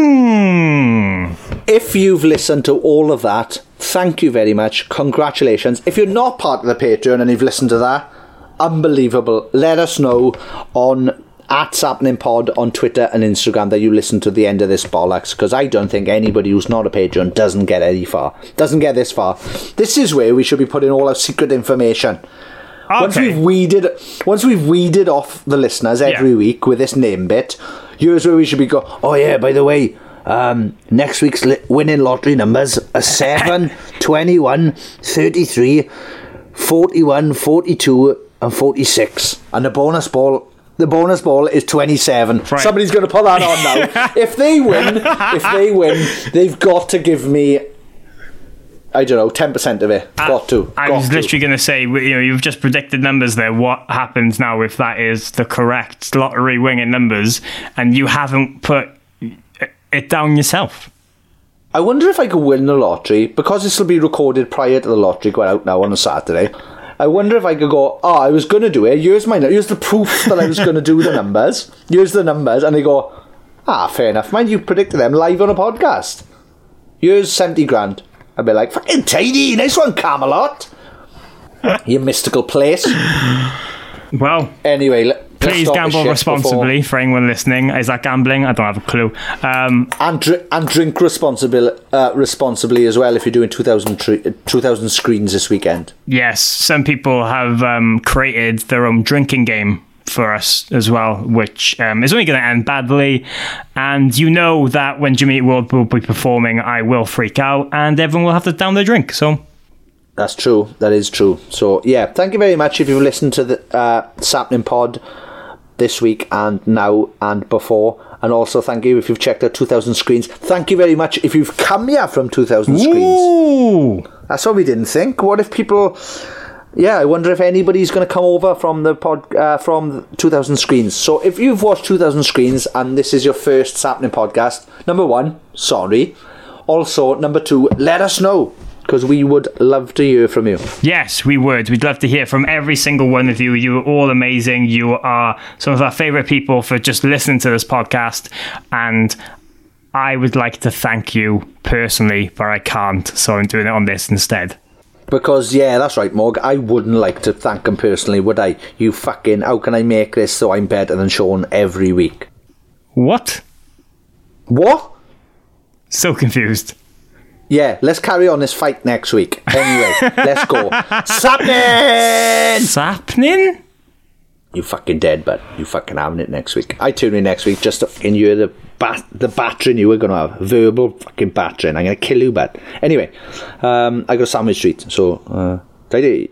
[0.10, 1.36] Mm.
[1.68, 4.90] If you've listened to all of that, thank you very much.
[4.90, 5.82] Congratulations.
[5.86, 8.12] If you're not part of the Patreon and you've listened to that,
[8.60, 9.50] unbelievable.
[9.54, 10.34] Let us know
[10.74, 14.70] on at Sappenin Pod on Twitter and Instagram that you listen to the end of
[14.70, 18.34] this bollocks because I don't think anybody who's not a patron doesn't get any far,
[18.58, 19.38] doesn't get this far.
[19.76, 22.20] This is where we should be putting all our secret information.
[22.90, 23.88] Once we've weeded,
[24.26, 26.36] once we've weeded off the listeners every Yeah.
[26.36, 27.58] week with this name bit,
[27.98, 28.86] here's where we should be going.
[29.04, 34.74] Oh yeah, by the way, um, next week's li- winning lottery numbers are 7, 21,
[35.02, 35.90] 33,
[36.54, 39.40] 41, 42, and 46.
[39.54, 40.48] And the bonus ball.
[40.78, 42.40] The bonus ball is 27.
[42.40, 42.60] Right.
[42.60, 44.12] Somebody's going to put that on now.
[44.18, 47.60] if they win, if they win, they've got to give me,
[48.94, 50.10] I don't know, 10% of it.
[50.18, 50.74] Uh, got to.
[50.76, 51.16] I got was to.
[51.16, 53.54] literally going to say, you know, you've just predicted numbers there.
[53.54, 57.40] What happens now if that is the correct lottery winning numbers
[57.78, 58.90] and you haven't put
[59.94, 60.92] it down yourself?
[61.74, 64.88] I wonder if I could win the lottery because this will be recorded prior to
[64.88, 66.54] the lottery going out now on a Saturday.
[67.00, 68.00] I wonder if I could go.
[68.04, 69.00] Oh, I was going to do it.
[69.00, 69.40] Here's my.
[69.40, 71.72] Here's the proof that I was going to do the numbers.
[71.90, 73.12] Here's the numbers, and they go.
[73.68, 74.32] Ah, fair enough.
[74.32, 76.24] Mind you predicted them live on a podcast.
[77.00, 78.04] Here's seventy grand.
[78.38, 80.70] I'd be like, fucking tidy, nice one, Camelot.
[81.86, 82.86] you mystical place.
[84.12, 85.12] Well, Anyway,
[85.52, 87.70] please gamble responsibly for anyone listening.
[87.70, 88.46] Is that gambling?
[88.46, 89.14] I don't have a clue.
[89.44, 94.22] Um, and, dr- and drink responsibil- uh, responsibly as well if you're doing 2,000, tre-
[94.46, 95.94] 2,000 screens this weekend.
[96.08, 101.80] yes, some people have um, created their own drinking game for us as well, which
[101.80, 103.26] um, is only going to end badly.
[103.76, 108.00] And you know that when Jimmy World will be performing, I will freak out and
[108.00, 109.12] everyone will have to down their drink.
[109.12, 109.44] So
[110.16, 110.70] That's true.
[110.80, 111.40] That is true.
[111.50, 115.02] So yeah, thank you very much if you've listened to the uh, Sappenin Pod
[115.78, 119.94] this week and now and before, and also thank you if you've checked out 2,000
[119.94, 120.28] screens.
[120.28, 122.98] Thank you very much if you've come here from 2,000 screens.
[122.98, 124.04] Ooh.
[124.28, 125.22] That's what we didn't think.
[125.22, 125.98] What if people?
[126.78, 130.58] Yeah, I wonder if anybody's going to come over from the pod uh, from 2,000
[130.58, 130.94] screens.
[130.94, 135.40] So if you've watched 2,000 screens and this is your first Sappenin podcast, number one,
[135.54, 136.16] sorry.
[136.68, 138.54] Also, number two, let us know
[138.86, 140.60] because we would love to hear from you.
[140.82, 141.72] Yes, we would.
[141.72, 143.54] We'd love to hear from every single one of you.
[143.54, 144.66] You are all amazing.
[144.66, 148.30] You are some of our favorite people for just listening to this podcast.
[148.72, 149.16] And
[149.96, 153.08] I would like to thank you personally, but I can't.
[153.08, 154.60] So I'm doing it on this instead.
[155.08, 156.38] Because yeah, that's right, Morg.
[156.40, 158.56] I wouldn't like to thank him personally, would I?
[158.78, 159.42] You fucking.
[159.42, 162.28] How can I make this so I'm better than Sean every week?
[162.94, 163.42] What?
[164.46, 164.92] What?
[165.90, 166.76] So confused.
[167.48, 169.44] Yeah, let's carry on this fight next week.
[169.54, 170.70] Anyway, let's go.
[171.06, 172.60] Sappenin!
[172.62, 173.62] Sappenin?
[174.54, 176.76] You fucking dead, but you fucking having it next week.
[176.80, 178.48] I tune in next week just to fucking hear the
[178.80, 180.40] bat- the battering you were gonna have.
[180.40, 181.76] Verbal fucking battering.
[181.76, 183.12] I'm gonna kill you, but anyway,
[183.62, 185.60] um, I got a sandwich treat, so uh,
[185.90, 186.32] tidy.